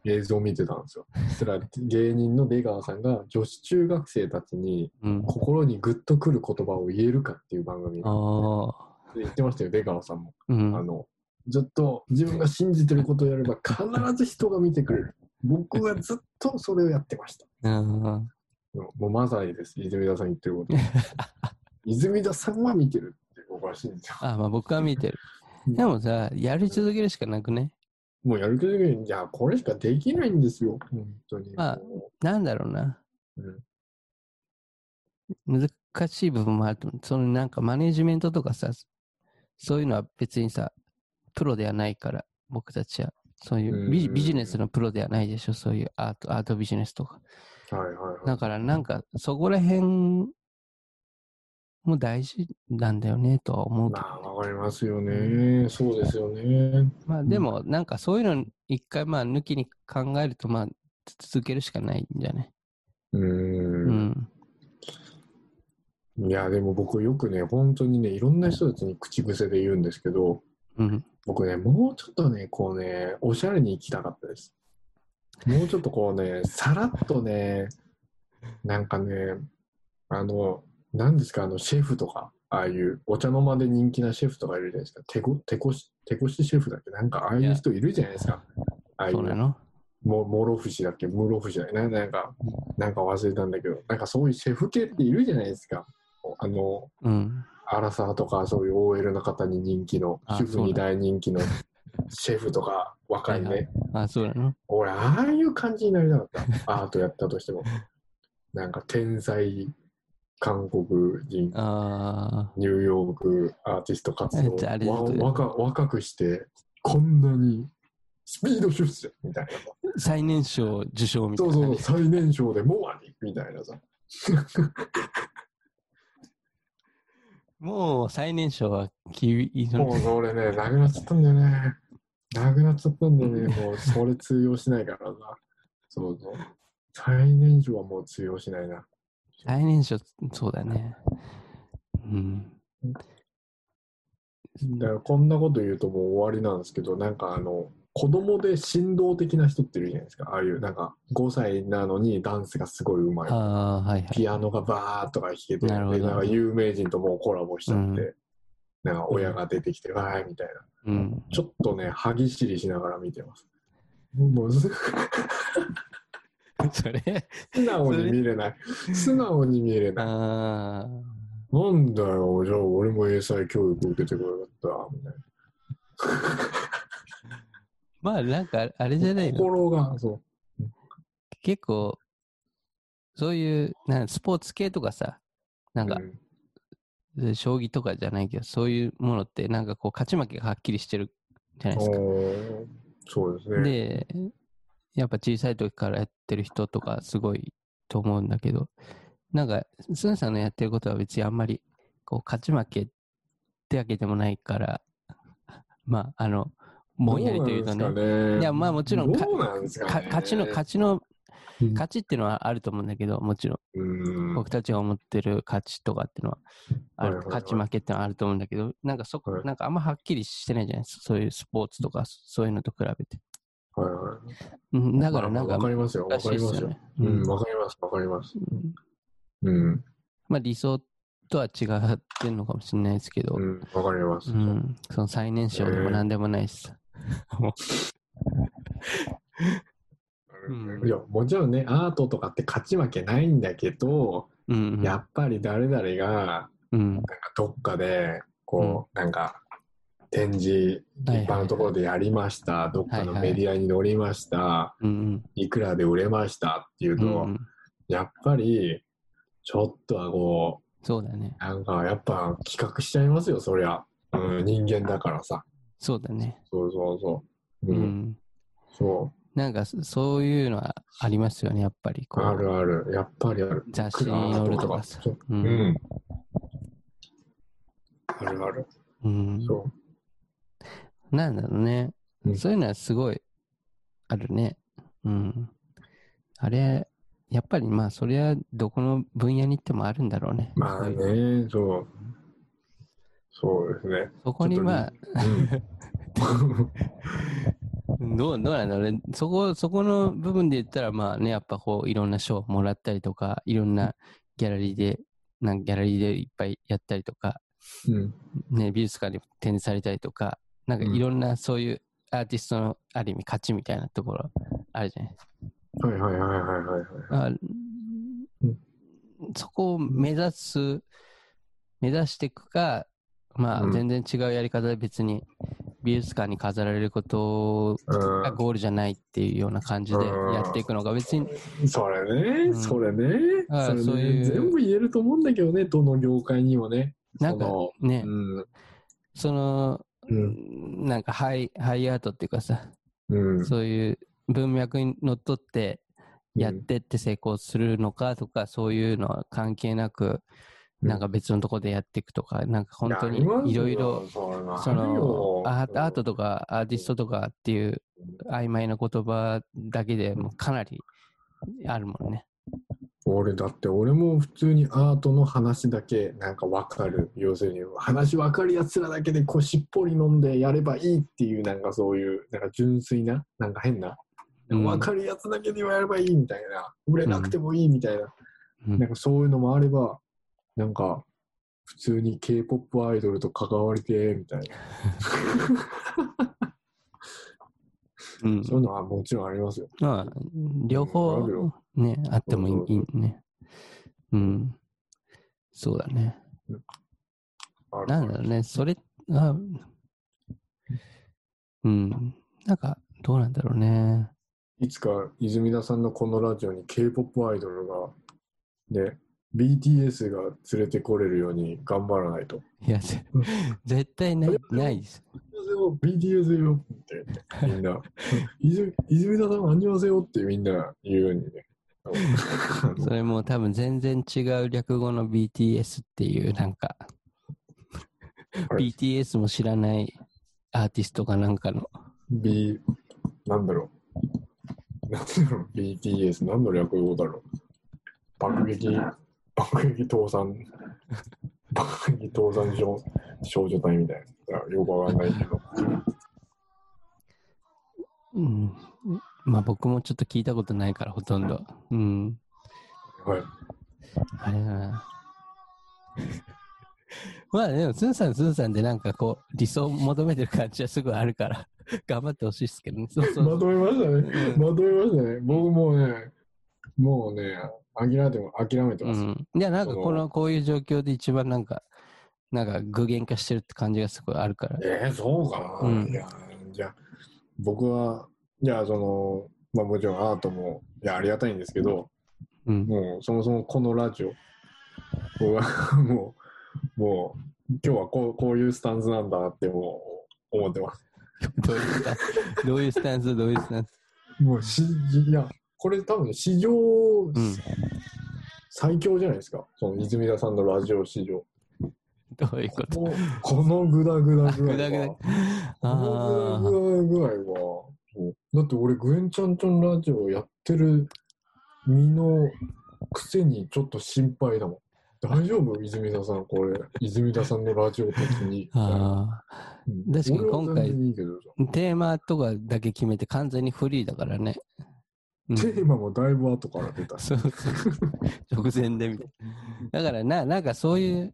[0.04, 1.06] 映像を見てたんですよ。
[1.30, 5.22] そしたら芸人の出川さんが女子中学生たちにうん。
[5.22, 9.14] 心にグッとくる言葉を言えるかっていう番組ああ。
[9.14, 10.34] で言ってましたよ、出川さんも。
[10.48, 10.76] うん。
[10.76, 11.06] あの、
[11.48, 15.14] ずっと自分が信じてることをやれば必ず人が見てくれる。
[15.42, 17.46] 僕はずっとそれをやってました。
[17.62, 18.28] うん。
[18.72, 20.76] もうまさにです、泉田さん言ってること。
[21.84, 24.24] 泉田さんは見てるって僕は信じてます。
[24.26, 25.18] あ、まあ僕は見てる。
[25.66, 27.72] でもさ、やり続けるしかなくね。
[28.24, 31.54] もうやる気だけに、いや、これしかできないんですよ、本当に。
[31.54, 33.00] まあもなんだろうな。
[33.36, 33.62] う
[35.46, 37.06] 難しい部分もあると思う。
[37.06, 38.70] そのなんかマネジメントとかさ、
[39.56, 40.72] そういうのは別にさ、
[41.34, 43.12] プロではないから、僕たちは。
[43.40, 47.20] そういうビジネスのプロではないでしょ、そういうアート、アートビジネスとか。
[47.70, 48.26] はいはいはい。
[48.26, 50.26] だからなんか、そこら辺
[51.84, 54.06] も大事なんだよね、とは思うけど。
[54.06, 55.68] まあ、わかりますよね。
[55.68, 56.92] そうですよね。
[57.06, 60.66] まあでも、なんかそういうの一回まあ抜きに考えると、まあ
[61.18, 62.52] 続けるしかないんじゃない？
[63.12, 63.18] う。
[63.18, 64.28] うんん。
[66.18, 70.42] いや、でも僕よくね、本当にね、いろんな人たちに口癖で言うんですけど、
[70.76, 71.04] うん。
[71.26, 74.54] 僕ね、もうちょっとね、こうね、おしゃれに行きたかったです。
[75.46, 77.68] もうちょっとこうね、さらっとね、
[78.64, 79.38] なんかね、
[80.08, 85.02] あの、何ですか、あの、シェフとか、ああいうお茶の間で人気なシェフとかいるじゃないですか。
[85.06, 86.90] 手こ手こし、手こしシェフだっけ？
[86.90, 88.42] なんかああいう人いるじゃないですか。
[88.96, 89.56] ああいう、そうなの？
[90.04, 91.06] も諸節だっけ？
[91.06, 91.74] 室節だっけ？
[91.74, 92.34] ななんか、
[92.78, 95.86] なんか忘れたんだけど、なんかそういうシェフ系っているじゃないですか。
[96.38, 97.44] あの、うん。
[97.70, 101.40] アラサーとかそういう OL の方に人気の、あ主婦に大人気の
[102.08, 103.48] シェフとか若いね。
[103.48, 106.28] はいあ、そうなの俺、ああいう感じになりたかっ
[106.64, 106.82] た。
[106.82, 107.62] アートやったとしても。
[108.54, 109.68] なんか天才
[110.38, 110.86] 韓国
[111.28, 114.56] 人、あニューヨークアーティスト活動
[115.18, 116.46] 若若くして、
[116.82, 117.68] こんなに
[118.24, 119.50] スピード出世みたいな
[119.96, 121.62] 最年少受賞みたいなね。
[121.62, 123.80] そうそう、最年少でモアにみたいなさ。
[127.58, 131.74] もう最年少はきいもうそれね、なくなっちゃったんだよね。
[132.34, 133.48] なくなっちゃったんだよね。
[133.56, 135.36] もうそれ通用しないからさ。
[135.88, 136.34] そうそう。
[136.92, 138.86] 最年少はもう通用しないな。
[139.44, 139.98] 最年少、
[140.32, 140.96] そうだね。
[142.04, 142.52] うん。
[144.78, 150.30] だからこんなこと言うともう終わりなんですけど、なんかあの、子供で振動的な人っているじゃないですか。
[150.30, 153.34] ああいう、なんか5歳なのにダンスがすごい上手い。
[153.34, 154.10] ああ、はいはい。
[154.12, 158.16] ピアノがバーッとか弾けて、でななんか有名人ともうコラボしちゃって、う
[158.84, 160.48] なんか親が出てきて、わーいみたい
[160.86, 160.92] な。
[160.92, 161.24] うん。
[161.32, 163.46] ちょっとね、歯ぎしりしながら見てます。
[164.16, 164.68] もうす
[166.72, 167.02] それ、
[167.54, 168.56] 素直に見れない。
[168.94, 170.06] 素直に見れない。
[170.06, 175.14] ああ、なんだよ、じゃあ俺も英才教育受けてくれよかった、みたい
[178.00, 179.26] まあなんかあれじゃなな。
[179.26, 179.38] いの？
[179.38, 180.20] 心が、そ
[181.40, 181.98] 結構、
[183.14, 185.18] そういう、なんスポーツ系とかさ、
[185.74, 185.86] なう。
[185.86, 186.00] んか
[187.16, 191.12] う、ん将棋とかじゃないけど、そういうものって、なんかこう、勝ち負けがはっきりしてる
[191.58, 191.96] じゃないですか。
[193.10, 193.62] そうですね。
[193.62, 194.06] で、
[194.94, 197.52] やっぱ小さい時からやってる人とかすごい
[197.88, 198.68] と思うんだけど、
[199.32, 199.62] なんか、
[199.94, 201.60] スンさんのやってることは別にあんまり、
[202.04, 202.88] こう、勝ち負けっ
[203.68, 204.80] てわけでもないから、
[205.84, 206.50] まあ、あの、
[206.98, 208.40] ぼんやりというとね、ね。
[208.40, 209.18] いやまあもちろんね。
[209.18, 211.00] か勝ちの、勝ちの、
[211.60, 211.72] うん。
[211.72, 214.34] 勝ちっていうのはあると思うんだけど、もちろん、うん。
[214.34, 216.38] 僕たちが思ってる勝ちとかっていうのは、
[216.96, 219.44] ある勝ち負けってのはあると思うんだけど、なんかそこ、はい。
[219.44, 221.02] なんかあんまはっきりしてないじゃないですか。
[221.04, 223.18] そういうスポーツとか、そういうのと比べて。
[223.78, 224.46] はいはい。
[224.72, 226.06] うんだからなんか、わかりますよ。
[226.06, 226.76] わかりますよ。
[227.00, 227.78] ううんん、わかります。
[227.80, 228.34] わかります。
[228.38, 228.74] うん
[229.42, 229.84] うん。
[230.28, 230.80] まあ理想
[231.30, 234.32] とは違ってんのかもしれないですけど、うん、わかります。
[234.32, 236.76] うん、その最年少でも何でもないしさ。
[237.38, 237.54] も
[240.48, 249.42] うんいや、もちろんね、アートとかって勝ち負けないんだけど、ううん、やっぱり誰々が、うん、なんかどっかで、こう、なんか、
[250.10, 257.38] 展示、はいはい一般のところでやりました、どっかのメディアに載りました、うん、いくらで売れましたっていううん、と、うん、
[257.88, 258.84] やっぱり、
[259.42, 261.36] ちょっとはこそうだね。
[261.40, 263.84] う、なんかやっぱ企画しちゃいますよ、そりゃ。
[264.12, 265.44] うん、人間だからさ。
[265.78, 266.40] そうだね。
[266.50, 267.24] そうそうそ
[267.62, 267.72] う。
[267.72, 268.16] ううん、ん。
[268.70, 272.02] そなんかそそういうのはありますよね、やっぱり。
[272.02, 272.06] う。
[272.08, 272.86] こうあるある。
[272.92, 273.64] やっぱりある。
[273.72, 275.80] 雑誌に載るとかさそうううんん。
[278.08, 278.66] あるある。
[279.04, 279.42] うん。
[279.42, 279.70] そ
[281.10, 281.90] なんだろうね、
[282.24, 283.22] うんそういうのはすごい
[284.08, 284.56] あるね。
[285.04, 285.50] うん。
[286.38, 286.88] あれ、
[287.30, 290.52] やっぱりまあ、それはどこの分野に行ってもあるんだろうね。
[290.56, 290.60] う。
[290.60, 291.86] まあそういうね、そう。
[293.30, 294.10] そうですね。
[294.24, 294.92] そこにまあ、
[297.98, 299.00] うん、 どう、どうなんだろうね。
[299.12, 303.94] そこ、そこの部分で言ったら、まあね、やっぱこう、いろんな賞もらったりとか、いろんな
[304.36, 304.98] ギャラリーで、
[305.40, 307.40] なんかギャラリーでいっぱいやったりとか、
[307.86, 308.14] うん。
[308.50, 310.38] ね、美術館で展示されたりとか、
[310.68, 314.30] なんかいろんなそういうアーティストのある意味価値みたいなところ
[314.72, 315.26] あるじゃないです
[315.80, 315.88] か。
[315.88, 316.56] はいはいはいはいは
[317.20, 317.32] いはい。
[317.32, 318.48] あ
[319.34, 320.82] そこを目指す、
[321.80, 322.86] 目指していくか、
[323.34, 323.70] まうん。
[323.70, 325.24] あ全然違うやり方で別に
[325.82, 328.22] 美術館に飾られることうん。
[328.22, 331.26] がゴールじゃないっていうような感じでやっていくのが別に、
[331.66, 332.54] それね、うん。
[332.54, 333.46] それね。
[333.48, 333.82] それね。
[333.82, 336.94] そういう全部言えると思うんだけどね、どの業界にもね。
[337.20, 338.44] なんかそね、の
[339.14, 340.86] その、うん。
[340.86, 342.70] なんかハイ、ハイアートっていうかさ、
[343.08, 343.38] うん。
[343.38, 343.44] うん。
[343.44, 343.98] そういう
[344.28, 345.80] 文脈にのっとって
[346.34, 350.22] やってって成功するのかとか、そういうのは関係なく、
[350.80, 354.04] なんか別のとこでやっていくとか、なんか本当にいろいろ、
[354.54, 357.82] そのアートとかアーティストとかっていう
[358.30, 360.80] 曖昧な言葉だけでもうかなり
[361.66, 362.24] あるもんね。
[363.04, 367.10] 俺だって俺も普通にアートの話だけなんか分かる。
[367.16, 373.96] 要するに話分かるやつらだけでこうしっぽり飲んでやればいいっていうなんかそういうなんか純粋ななんか変な、
[374.50, 374.64] うん。
[374.64, 376.74] 分かるやつだけでやればいいみたいな。
[376.86, 378.12] 売れなくてもいいみたいな、
[378.68, 378.78] うん。
[378.78, 379.98] なんかそういうのもあれば
[380.56, 381.04] なんか
[381.64, 384.56] 普通に k p o p アイドルと関わりてみたいな
[388.22, 389.68] うんそういうのはもちろんありますよ。
[389.80, 390.06] まあ、
[390.66, 393.22] 両あ方ね、あってもいいね。
[394.12, 394.54] うん。
[395.52, 396.16] そうだね。
[397.86, 398.76] なんだろうね、それ
[399.08, 399.36] は、
[401.64, 402.14] うん。
[402.46, 404.10] なんか、どうなんだろうね。
[404.60, 407.90] いつか泉田さんのこのラジオに K-POP アイドルが、
[408.70, 408.98] ね、
[409.34, 410.22] BTS が
[410.52, 412.42] 連れてこれるように頑張らないと。
[412.66, 413.04] いや、ぜ
[413.64, 415.04] 絶対ない、ないです。
[415.82, 417.04] BTS よって
[417.46, 417.80] みんな。
[418.40, 421.44] 泉泉田さん、アンニョンハセヨってみんな言うようにね。
[422.82, 426.86] それも多分全然違う略語の BTS っていう、なんか、は
[428.60, 429.98] い BTS も知らない
[430.52, 431.68] アーティストかなんかの、
[432.10, 432.60] B、
[433.26, 434.90] なんだろう。
[434.90, 437.38] なんだろう、BTS、何の略語だろう。
[438.18, 438.68] 爆撃、
[439.38, 440.34] 爆撃倒産、
[441.52, 442.82] 爆撃倒産症、
[443.22, 444.38] 少女隊みたいな。
[444.52, 445.40] よくわかんないけど。
[448.14, 448.52] うん。
[449.24, 451.44] まあ僕もちょっと聞いたことないから、ほとんど。
[451.70, 452.18] うん。
[453.04, 453.22] はい。
[454.20, 454.84] あれだな。
[457.30, 461.48] まあでも、スンさん、スンさんでなんかこう、理想を求めてる感じはすぐあるから、
[461.86, 462.88] 頑張ってほしいですけどね。
[462.90, 463.94] そうそうまと めましたね。
[464.34, 465.20] うんまとめましたね。
[465.20, 466.12] 僕もうね、
[466.78, 467.36] もうね、
[467.74, 469.00] 諦めても諦めてます。
[469.00, 469.26] うん。
[469.34, 471.62] いや、なんかこの、こういう状況で一番なんか、
[472.30, 474.58] なんか具現化してるって感じがすごいあるから。
[474.62, 475.68] えー、そうかな。
[475.68, 476.06] うんいや、
[476.52, 476.74] じゃあ、
[477.38, 478.06] 僕は、
[478.42, 481.90] じゃあ、その、まあもちろんアートも、いや、ありがたいんですけど、
[482.46, 482.66] うん。
[482.66, 484.12] もう、そもそもこのラジオ、
[485.20, 485.42] 僕は
[485.82, 486.14] も
[486.76, 487.28] う、もう、
[487.64, 489.80] 今日はこうこういうスタンスなんだっても
[490.32, 490.84] う思ってます。
[491.44, 492.46] どういうスタンス？
[492.46, 493.16] どういうスタンス？
[493.16, 494.22] どういうスタンス？
[494.22, 495.26] もうし、いや、
[495.58, 497.12] これ多分史上、ん
[498.50, 499.46] 最強じゃないですか。
[499.56, 501.24] その泉田さんのラジオ史上。
[502.16, 502.92] どういうこと？
[503.22, 504.88] このグダグダ具合は。
[505.60, 507.64] このあグダグダ具合は。
[508.34, 510.88] だって俺、グエンちゃんちゃんラジオやってる
[511.66, 512.30] 身の
[512.92, 514.58] くせにちょっと心配だもん。
[515.00, 515.60] 大丈夫？
[515.62, 516.60] 泉田さん、これ。
[516.80, 518.48] 泉田さんのラジオ的に。
[518.54, 519.22] あ。
[519.30, 520.70] あうん確かに今回。
[521.52, 524.36] テーマとかだけ決めて完全にフリーだからね。
[525.28, 527.06] うんテーマもだいぶ後から出たし。
[527.06, 527.30] そうそう。
[528.32, 529.10] 直前でみたい
[529.70, 529.70] な。
[529.82, 531.12] だからな、なんかそういう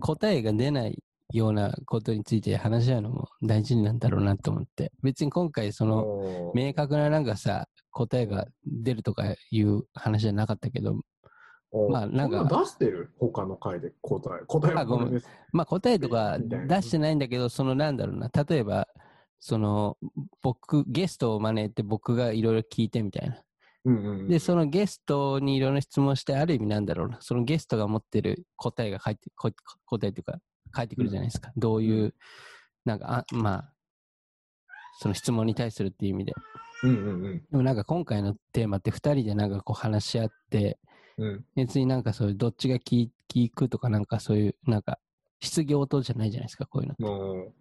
[0.00, 1.02] 答えが出ない
[1.32, 4.92] ようなことについて話し合うのも大事なんだろうなと思って。
[5.02, 11.00] 別に今回そのの明確ななんかさ、答えが出るとかいう話じゃなかったけど、
[11.90, 13.10] まあなんかそ出してる？
[13.18, 14.44] 他の回で答え。
[14.46, 14.86] 答えはあ。
[15.52, 18.88] まあ答えとか出してないんだけど、そのなんだろうな、例えば、
[19.44, 19.98] その
[20.40, 23.42] 僕、ゲストを招いて僕がいろいろ聞いてみたいな。
[23.84, 29.50] うんうんうんで、そのゲストにいろんな質問して、ある意味なんだろうな、そのゲストが持ってる答えが返って、こ
[29.86, 30.38] 答えというか、
[30.70, 31.50] 返ってくるじゃないですか。
[31.56, 32.14] どういう、
[32.84, 33.72] なんか、あまあ、
[35.00, 36.34] その質問に対するっていう意味で。
[36.84, 40.78] うんうんでもなんか今回のテーマって2人でなんかこう話し合って、
[41.18, 41.26] うん。
[41.26, 45.00] うん別になんかそういうどっちが聞聞くとかなんかそういうなんか
[45.40, 47.52] 質疑応答じゃないじゃないですか、こういうのって。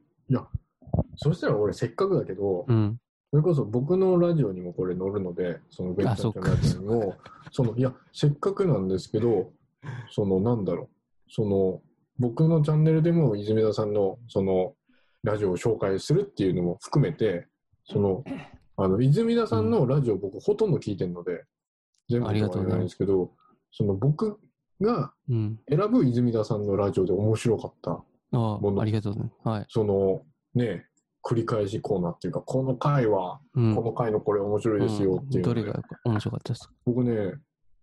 [1.16, 2.98] そしたら俺せっかくだけど、うん。
[3.32, 7.16] それこそ僕のラジオにもこれ載るので、そのベッチャーのラジオにも、
[7.52, 9.52] そのいや、せっかくなんですけど、
[10.10, 10.90] そのなんだろう、
[11.30, 11.82] その
[12.20, 14.76] 僕のチャンネルでも泉田さんのその
[15.24, 17.48] ラジオを紹介するっていうのも含めて、
[17.86, 18.24] その
[18.78, 21.44] あの泉田さんのラジオ僕ほとんど聞いてるので、
[22.10, 23.32] 全部ありがとうございますとは言えないんですけど、
[23.72, 24.40] その僕
[24.82, 25.60] がうん。
[25.70, 29.32] 選ぶ泉田さんのラジオで面白かった、あものあ、ありがとう。
[29.44, 29.66] はい。
[29.70, 30.24] その
[30.54, 30.86] ね、
[31.24, 33.76] 繰り返しコーナーっていうか、この回はうん。
[33.76, 36.74] この回のこれ面白いですよっていうどれが面白かったですか？
[36.86, 37.34] 僕ね、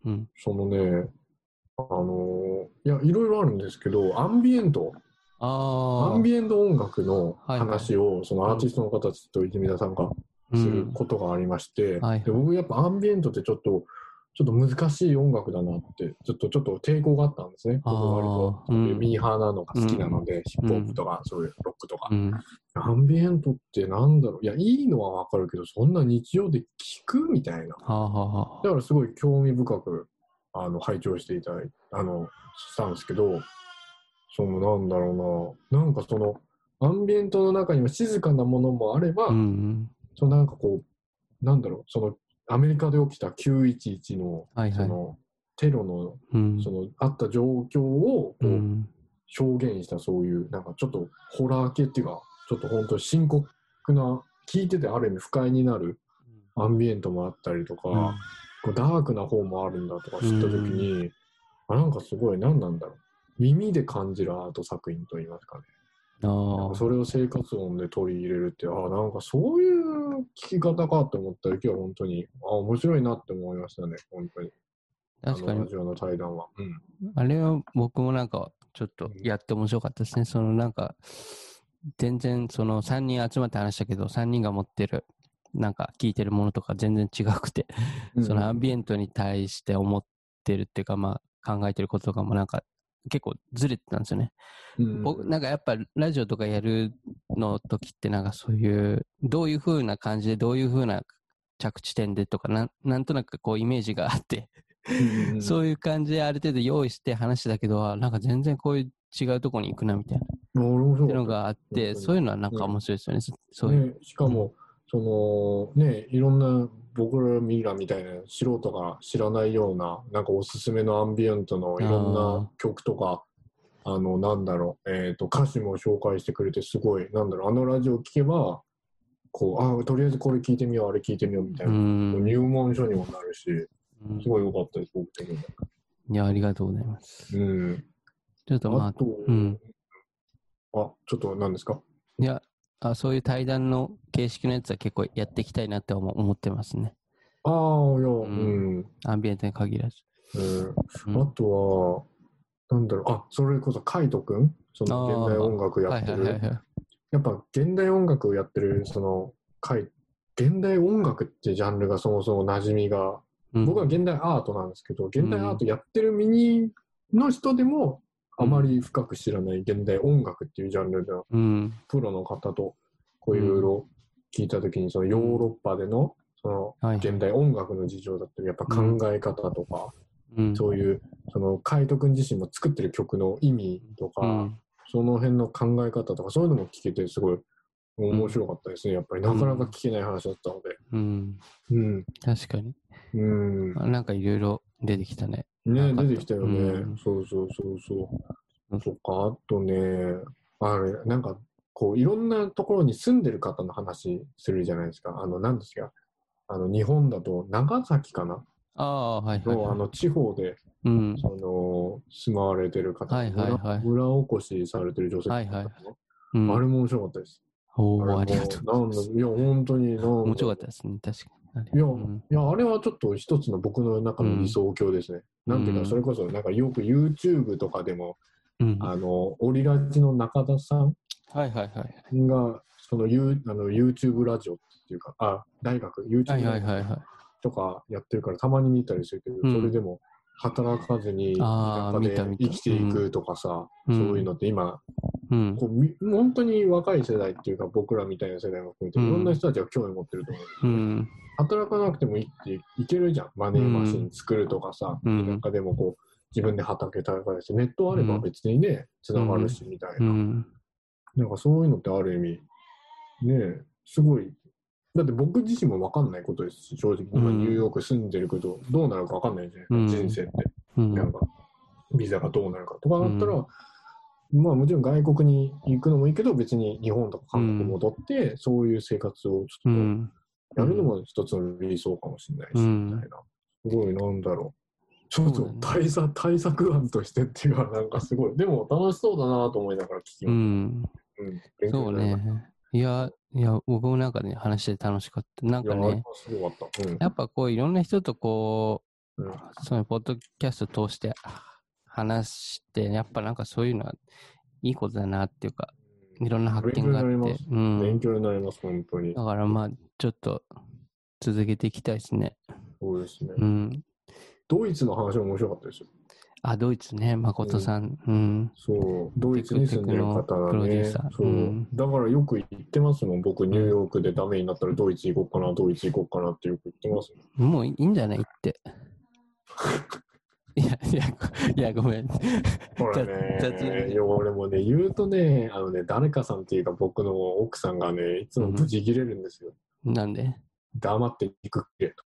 [0.05, 0.29] うん。
[0.37, 1.09] そのね、
[1.77, 4.93] あのーいや、いろいろあるんですけど、アンビエント、
[5.41, 6.15] ああ。
[6.15, 7.69] アンビエント音楽のはいはい。
[7.69, 10.11] 話を、そのアーティストの方たちと泉田さんが
[10.55, 12.23] することがありまして、はい。
[12.23, 13.85] で僕やっぱアンビエントってちょっと、
[14.39, 17.81] ちょっと難しい音楽だなって、ちょっとちょっと抵抗があったんですね。
[17.83, 22.15] 僕割とうんミーハーなのが好きなので、ヒップホップとか、そういうロックとかう。
[22.15, 22.33] ん。
[22.75, 26.65] アンビエントってなんだろういや、いいのはわかるけど、そんな日常で聞
[27.05, 27.75] くみたいな。
[28.63, 30.07] だからすごい興味深く、
[30.53, 32.29] あの、拝聴していただいあの、
[32.73, 33.41] したんですけど、
[34.37, 36.37] その、なんだろうな、なんかその、
[36.79, 39.27] アンビエントの中には静かなものもあれば、あ。
[39.31, 39.91] うん。
[40.15, 42.17] そのなんかこう、なんだろう、その、
[42.49, 45.19] アメリカで起きた911の、はいはいその、
[45.57, 46.63] テロの、うん。
[46.63, 47.43] その、あった状
[47.73, 48.89] 況を、こう、うん。
[49.39, 53.49] 表現したそういう、なんかちょっとホラー系っていうか、ちょっと本当に深刻
[53.89, 55.99] な、聞いててある意味不快になる
[56.57, 58.15] アンビエントもあったりとか、うん
[58.63, 61.11] こうダークな方もあるんだとか知ったときに、
[61.69, 62.97] あなんかすごい何なんだろう。
[63.39, 65.65] 耳で感じるアート作品といいますかね。
[66.23, 74.51] あかそれを生活音で取り入れるって、あなんかそういう聞き方かと思ったら、今日は本当に、あ面白いなって思いましたね、本当に。
[75.23, 75.33] あ。
[75.33, 76.49] 確かにラ、ジオの対談は。
[76.57, 77.13] うん。
[77.15, 80.25] あれは僕もなんか、ちょっとやって面白かったですね。
[80.25, 80.95] そのなんか、
[81.97, 85.07] 全然その3人集まって話したけど、3人が持ってる、
[85.55, 87.67] なんか聞いてるものとか全然違くて、
[88.23, 90.05] そのアンビエントに対して思っ
[90.45, 92.63] てるっていうか、まあ考えてることとかもなんか
[93.11, 94.33] 結構ずれてたんですよね。
[94.79, 95.03] うん。
[95.03, 96.93] 僕なんかやっぱラジオとかやる
[97.31, 101.03] の時ってなんかそういうどういう風な感じでどういう風な
[101.59, 104.49] 着地点でとかなんなんとなくこうイメージがあって、
[105.41, 110.25] そういう感じである程度用意して話してたけどあなんか全然こういう違うとこに行くなみたいな。
[110.25, 114.55] っ俺もそうていうのがあってそういうのはなんか面白いですよね、そそういう、ね、しかも、
[114.91, 116.69] そのねいろんな
[116.99, 123.25] 僕らミラみたいな素人が知らないようななんかおすすめのアンビエントのいろんな曲とか
[123.85, 128.61] あの、なんだろう、えっ、と、歌詞も紹介してくれて、すごい、なんだろう、あのラジオ聞けば、
[129.31, 132.25] こう、あとりあえずこれ聞いてみよう、あれ聞いてみようみたいうな、ん。
[132.25, 135.43] 入門書にもなるし、うんすごい良かったです、僕的には。
[136.11, 137.39] いや、ありがとうございます。
[137.39, 137.85] うん。
[138.47, 139.59] ちょっとまあ、あと、うん。
[140.75, 141.81] あ、ちょっと何ですか？
[142.19, 142.43] いや、
[142.81, 146.95] あそういう対談の形式のやつは結構やっていきたいなって思思ってますね。
[147.45, 148.87] ああ、いや、んうん。
[149.05, 149.97] アンビエントに限らず。
[150.35, 150.43] う
[151.11, 152.07] んうんあと
[152.71, 154.55] は、なんだろう、あ、それこそカイトくん？
[154.75, 156.23] その現代音楽やはいってる。
[156.23, 156.61] はいはいはい。
[157.11, 159.89] やっぱ現代音楽をやってる、その、カイ、
[160.39, 163.21] 現代音楽ってジャンルがそもそも馴染みが、
[163.55, 166.71] うん僕は現代アートなんですけど、現代アートやってる身
[167.15, 168.03] の人でも、
[168.39, 171.75] あまり深く知らない現代音楽っていうジャンルのうん。
[171.89, 172.77] プロの方と、
[173.19, 173.89] こういろいろ
[174.37, 179.93] 聞いたときに、そのヨーロッパでの、その現代音楽の事情だったり、やっぱ考え方とか、
[180.37, 180.57] うん。
[180.57, 181.03] そういう、
[181.33, 184.59] その、カイト君自身も作ってる曲の意味とか、うん。
[184.91, 187.39] その辺の考え方とか、そういうのも聞けて、すごい
[187.97, 188.95] 面白かったですね。
[188.95, 190.77] やっぱりなかなか聞けない話だったので。
[190.93, 191.39] うん。
[191.71, 192.05] うん。
[192.25, 192.73] 確かに。
[193.15, 193.75] うん。
[193.77, 195.47] あなんかいろいろ出てきたね。
[195.69, 196.59] ね、出てきたよね。
[196.59, 198.09] うんそうそうそうそう
[198.71, 198.77] う。
[198.77, 199.75] んそっか、あとね、
[200.61, 201.39] あれ、なんか、
[201.73, 205.15] こう、いろんなところに住んでる方の話するじゃないですか。
[205.23, 205.93] あの、なんですか。
[206.49, 208.45] あの、日本だと、長崎かな？
[208.75, 209.77] ああ、はいはい、はい。
[209.77, 211.17] の、地方で、うん。
[211.19, 215.67] その、住まわれてる方、はいはいはい村村おこしされてる女性はいはい
[216.35, 217.43] うん、あれも面白かったです。
[217.77, 219.13] おーありがとうございます。
[219.13, 221.48] いや、本当に、面白かったですね、確かに。
[221.75, 225.23] いや、うんいや、あれはちょっと一つの僕の中の理想郷ですね。
[225.47, 228.17] なんていうか、うんそれこそ、なんかよく YouTube とかでも、
[228.61, 228.79] うん。
[228.81, 230.95] あの、オリラジの中田さん
[231.33, 232.27] はいはいはい。
[232.27, 234.57] が、その、ユーあの YouTube ラジオっ
[234.89, 237.03] ていうか、あ、大学、はい YouTube はいはいはい。
[237.41, 240.01] とかやってるから、たまに見たりするけど、うんそれでも、
[240.41, 244.81] 働かずに、生きていくとかさ、うんそういうのって今、
[245.31, 245.57] うん。
[245.57, 250.67] こうみ本当に若い世代っていうか、僕らみたいな世代も含めて、うんいろんな人たちが興味持ってると思う。
[250.67, 251.09] うん。
[251.39, 253.31] 働かなくてもいいっていけるじゃん。
[253.35, 256.03] マネーマシン作るとかさ、うんなんかでもこう、
[256.35, 260.11] 自分で畑耕して、ネットあれば別にね、つながるし、みたいうな。
[260.11, 260.47] ん。
[261.17, 262.29] なんかそういうのってある意味、
[263.23, 264.33] ねえ、すごい。
[264.95, 270.51] だって僕自身も分かんないことですし、正直、今うんニューヨーク住んでるけど、どうなるか分かんないじゃないうんですか、人生って。
[270.77, 270.95] うん。
[270.95, 271.21] なんか、
[271.95, 273.47] ビザがどうなるかとかだったら、
[274.33, 280.11] まあもちろん外国に行くのもいいけど、別に日本とか韓国戻って、そういう生活をちょっうん。
[280.55, 283.17] とやるのも一つの理想かもしれないし、うんみたいな。
[283.65, 284.89] すごい、なんだろう。
[285.11, 288.37] ちょっと対策、対策案としてっていうか、なんかすごい。
[288.37, 290.83] でも楽しそうだなと思いながら聞きうまん。
[291.17, 291.23] す。
[291.23, 291.41] うん。
[291.61, 292.23] 勉強そうね。
[292.73, 295.47] いや、いや、僕もなんかね、話してて楽しかった。
[295.47, 296.03] なんかね。
[296.99, 298.83] やっぱこういろんな人とこ
[299.19, 299.33] う、うん
[299.63, 301.13] そのポッドキャスト通して
[301.85, 303.95] 話して、やっぱなんかそういうのは
[304.63, 305.75] いいことだなっていうか、
[306.21, 307.45] いろんな発見があって勉強になります。
[307.51, 307.81] うん。
[307.81, 309.25] 勉強になります、本当にだ。
[309.25, 310.43] からまあ、ちょっと
[311.21, 312.37] 続けていきたいですね。
[312.81, 313.35] そうですね。
[313.37, 313.85] うん。
[314.47, 315.89] ドイツの話も面白かったですよ。
[316.43, 317.99] あ、ドイツね、誠さん。
[318.07, 318.53] うん。
[318.55, 320.85] そう、ドイツに住んでる方がね。
[320.85, 321.69] そううん。
[321.75, 323.23] だからよく言ってますもん。
[323.23, 327.51] 僕、ニューヨークでダメになったらドイツ行こうかな、ドイツ行こうかなってよく言ってますもん。
[327.51, 328.61] もういいんじゃないって。
[330.55, 331.05] いや、いや、
[331.57, 332.09] いや、ごめん。
[332.09, 339.53] ほらねいや俺もね、言うとね、あのね、誰かさんっていうか僕の奥さんがね、いつもブチ切れるんですよ。
[339.85, 340.37] なんで？
[340.77, 342.05] 黙って肉切れと。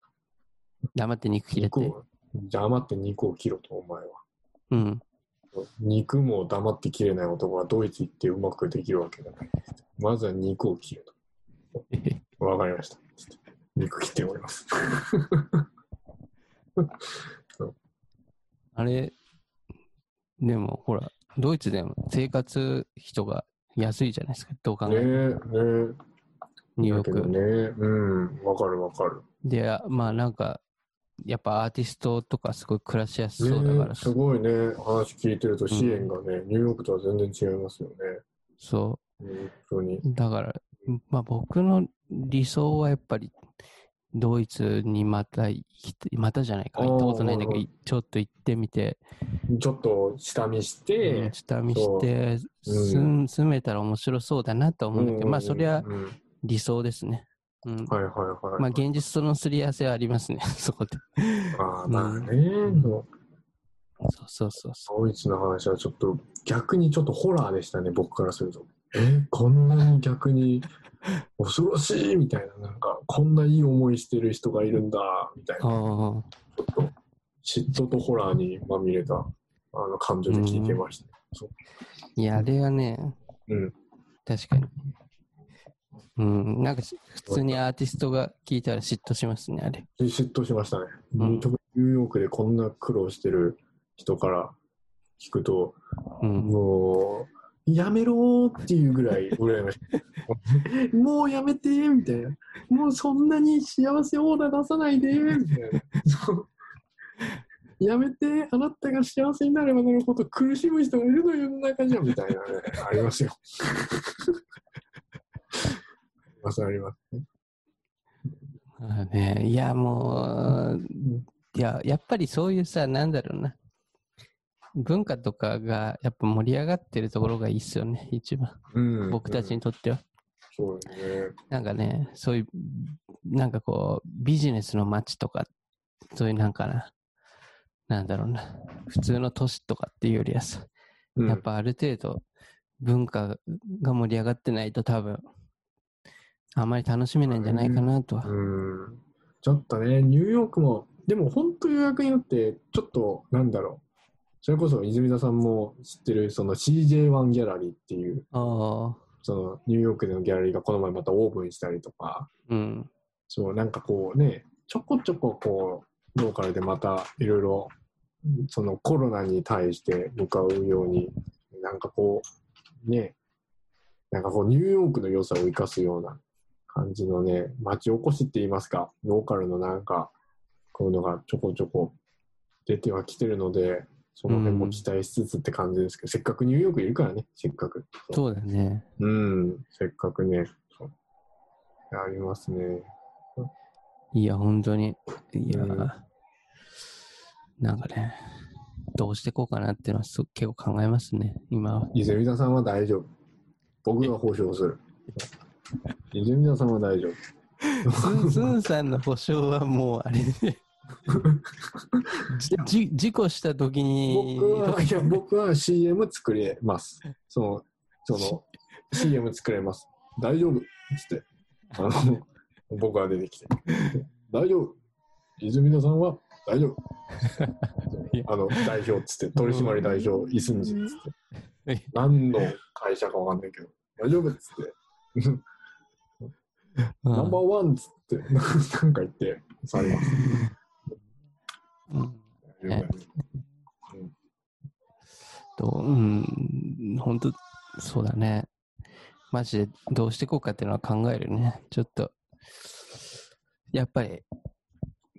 [0.95, 1.81] 黙って肉切れて。
[1.81, 4.18] 肉を、黙って肉を切ろと、お前は。
[4.71, 5.01] うん。
[5.81, 9.51] 肉も黙って切れない男はドイツ行ってうまくできるわけだない。
[9.99, 11.15] まずは肉を切ると。
[12.45, 12.99] わかりました。
[13.75, 14.67] 肉切っております。
[18.75, 19.13] あれ、
[20.41, 24.55] でもほら、ドイツでも生活費とか安いじゃないですか。
[24.63, 25.53] どう考ねえ、えても。
[25.53, 26.09] ねえ。
[26.77, 27.29] ニューヨーク。
[27.29, 27.39] ね、
[27.77, 29.23] うん、わかるわかる。
[29.45, 30.61] で、まあなんか、
[31.25, 33.85] やっぱアーティストとかすごい暮らしやすそうだから。
[33.87, 37.95] ねえ、すごいね、話聞いてると支援がね、ニューヨークとは全然違いますよね。
[38.59, 39.97] そ本当に。
[39.97, 40.01] う。
[40.05, 40.55] だから、
[41.11, 43.33] まあ僕の理想はやっぱり、
[44.15, 48.99] ドイツにまた行きたまたじゃないか、行ったことないんだけど、ちょっと行ってみて、
[49.61, 51.27] ちょっと下見して。
[51.27, 52.75] うん、下見して、そう。
[52.75, 53.29] 住うん。
[53.29, 56.09] 住めたら面白そうだなと思うんだけど、まあそれはうんうん。
[56.45, 57.28] 理想ですね。
[57.67, 57.85] うん。
[57.87, 58.13] はいはい
[58.47, 58.61] はい。
[58.61, 60.97] まあ現実とのすり合わせはありますね、 そこで。
[61.59, 62.29] ああ、まあね、
[64.01, 68.65] そうそうそうそうそドイツの話はちょっと逆にちょっとホラーでしたね、僕からすると。
[68.95, 70.63] えこんなに逆に
[71.37, 74.99] 恐ろしいみたいな、なんか、こんないい思いしてる人がいるんだ、
[75.37, 75.69] みたいうな。
[75.69, 76.23] ちょ
[76.63, 76.83] っと
[77.45, 81.09] 嫉妬とホラーにまみれたあの感情で聞いてました。
[81.35, 81.51] そう
[82.17, 83.15] いや、あれはね、
[83.49, 83.73] うん。
[84.25, 84.65] 確かに。
[86.17, 89.85] うん、なんかし普通にアーティストが聞いたら嫉妬しますね、あれ。
[89.99, 90.87] で嫉妬しましたね。
[91.15, 93.59] うん特にニューヨークでこんな苦労してる
[93.97, 94.51] 人から
[95.21, 95.75] 聞くと、
[96.23, 96.47] うん。
[96.47, 97.27] も
[97.67, 99.79] う、やめろーっていうぐらい羨まし
[100.93, 100.97] い。
[100.97, 102.31] もうやめてーみたいな。
[102.71, 105.83] もうそんなに幸せオーラ出さないでーみたいな。
[107.79, 112.41] やめて、あなたが幸せになればなるほど苦しむ人がいるの世の中じゃんみたいなね、
[112.91, 113.31] ありますよ。
[116.43, 116.99] ます、あります。
[118.81, 120.87] あね、いや、もう、
[121.57, 123.57] いや、やっぱりそういうさ、なんだろうな。
[124.75, 128.53] 文化とかがやっぱ盛り上がってるところがいいっすよね、一番。
[128.75, 129.99] うん僕たちにとっては。
[130.57, 131.37] そうですね。
[131.49, 132.47] なんかね、そういう、
[133.25, 135.45] なんかこう、ビジネスの街とか、
[136.15, 136.93] そういうなんかな、
[137.89, 138.57] なんだろうな、
[138.89, 140.61] 普通の都市とかっていうよりはさ、
[141.17, 142.23] うんやっぱある程度
[142.81, 143.39] 文化
[143.83, 145.19] が盛り上がってないと多分、
[146.63, 148.25] あまり楽しめないんじゃないかなとは。
[148.27, 148.99] うん
[149.41, 153.99] ちょっとね、ニューヨークも、でも本当予約によって、ちょっと、なんだろう。
[154.41, 162.91] それこそ泉田さんも知ってる、その CJ1 ギャラリーっていう、ああ、そのニューヨークでのギャラリーがこの前またオープンしたりとか、うん。
[163.29, 165.85] そう、なんかこうね、ちょこちょここ
[166.17, 167.69] う、ローカルでまたいろいろ、
[168.49, 171.11] そのコロナに対して向かうように、
[171.63, 172.23] なんかこ
[172.87, 173.15] う、ね、
[174.11, 176.19] なんかこうニューヨークの良さを生かすような
[176.79, 180.13] 感じのね、町おこしって言いますか、ローカルのなんか、
[180.71, 181.93] こういうのがちょこちょこ
[182.67, 183.85] 出てはきてるので、
[184.15, 187.85] その辺も期待しつつって感じですけど、せっかくニューヨークいるからね、せっかく。
[188.13, 188.85] そうだね。
[189.01, 190.45] うん、せっかくね、
[191.91, 192.85] ありますね。
[194.13, 194.97] いや、本当に。
[195.35, 195.79] いや、うん
[197.61, 198.15] なんかね、
[198.95, 201.89] どうしていこうかなっていうのはす結構考えますね、今は。
[201.93, 203.07] 泉田さんは大丈夫。
[203.83, 204.79] 僕が保証する。
[206.13, 208.31] 泉田さんは大丈夫。
[208.31, 210.59] スンさんの保証はもうあれで、
[212.39, 217.01] じじ事故した時に、僕は、いや、僕は CM 作れます。
[217.29, 217.65] その、
[218.05, 218.45] その、
[218.93, 219.87] CM 作れます。
[220.21, 220.63] 大丈夫っ
[220.99, 221.25] つって。
[221.71, 222.21] あの、
[222.79, 223.47] 僕が出てきて。
[224.33, 224.75] 大丈夫。
[225.41, 226.77] 泉田さんは大丈夫。
[228.27, 231.87] あの、代表っつって、取締代表、イスンジっつって。
[231.93, 232.41] 何の
[232.75, 233.69] 会社かわかんないけど、
[233.99, 235.31] 大丈夫っつって。
[237.05, 240.11] うんナンバーワンっつって、 なんか言って、されます。
[241.91, 242.19] うん
[245.59, 247.33] と、うん、本当
[247.81, 248.49] そうだね。
[249.33, 251.61] マジでどうしていこうかっていうのは考えるね。
[251.71, 252.13] ちょっと、
[253.73, 254.23] やっぱり、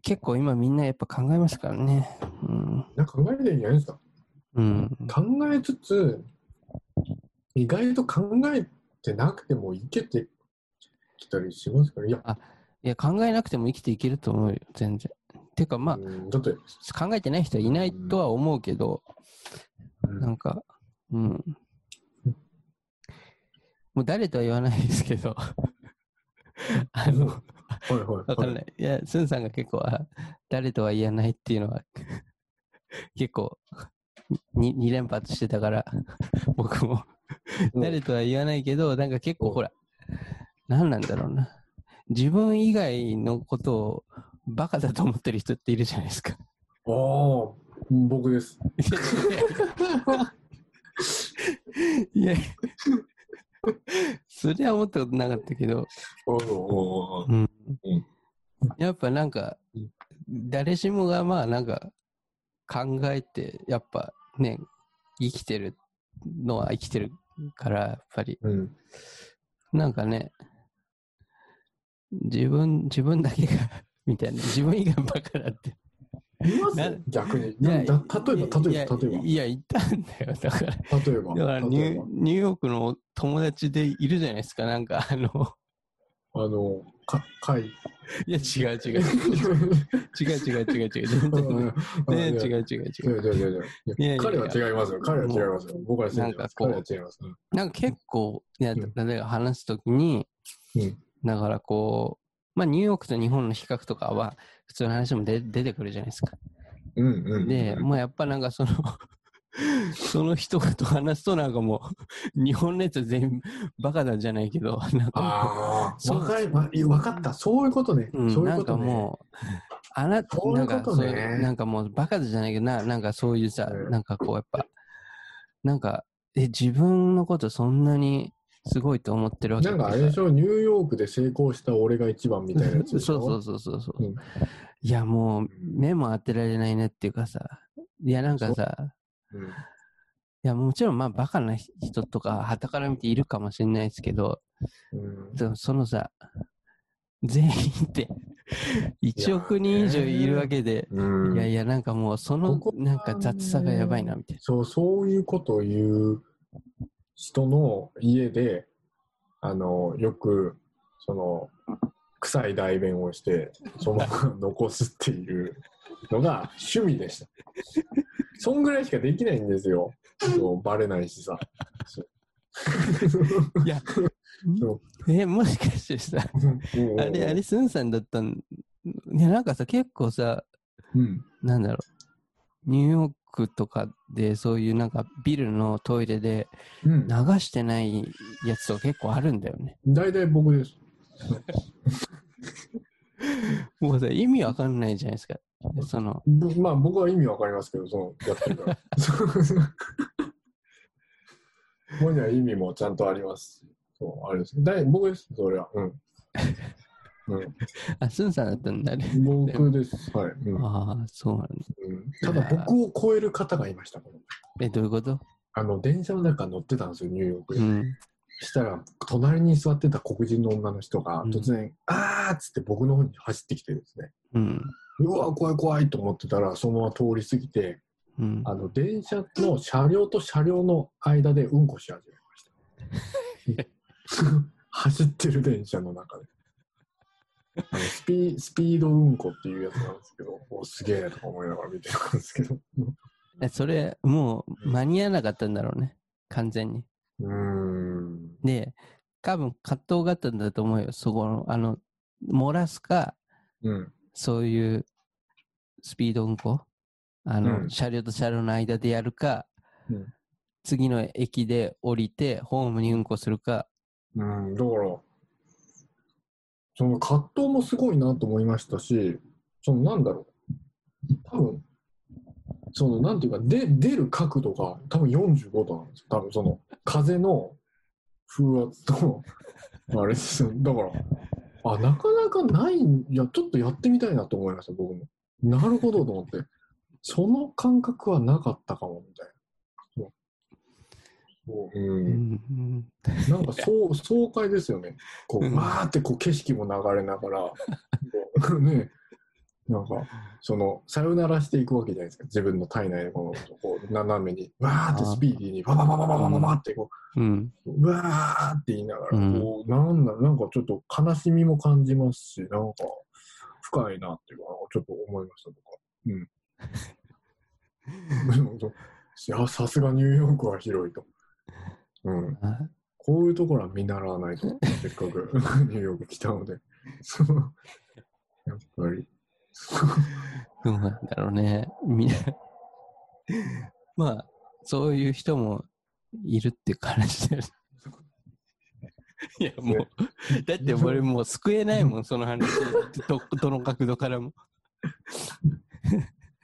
[0.02, 2.10] 結構今みんなやっぱ考えますからね。
[2.48, 2.86] うん。
[2.96, 4.00] なんか考えてるんじゃないですか。
[4.56, 4.98] うん。
[5.08, 6.26] 考えつつ、
[7.54, 8.68] 意外と考え
[9.04, 10.28] てなくてもいけて
[11.20, 12.38] きたりしますから、いや、
[12.84, 15.12] いや、考えなくても生きていけると思うよ、全然。
[15.56, 20.64] てか、まあ、うんだって、考えてない人はいないとは思うけど、うんなんか、
[21.12, 21.44] うん。
[23.94, 25.36] もう誰とは言わないですけど、
[26.94, 27.42] あの、は
[27.90, 28.06] いはい。
[28.06, 28.74] わかんない。
[28.78, 30.08] いや、スンさんが結構、あ
[30.50, 31.84] 誰とは言えないっていうのは、
[33.16, 33.58] 結構、
[34.54, 35.86] に2連発してたから、
[36.56, 37.20] 僕も、うん
[37.82, 39.72] 誰とは言わないけど、なんか結構うんほら、
[40.70, 41.50] 何なんだろうな。
[42.10, 44.04] 自分以外のことを
[44.48, 46.34] バカだと思ってる人っているじゃないですか。
[46.34, 46.38] あ
[46.92, 46.94] あ、
[47.90, 48.58] 僕です。
[52.14, 52.36] いや、
[54.28, 55.88] それは思ったことなかったけど、
[56.28, 57.50] おうん
[57.84, 58.06] うん
[58.78, 59.90] やっぱなんかうん、
[60.50, 61.92] 誰しもがまあなんか
[62.68, 64.60] 考えて、やっぱね、
[65.20, 65.76] 生きてる
[66.26, 67.12] のは生きてる
[67.56, 68.72] から、やっぱり、うん。
[69.74, 70.32] なんかね、
[72.12, 73.54] 自分、自分だけが、
[74.06, 75.76] みたいな、自分以外バカだって。
[76.48, 76.78] います？
[76.78, 77.56] な逆に。
[77.60, 80.34] 例えば、例えば、いや例えいや、いたんだよ。
[80.42, 81.36] だから、ば、例えば。
[81.36, 85.30] だからニュニューヨークの友達でいるじゃないですか、なんかあの、
[86.34, 87.66] あの、か、会。
[87.66, 87.72] い
[88.28, 89.00] や、違う違う。
[89.00, 89.04] 違う
[90.20, 91.08] 違う違う違う。
[91.08, 91.74] 全然うん
[92.10, 93.22] 全然違う違う違違う。
[93.22, 93.64] う違う違う違う
[93.98, 95.00] いやいや彼は違いますよ。
[95.02, 95.76] 彼は違いますよ。
[95.86, 96.56] 僕は信じます。
[96.56, 97.20] 彼は違います。
[97.22, 100.28] うんなんか結構、いや、うん例えば話すときに、
[100.76, 102.18] うんだからこ
[102.56, 104.36] う、まあニューヨークと日本の比較とかは、
[104.66, 106.32] 普通の話もで出てくるじゃないですか。
[106.96, 107.48] うんうん。
[107.48, 108.72] で、まあやっぱなんかその、
[109.96, 111.82] その人と話すとなんかも
[112.36, 113.42] う、日本のやつは全員
[113.82, 116.40] バカなんじゃないけど、なんかもうああ、そうわか
[116.72, 117.34] り、わわかった。
[117.34, 118.10] そういうことね。
[118.14, 118.86] うん、そういなかうんことね。
[118.86, 119.36] もう、
[119.96, 124.66] あなた、そういうなんか、ことねそういう、なんかもうバカじゃないけどな、なんかそういうさ、うんなんかこうやっぱ、
[125.64, 126.06] なんか、
[126.36, 128.34] え、自分のことそんなに
[128.66, 133.00] すごいと思ってるわけなんかあれでしょ、ニューヨークで成功した俺が一番みたいなやつ。
[133.00, 134.04] そうそうそうそうそう。
[134.04, 134.16] うん。
[134.82, 137.62] いや、もう、目も当てられないねっていうかさ、
[138.04, 138.94] いや、なんかさ、
[139.32, 139.38] う。
[139.38, 139.48] ん。
[139.48, 139.52] い
[140.44, 144.42] や、もちろん、まあ、バカな人とか、旗から見ているかもしれないですけど、
[144.92, 145.36] うん。
[145.36, 146.12] でもそのさ、
[147.24, 147.52] 全員
[147.86, 148.08] って、
[149.04, 151.34] 1億人以上いるわけで、うん。
[151.34, 156.24] いやいや、なんかもう、そのなんか雑さがやばいな、みたいそう、そういうことを言う
[157.20, 158.66] 人の家で、
[159.42, 160.58] あの、よく、
[161.06, 161.50] その、
[162.22, 165.54] 臭い代弁をして、そのまま 残すっていう
[166.12, 167.28] のが趣味でした。
[168.40, 169.92] そんぐらいしかできないんですよ。
[170.18, 171.38] そうバレないしさ。
[173.66, 173.82] いや
[174.58, 174.82] そ、
[175.12, 178.42] え、もしかしてさ、うんあれ、あれ、スンさんだったん、
[178.86, 180.46] いや、なんかさ、結構さ、
[180.96, 181.26] うん。
[181.42, 181.80] なんだろ
[182.66, 186.48] う、ニューヨークとかで、そういうなんかビルのトイレで
[186.86, 187.08] うん。
[187.08, 188.04] 流してない
[188.46, 189.78] やつとか結構あるんだよね。
[189.86, 190.78] 大体僕です。
[193.80, 195.36] もうさ、意味わかんないじゃないですか。
[195.86, 198.78] その、ぼまあ僕は意味わかりますけど、そのやってるから。
[202.00, 203.66] ここには意味もちゃんとあります。
[203.98, 204.64] そう、あれです。
[204.64, 205.70] だい僕です、それは。
[205.74, 206.02] うん。
[207.38, 207.56] うん、
[208.00, 209.06] あ、スンさんだったんだね。
[209.24, 210.18] 僕です。
[210.18, 211.54] はい、うんああ、そうなんだ。
[211.88, 212.12] うん。
[212.22, 214.02] ただ僕を超える方がいました。
[214.60, 215.20] え、どういうこと？
[215.54, 217.60] あの、電車の中乗ってたんですよ、ニューヨークで。
[217.62, 217.96] うん。
[218.42, 224.12] したら、隣に座ってた黒人の女の人がうん突然、あーっつって僕の方に走ってきてですね。
[224.34, 224.62] うん。
[225.00, 227.82] うわ、怖い怖いと思ってたら、そのまま通り過ぎて、
[228.18, 228.42] うん。
[228.46, 233.70] あの電車の車両と車両の間でうんこし始めました。
[234.72, 236.26] 走ってる電車の中で。
[237.72, 242.58] あのスピスピードうんこっていうやつなんですけど、おすげえとか思いながら見てたんですけど。
[243.42, 245.96] えそれ、もう間に合わなかったんだろうね。
[246.28, 246.84] 完全に。
[247.20, 248.38] うーん。
[248.44, 248.74] で、
[249.22, 250.92] 多分葛藤があったんだと思うよ。
[250.92, 251.78] そこの、あの、
[252.28, 253.16] 漏らすか、
[253.64, 253.94] うん。
[254.14, 254.86] そういう
[255.82, 256.62] スピード運行
[257.26, 259.46] あの、うん車両と車両の間でやるか、
[259.90, 260.14] うん
[260.64, 263.66] 次の駅で降りてホームに運行するか、
[264.16, 264.98] うん、だから、
[266.80, 269.20] その葛藤もすごいなと思いましたし、
[269.62, 271.64] そのなんだろう、多分
[272.72, 276.06] そのなんていうか、で出る角度が多分45度なんですよ。
[276.10, 277.52] 多分その風の
[278.28, 279.24] 風圧と、
[280.00, 280.52] あれですよ。
[280.56, 280.92] だから、
[281.66, 285.02] あ、なかなかないん、いや、ちょっとやってみたいなと思いました、僕も。
[285.44, 286.48] なるほどと思って。
[287.02, 289.34] その感覚はなかったかも、みたいな。
[291.50, 292.86] そうそううんうん
[293.30, 294.96] なんかそう 爽快ですよね。
[295.28, 297.54] こう、うんわーってこう景色も流れながら、こ
[298.58, 298.92] う ね、
[299.68, 300.04] なんか、
[300.42, 302.24] その、さよならしていくわけじゃないですか。
[302.26, 307.54] 自分の体内のものと、こう、斜めに、わーってスピーディーに、ババババババババって、こうん。
[307.68, 312.84] う、うわーって言いながら、うんこう、なんだろう、なんかちょっと悲しみも感じますし、なんか、
[313.62, 315.78] 深いなっていうか、ちょっと思いました、僕は。
[316.08, 316.30] うん。
[319.48, 321.06] さすがニューヨークは広いと。
[322.04, 322.38] うん。
[322.42, 324.48] あこういうところは見習わないと、
[324.82, 325.32] せっかく
[325.70, 326.60] ニューヨーク来たので。
[327.02, 327.54] そ う
[328.46, 329.08] やっぱり。
[330.64, 331.68] どうなんだろうね。
[331.86, 332.16] みんな、
[333.96, 334.30] まあ、
[334.64, 335.66] そういう人も
[336.24, 337.50] いるっていう話だよね。
[339.40, 342.48] いや、もう、だって俺もう救えないもん、その話。
[343.08, 344.34] ど、どの角度からも。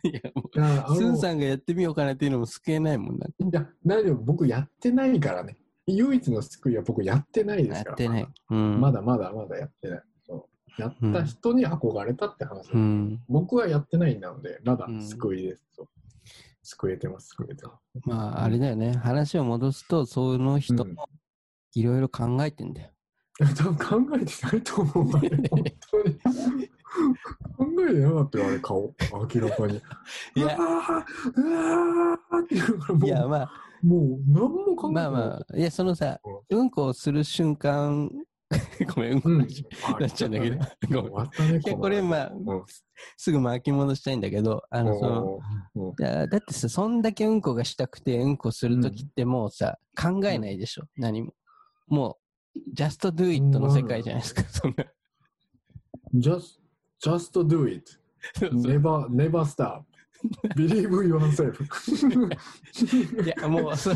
[0.09, 3.27] いや、もう、スンの、さんがやってみようかなっていうのも救えないもんな。
[3.27, 4.15] いや、大丈夫。
[4.15, 5.57] 僕やってないからね。
[5.87, 7.89] 唯一の救いは僕やってないですから。
[7.89, 8.27] やってない。
[8.49, 8.81] うん。
[8.81, 10.03] まだまだまだやってない。
[10.25, 13.21] そうやった人に憧れたって話、うん。
[13.27, 15.63] 僕はやってないんなので、まだ救いです。
[15.75, 15.87] そう
[16.63, 18.01] 救えてます、救えてます。
[18.05, 18.93] まあ、あれだよね。
[18.93, 21.07] 話を戻すと、その人うんも
[21.75, 22.89] いろいろ考えてんだよ。
[23.55, 23.69] 多
[23.99, 25.03] 分考えてないと思う。
[25.11, 26.19] 本当に。
[27.75, 28.93] 考えてなかったよ、あれ顔。
[29.33, 29.81] 明らかに。
[30.35, 33.51] いやうわーうわーって言うからもう、いや、まあ、
[33.83, 35.03] もう何も考えてない。
[35.03, 36.19] まあまあ、いや、そのさ、
[36.49, 38.09] うんこをする瞬間、
[38.95, 39.37] ごめん、うんこうん。
[39.99, 41.61] なっちゃうんだけど、ごめん。
[41.61, 42.63] いや、これ、まあ、うん
[43.17, 45.05] すぐ巻き戻したいんだけど、あの、そ
[45.75, 51.33] の、だってさ、そんだけうんこがしたくてうんこするときってもうさ、考えないでしょ、何も。
[51.87, 52.17] も
[52.55, 54.85] う、just do it の世界じゃないですか、そんな。
[56.15, 56.59] just,
[57.05, 57.97] just do it.
[58.51, 59.85] never, never stop.
[60.55, 61.61] Believe yourself.
[63.23, 63.91] いや、もう、そ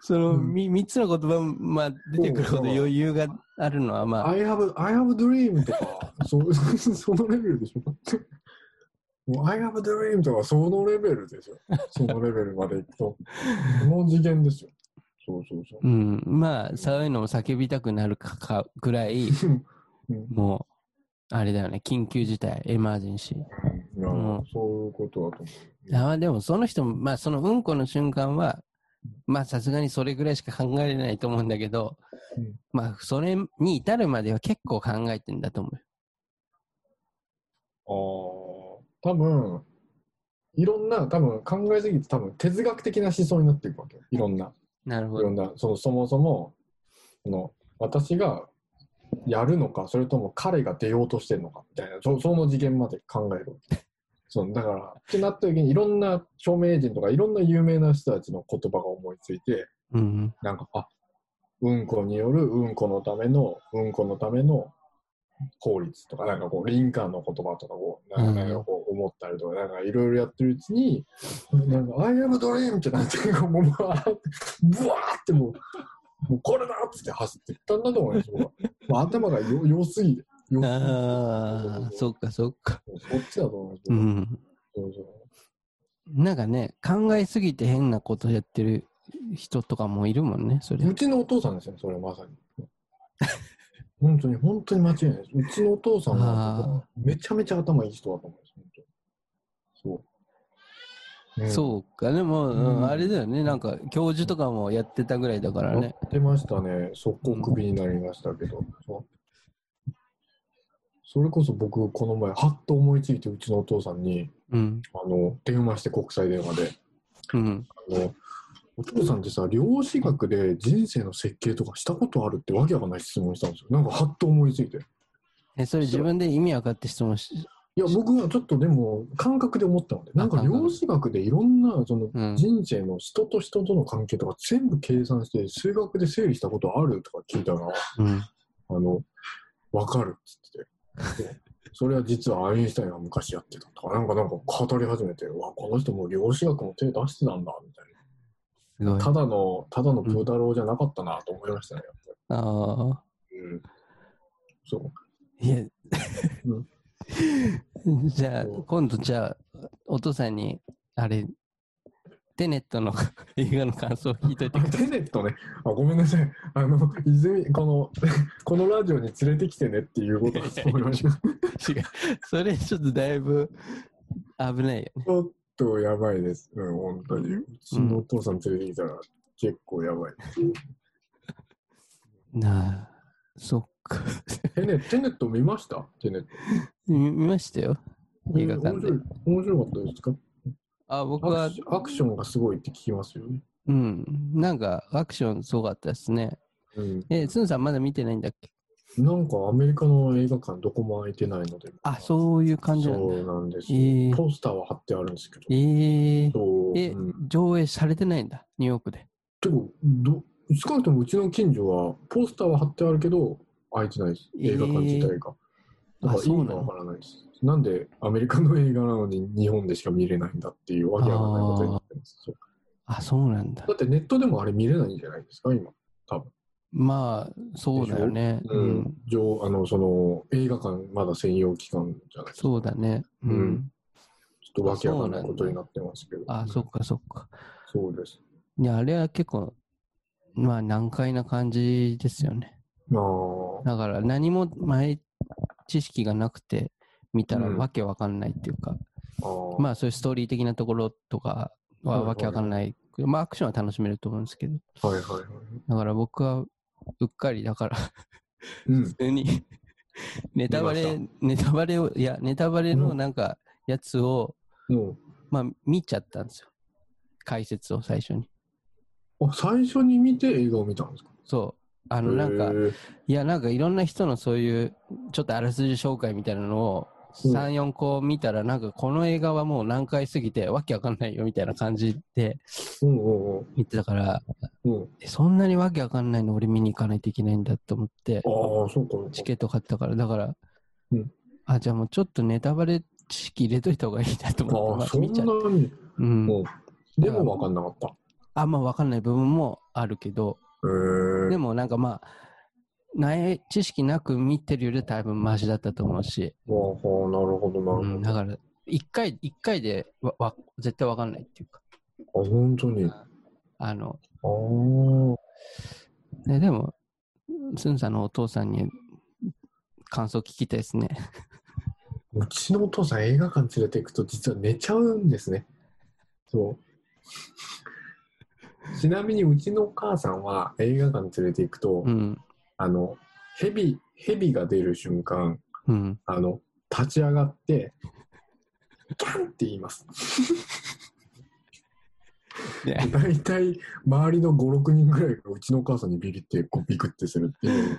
[0.00, 3.26] その、うんみ三つの言葉、まあ、出てくるほど余裕が
[3.58, 6.40] あるのは、まあ、I have, I have dream とか、そ
[6.94, 7.82] そのレベルでしょ。
[9.26, 11.58] もう I have a dream とかそのレベルですよ。
[11.90, 13.16] そのレベルまでいくと。
[13.80, 14.70] その次元ですよ。
[15.26, 15.80] そうそうそう。
[15.82, 16.22] うん。
[16.26, 19.64] まあ、そういうのも叫びたくなるかかぐらい、うん
[20.28, 20.73] もう、
[21.30, 23.38] あれだよね、緊急事態、エマージェンシー。
[23.38, 23.40] い
[24.02, 25.44] やうんそういうことだと
[25.90, 28.62] 思ああでもその人も、まあそのうんこの瞬間は、
[29.26, 31.96] まあさすがにそれぐらいしか考えれないと思うんだけど、
[32.36, 35.80] うんまあそれに至るまでは結構考えてんだと思う。
[37.86, 39.62] ああ、多分、
[40.56, 44.02] いろんな、多分考えすぎて多分哲学的な思想になっていくわけよ。
[44.10, 44.52] いろんな。
[44.86, 45.20] なるほど。
[45.20, 46.54] いろんな、そのそもそも、
[47.24, 48.48] その私が
[49.26, 53.84] やるのか、それとも彼が出ようとしてるのかみたいな、そその次元まで考えるわけ。
[54.28, 60.34] そうだから、ってなった時に、いろんな著名人とか、いろんな有名な人たちの言葉が思いついて、うん。
[60.42, 60.88] なんか、あ
[61.60, 64.72] うんこによるうんこのための、うんこのための
[65.60, 71.04] 法律とか、なんかこう、リンカーンの言葉とかを、なんかなんかこう思ったりとか、なんかいろいろやってるうちに、
[71.52, 72.76] なんか、I have a dream!
[72.78, 74.14] ってなって、もう、ブワーっ
[75.26, 75.52] てもう、
[76.28, 78.30] もうこれだっつって走っていったんだと思います、
[78.92, 80.24] 頭がよ良すぎて。
[80.62, 82.82] ああ、そっかそっか。
[83.10, 83.90] そっちだと思います。
[83.90, 84.38] うん。
[84.74, 85.04] そうそう
[86.06, 88.84] なんかね、考えすぎて変なことやってる
[89.34, 90.94] 人とかもいるもんね、それう。
[90.94, 92.66] ちのお父さんですよ、それまさに。
[94.00, 95.30] 本当に、本当に間違いないです。
[95.34, 98.43] うちのお父さんは、めちゃめちゃ頭いい人だと思う。
[101.36, 105.94] うんそうか、でも、ううんんあれだよね、なんか教授とかもやってたぐらいだからやね。
[106.06, 106.90] ってましたね。
[106.94, 108.64] 速攻クビになりましたけど。
[108.86, 109.04] そう
[111.06, 114.82] それこそ僕、この前、はっと思いついて、うちのお父さんに、うん。
[114.92, 116.72] あの、電話して国際電話で、
[117.34, 117.66] うん。
[117.88, 118.14] あの、
[118.76, 123.68] お父さんってさ、量子学で人生の設計とかしたことあるってわけわかんない質問したんですよ。
[123.70, 124.80] なんかはっと思いついて。
[125.56, 137.60] え、それ自分で意味分かって質問し、いや、僕はちょっとでも感覚で思ったので、なんか量子学でいろんなそのうん人生の人と人との関係とか全部計算して数学で整理したことあるとか聞いたら、
[137.98, 138.22] うん。
[138.68, 139.02] あの、
[139.72, 141.24] わかるっつってて。
[141.24, 141.40] で
[141.72, 147.84] それは実はアインシュタインが昔やってたとか、なんかなんか語り始めて、うわ、この人も量子学も手出してたんだ、みたい
[148.96, 148.98] な。。
[148.98, 153.02] ただの、ただのプー太郎じゃなかったなと思いましたね、やっぱああ。
[153.32, 153.38] り。
[153.40, 153.62] うん。
[154.64, 154.92] そ
[155.42, 155.44] う。
[155.44, 155.56] いや、
[156.46, 156.64] う
[158.08, 159.36] じゃあ、今度じゃあ、
[159.86, 160.60] お父さんに、
[160.94, 161.26] あれ、
[162.36, 162.92] テネットの
[163.36, 164.88] 映画の感想を聞いといてあください。
[164.88, 167.92] テネットね、あごめんなさい、あの泉この
[168.44, 171.08] このラジオに連れてきてねっていうことだと思いました。
[171.08, 171.82] 違う。
[172.22, 173.50] それちょっとだいぶ
[174.38, 174.92] 危ないよね。
[175.04, 177.34] ちょっとやばいです、うん、本当に。
[177.36, 179.00] うちのお父さん連れてきたら
[179.36, 180.14] 結構やばい。
[182.32, 182.88] なあ、
[183.36, 183.73] そっか。
[184.54, 185.86] テネテネット見ました？
[186.00, 186.28] テネット。
[186.88, 187.76] 見見ましたよ。
[188.36, 188.90] 映画館で面。
[188.90, 190.14] 白い面白かったですか？
[190.88, 193.40] あ、僕はアク、ションがすごいって聞きますよね。
[193.66, 194.04] うん。
[194.34, 196.38] なんか、アクションすごかったですね。
[196.76, 198.50] うん、え、つんさんまだ見てないんだっけ？
[199.02, 201.72] なんかアメリカの映画館どこも空いてないので。
[201.82, 203.14] あ、そういう感じなんだ。
[203.16, 205.46] そうなんですえよ、ーポスターは貼ってあるんですけど。
[205.50, 206.32] えー、
[206.76, 209.06] えうん、上映されてないんだ、ニューヨークで。
[209.40, 213.38] でもど少なくともうちの近所はポスターは貼ってあるけど
[213.74, 215.34] 開いてないです映画館自体が、
[216.02, 222.34] だから意味がわからないですなんでアメリカの映画なのに日本でしか見れないんだっていうわけわかんないことになってますそう
[222.86, 223.74] あ、そうなんだだ。
[223.74, 225.70] ってネットでもあれ見れないんじゃないですか今
[226.76, 228.40] まあ、そうだよね。
[228.48, 228.94] ううんん。
[229.06, 233.04] 上あのその映画館まだ専用機関じゃないですかそうだね。
[233.22, 233.70] ううんん。
[234.42, 237.28] ちょっとわけわかんないことになってますけどあ、そっかそっか。
[237.72, 238.20] そうです
[238.58, 239.54] いや、あれは結構、
[240.34, 242.58] まあ難解な感じですよね。
[243.64, 244.98] だから何も前
[245.68, 246.70] 知識がなくて
[247.12, 248.76] 見たらうんわけわかんないっていうか、
[249.22, 251.52] あーまあそういうストーリー的なところとか
[251.82, 252.74] はわけわかんない。
[252.98, 254.58] まあアクションは楽しめると思うんですけど。
[254.88, 255.22] はいはいはい
[255.68, 256.48] だから僕はう
[257.06, 257.78] っかりだから
[258.66, 259.24] うん普通に
[260.34, 264.34] ネタバ見レ、ネタバレを、いや、ネタバレのなんかやつを、
[264.68, 264.96] も
[265.30, 266.48] まあ見ちゃったんですよ。
[267.24, 268.28] 解説を最初に。
[269.20, 271.10] うあ最初に見て映画を見たんですか？
[271.24, 271.63] そう。
[271.88, 272.52] あのなんか
[273.06, 274.74] いや、なんかいろんな人のそういう、
[275.12, 282.38] ちょっとあらすじ紹介みたいなのを、うん3、4個見たら、なんかこの映画はもう何回すぎて、わけわかんないよみたいな感じで
[282.82, 284.20] うんうんうん見てたから、
[284.64, 284.88] うん。
[285.00, 288.22] えそんなにわけわかんないの俺見に行かないといけないんだと思って、ああ、
[288.68, 289.10] そうか。
[289.12, 290.34] チケット買ったから、だから、
[290.90, 291.12] うん
[291.46, 295.52] あ、じゃあもうちょっとネタバレ知識入れといた方がいいなと思って、見ちゃう。
[295.52, 295.70] に。
[295.98, 296.26] うん。
[296.26, 296.44] うん。
[296.98, 297.94] でも分かんなかった。
[298.34, 300.38] あんまわかんない部分もあるけど。
[301.30, 302.08] でもなんかまあ、
[302.94, 307.78] ない知識なく見てるよりは多分マシだったと思うし、はあはあ、なるほど、なるほど。
[307.80, 308.36] うん、だから、
[308.66, 311.60] 一回、一回でわわ絶対わかんないっていうか。
[312.14, 312.84] あ、本当に？
[312.84, 313.06] あ
[313.58, 316.30] あの、あ。
[316.30, 316.74] ね、でも、
[317.56, 318.68] スンさんのお父さんに
[319.84, 320.88] 感想聞きたいですね。
[322.14, 325.46] うちのお父さん映画館連れて行くと実は寝ちゃうんですね。
[326.26, 326.58] そう。
[328.80, 332.18] ちなみにうちのお母さんは映画館連れて行くと、うん。
[332.56, 332.96] あの、
[333.38, 336.00] 蛇、蛇が出る瞬間、うん。
[336.06, 337.72] あの、立ち上がって、
[338.96, 339.86] キャンって言います。
[342.64, 347.78] ね大体、周りの5、6人ぐらいがうちのお母さんにビビって、こうビクってするっていう。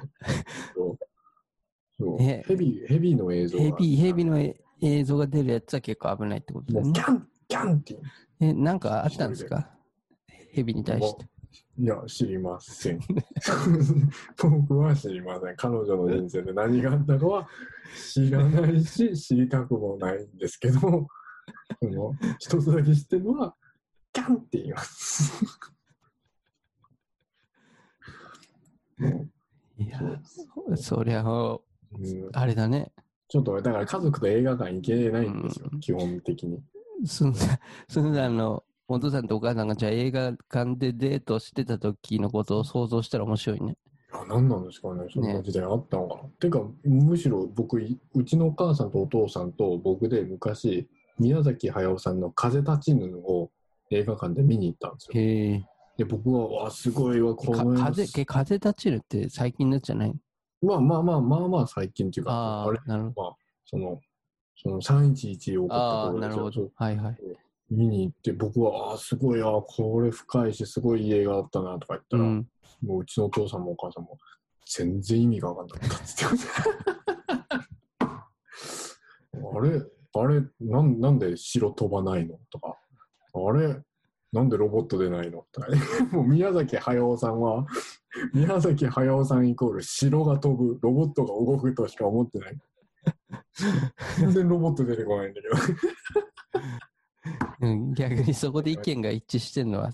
[1.98, 7.00] そうねヘビ、ヘビの映像がヘビ、ヘビのえ映像が出るやつは結構危ないってことだよねキ。
[7.02, 7.98] ャン、キャンって
[8.42, 9.75] え、なんかあったんですか？
[10.56, 11.26] ヘビに対して。
[11.78, 13.00] いや、知りません。
[14.42, 15.56] 僕は知りません。
[15.58, 17.50] 彼女の人生で何があったかは
[18.14, 23.56] 知らないし、知りたくもないんですけど、その一つだけ知ってるのは、
[24.14, 25.44] キャンって言います。
[28.98, 29.30] も
[29.78, 30.00] いや、
[30.76, 31.62] そそりゃ、う
[31.92, 32.94] うんあれだね。
[33.28, 36.64] ちょっと、だから家族と映画館行けないんですよ、うん基本的に。
[37.06, 37.40] すんだ、
[37.90, 43.78] すんだの、お父さんとお母さんがじゃあ映画館でデートしてた時のことを想像したら面白いね。
[44.12, 46.22] あ何なんですかね、そんな時代あったのかな。
[46.40, 50.88] てか、むしろ僕、いうちのお母さんとお父さんと僕で昔、
[51.18, 53.50] 宮崎駿さんの風立ちぬを
[53.90, 55.20] 映画館で見に行ったんですよ。
[55.20, 55.66] へえ。
[55.98, 60.14] で、僕は、わ、すごいわ、こかの風、け風立ちるって最近のやつじゃない？
[60.62, 63.36] まあまあまあまあまあ最近っていうか、ああれ、あ、なるほど。
[63.66, 64.00] その、
[64.56, 66.44] その311を起こったああ、頃ですよ。
[66.44, 66.70] なるほど。
[66.76, 67.18] はいはい。
[67.70, 72.48] 見に行って、僕は、ああ、すごい、ああ、これ深いし、すごいいい映画だったなとか言ったら、うん。
[72.84, 74.18] もううちのお父さんもお母さんも、
[74.68, 76.48] 全然意味が分かんなかったって言ってまし
[78.00, 78.06] た。
[79.58, 79.82] あれ、
[80.14, 82.78] あれなん、なんで城飛ばないのとか、
[83.34, 83.82] あれ、
[84.32, 85.80] なんでロボット出ないのとかね。
[86.12, 87.66] もう宮崎駿さんは、
[88.34, 92.58] 宮崎駿さんイコール城が飛ぶ、ロボットが動くとしか思ってない。
[94.18, 95.56] 全然ロボット出てこないんだけど。
[97.62, 99.92] うん逆にそこで意見が一致してるのは、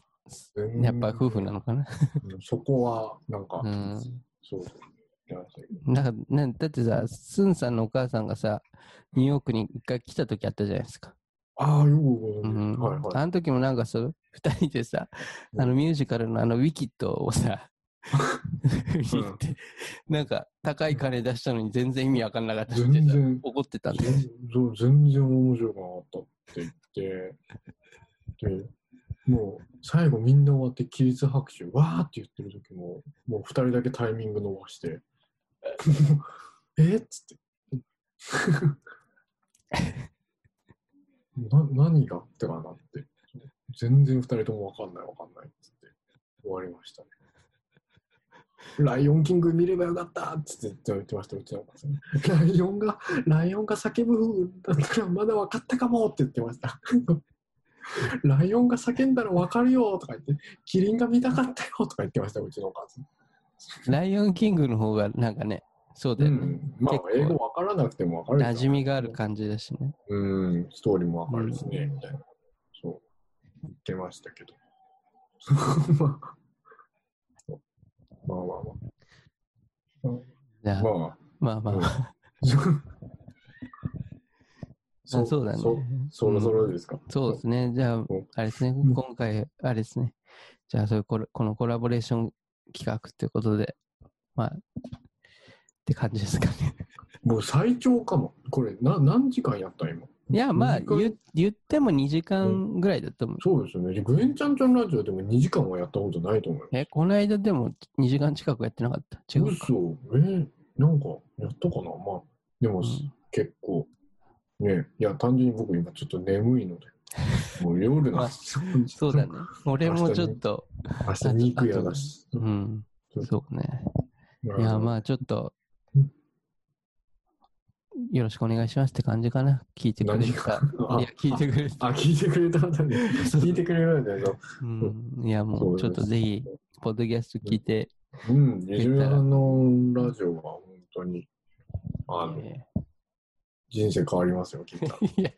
[0.81, 1.85] やっぱ夫婦なのかな。
[2.23, 4.21] うんそこは、なんか、うん。
[4.41, 4.61] そう
[5.85, 8.61] なんか、ね、だってさ、スンさんのお母さんがさ、
[9.13, 11.13] ニューヨークに一回来た時あったじゃないですか。
[11.55, 12.79] ああ、よくご存知うん。
[12.79, 13.17] はいはい。
[13.17, 15.07] あの時もなんかそう、二人でさ、
[15.57, 17.70] あのミュージカルのあのウィキッドをさ、
[18.95, 19.55] 見に行って、
[20.09, 24.05] なんか高い金出したのに全然意味わかんなかったってさ全然怒ってたんで。
[24.77, 26.23] 全然面白くなかったっ
[26.53, 27.35] て言って、
[28.47, 28.65] で、
[29.27, 34.99] もう最後みんな終わって起立拍手、わーって言ってる時も、もう二人だけタイミング伸ばして、
[36.77, 37.35] えっつって。
[41.37, 42.17] な何が？
[42.17, 43.05] ってかなって。
[43.79, 45.87] 全然二人ともわかんないわかんないっつって
[46.43, 47.07] 終わりましたね。
[48.79, 52.45] ライオンキング見ればよかったって言ってました、うちのお母さん。
[52.47, 56.79] ライオンが、ライオンが叫ぶだったらまだ分かったかもって言ってました。
[58.23, 63.07] ライオンが叫んだら分かるよとか言って、キリンが見たかったよとか言ってました、うちのお母さん。
[63.88, 65.63] ライオンキングの方がなんかね、
[65.93, 66.38] そうだよね。
[66.38, 69.93] うん、まあ英語分からなくても分かる馴染みがある感じだしね。
[70.09, 70.17] う
[70.57, 72.19] ん、ストーリーも分かるしね、みたいな。
[72.81, 73.01] そう。
[73.63, 74.53] 言ってましたけど。
[78.31, 78.63] まあまあ
[80.03, 80.19] まあ
[80.63, 80.93] じゃあ、まあ。
[80.93, 81.17] まあ。
[81.39, 81.77] まあまあ、う
[82.71, 82.83] ん
[85.13, 85.57] あそうだね。
[85.57, 85.77] そ
[86.09, 86.97] そろそろですか。
[87.09, 87.71] そうですね。
[87.75, 88.71] じゃあん、あれですね。
[88.71, 90.13] ん今回、あれですね。
[90.69, 92.31] じゃあ、そういうこれこのコラボレーション
[92.73, 93.75] 企画ということで、
[94.35, 94.59] まあ、っ
[95.85, 96.75] て感じですかね。
[97.23, 98.33] もう最長かも。
[98.49, 100.07] これ、な何時間やった今？
[100.31, 103.37] いや、 まあ、言言っても2時間ぐらいだと思う。
[103.41, 104.01] そうですよね。
[104.01, 106.69] グエンちゃんちゃんラジオでも2時間はやったことないと思うよ。
[106.71, 109.19] え、この間でも2時間近くやってなかった？
[109.33, 109.51] 違うか。
[109.51, 110.47] 嘘えー
[110.77, 111.89] なんかやったかな？
[111.91, 112.21] まあ、
[112.59, 112.85] でも、うん
[113.33, 113.87] 結構、
[114.59, 116.87] ね、いや、単純に僕今ちょっと眠いので、
[117.63, 118.65] もう夜なんですよ。
[118.87, 119.31] そうだね。
[119.65, 120.67] 俺もちょっと、
[121.07, 122.27] 明日肉屋だし。
[122.33, 122.85] うん、
[123.23, 123.83] そうね。
[124.43, 125.60] いいや、まあ、ちょっとうん、
[128.11, 129.61] よろしくお願いしますって感じかな。
[129.76, 130.59] 聞いてくれ何た。
[130.59, 130.99] が？
[130.99, 131.88] いや、聞いてくれた。
[131.88, 132.95] あ、聞いてくれた方ね。
[132.95, 134.38] 聞いてくれるんだけど。
[134.61, 136.43] うん、いや、もそうう、ちょっとぜひ、
[136.81, 137.89] ポッドキャスト聞いて、
[138.30, 140.61] うん、二重派のラジオは本
[140.93, 141.27] 当に、
[142.07, 142.65] あの、え
[143.69, 145.31] 人生変わりますよ、聞いたいや、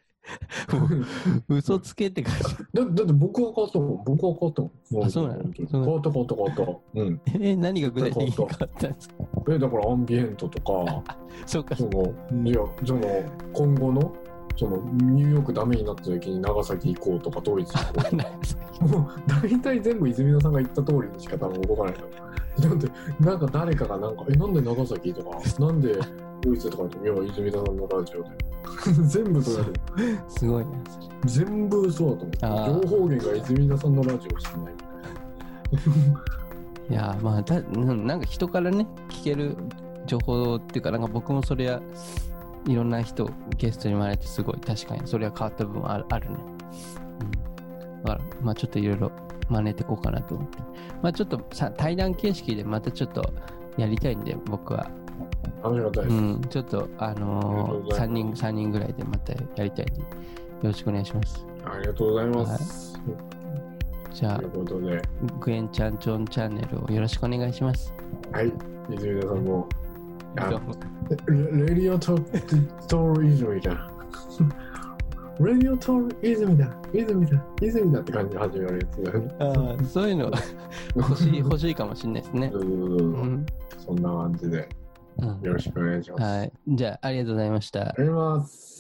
[1.50, 2.44] 嘘つけって感じ。
[2.74, 4.04] だだって僕は変わったもん。
[4.06, 5.06] 僕は変わったもん。
[5.06, 5.44] あそうなの？
[5.44, 5.92] 本当にそうなの？
[5.92, 7.00] 変わった変わった変わった。
[7.02, 7.22] うん。
[7.42, 9.16] え、何が具体的に変わったんですか？
[9.50, 11.04] え、だからアンビエントとか、
[11.46, 12.14] そうか、その、
[12.46, 13.02] いや、その、
[13.54, 14.14] 今後の
[14.56, 21.94] そのニューヨークダメになった時に長崎行こうとかドイツ行こうとか もう大体全部泉田さんが言った通りにしか多分動かない
[22.62, 22.88] のなんで
[23.20, 25.98] なんか誰かがなんか「えなんで長崎?」とか「なんで
[26.42, 28.30] ドイツ?」とか言って「いや泉田さんのラジオで」
[29.08, 29.66] 全部それ
[30.28, 31.08] すごいな、それ。
[31.26, 32.80] 全部そうだと思あー。
[32.80, 34.74] う情報源が泉田さんのラジオしかない。
[36.90, 39.56] いやーまあたうんなんか人からね聞ける
[40.06, 41.82] 情報っていうかなんか僕もそれは
[42.68, 46.36] いろんな人ゲストに生まれてすごい確かにそれは変わった部分はあるあるね、
[47.22, 49.12] うん、だからまあちょっといろいろ
[49.50, 50.58] 真似ていこうかなと思って。
[51.02, 53.34] まあちょっとさ対談形式でまたちょっと
[53.78, 54.90] やりたいんで僕は、
[55.64, 58.02] ありがたいです、うん、ちょっとあのー、ございます。
[58.02, 60.06] 3人三人ぐらいでまたやりたいんでよ
[60.64, 61.46] ろしくお願いします。
[61.66, 63.00] ありがとうございます、
[64.14, 65.02] じゃあということで。
[65.40, 67.94] グエンちゃんちょんチャンネルをよろしくお願いします。
[68.32, 68.52] はい。
[68.90, 69.68] 泉田さんも。
[70.38, 70.74] あ どうも。
[71.28, 72.16] レレディオト
[72.88, 73.92] トール泉だ。
[75.40, 76.78] レディオトール泉だ。
[76.94, 77.46] 泉だ。
[77.62, 79.36] 泉だって感じで始まるやつ。
[79.40, 80.32] ああそういうの。
[80.96, 82.52] 欲しい欲しいかもしれないですね。
[82.54, 82.60] う。
[82.60, 83.46] うんん。
[83.78, 84.58] そんな感じで。
[84.58, 84.83] うん
[85.42, 86.24] よろしくお願いします。
[86.24, 86.54] はい。
[86.68, 87.96] じゃあ、ありがとうございましたあ。
[87.98, 88.73] りがとうございます。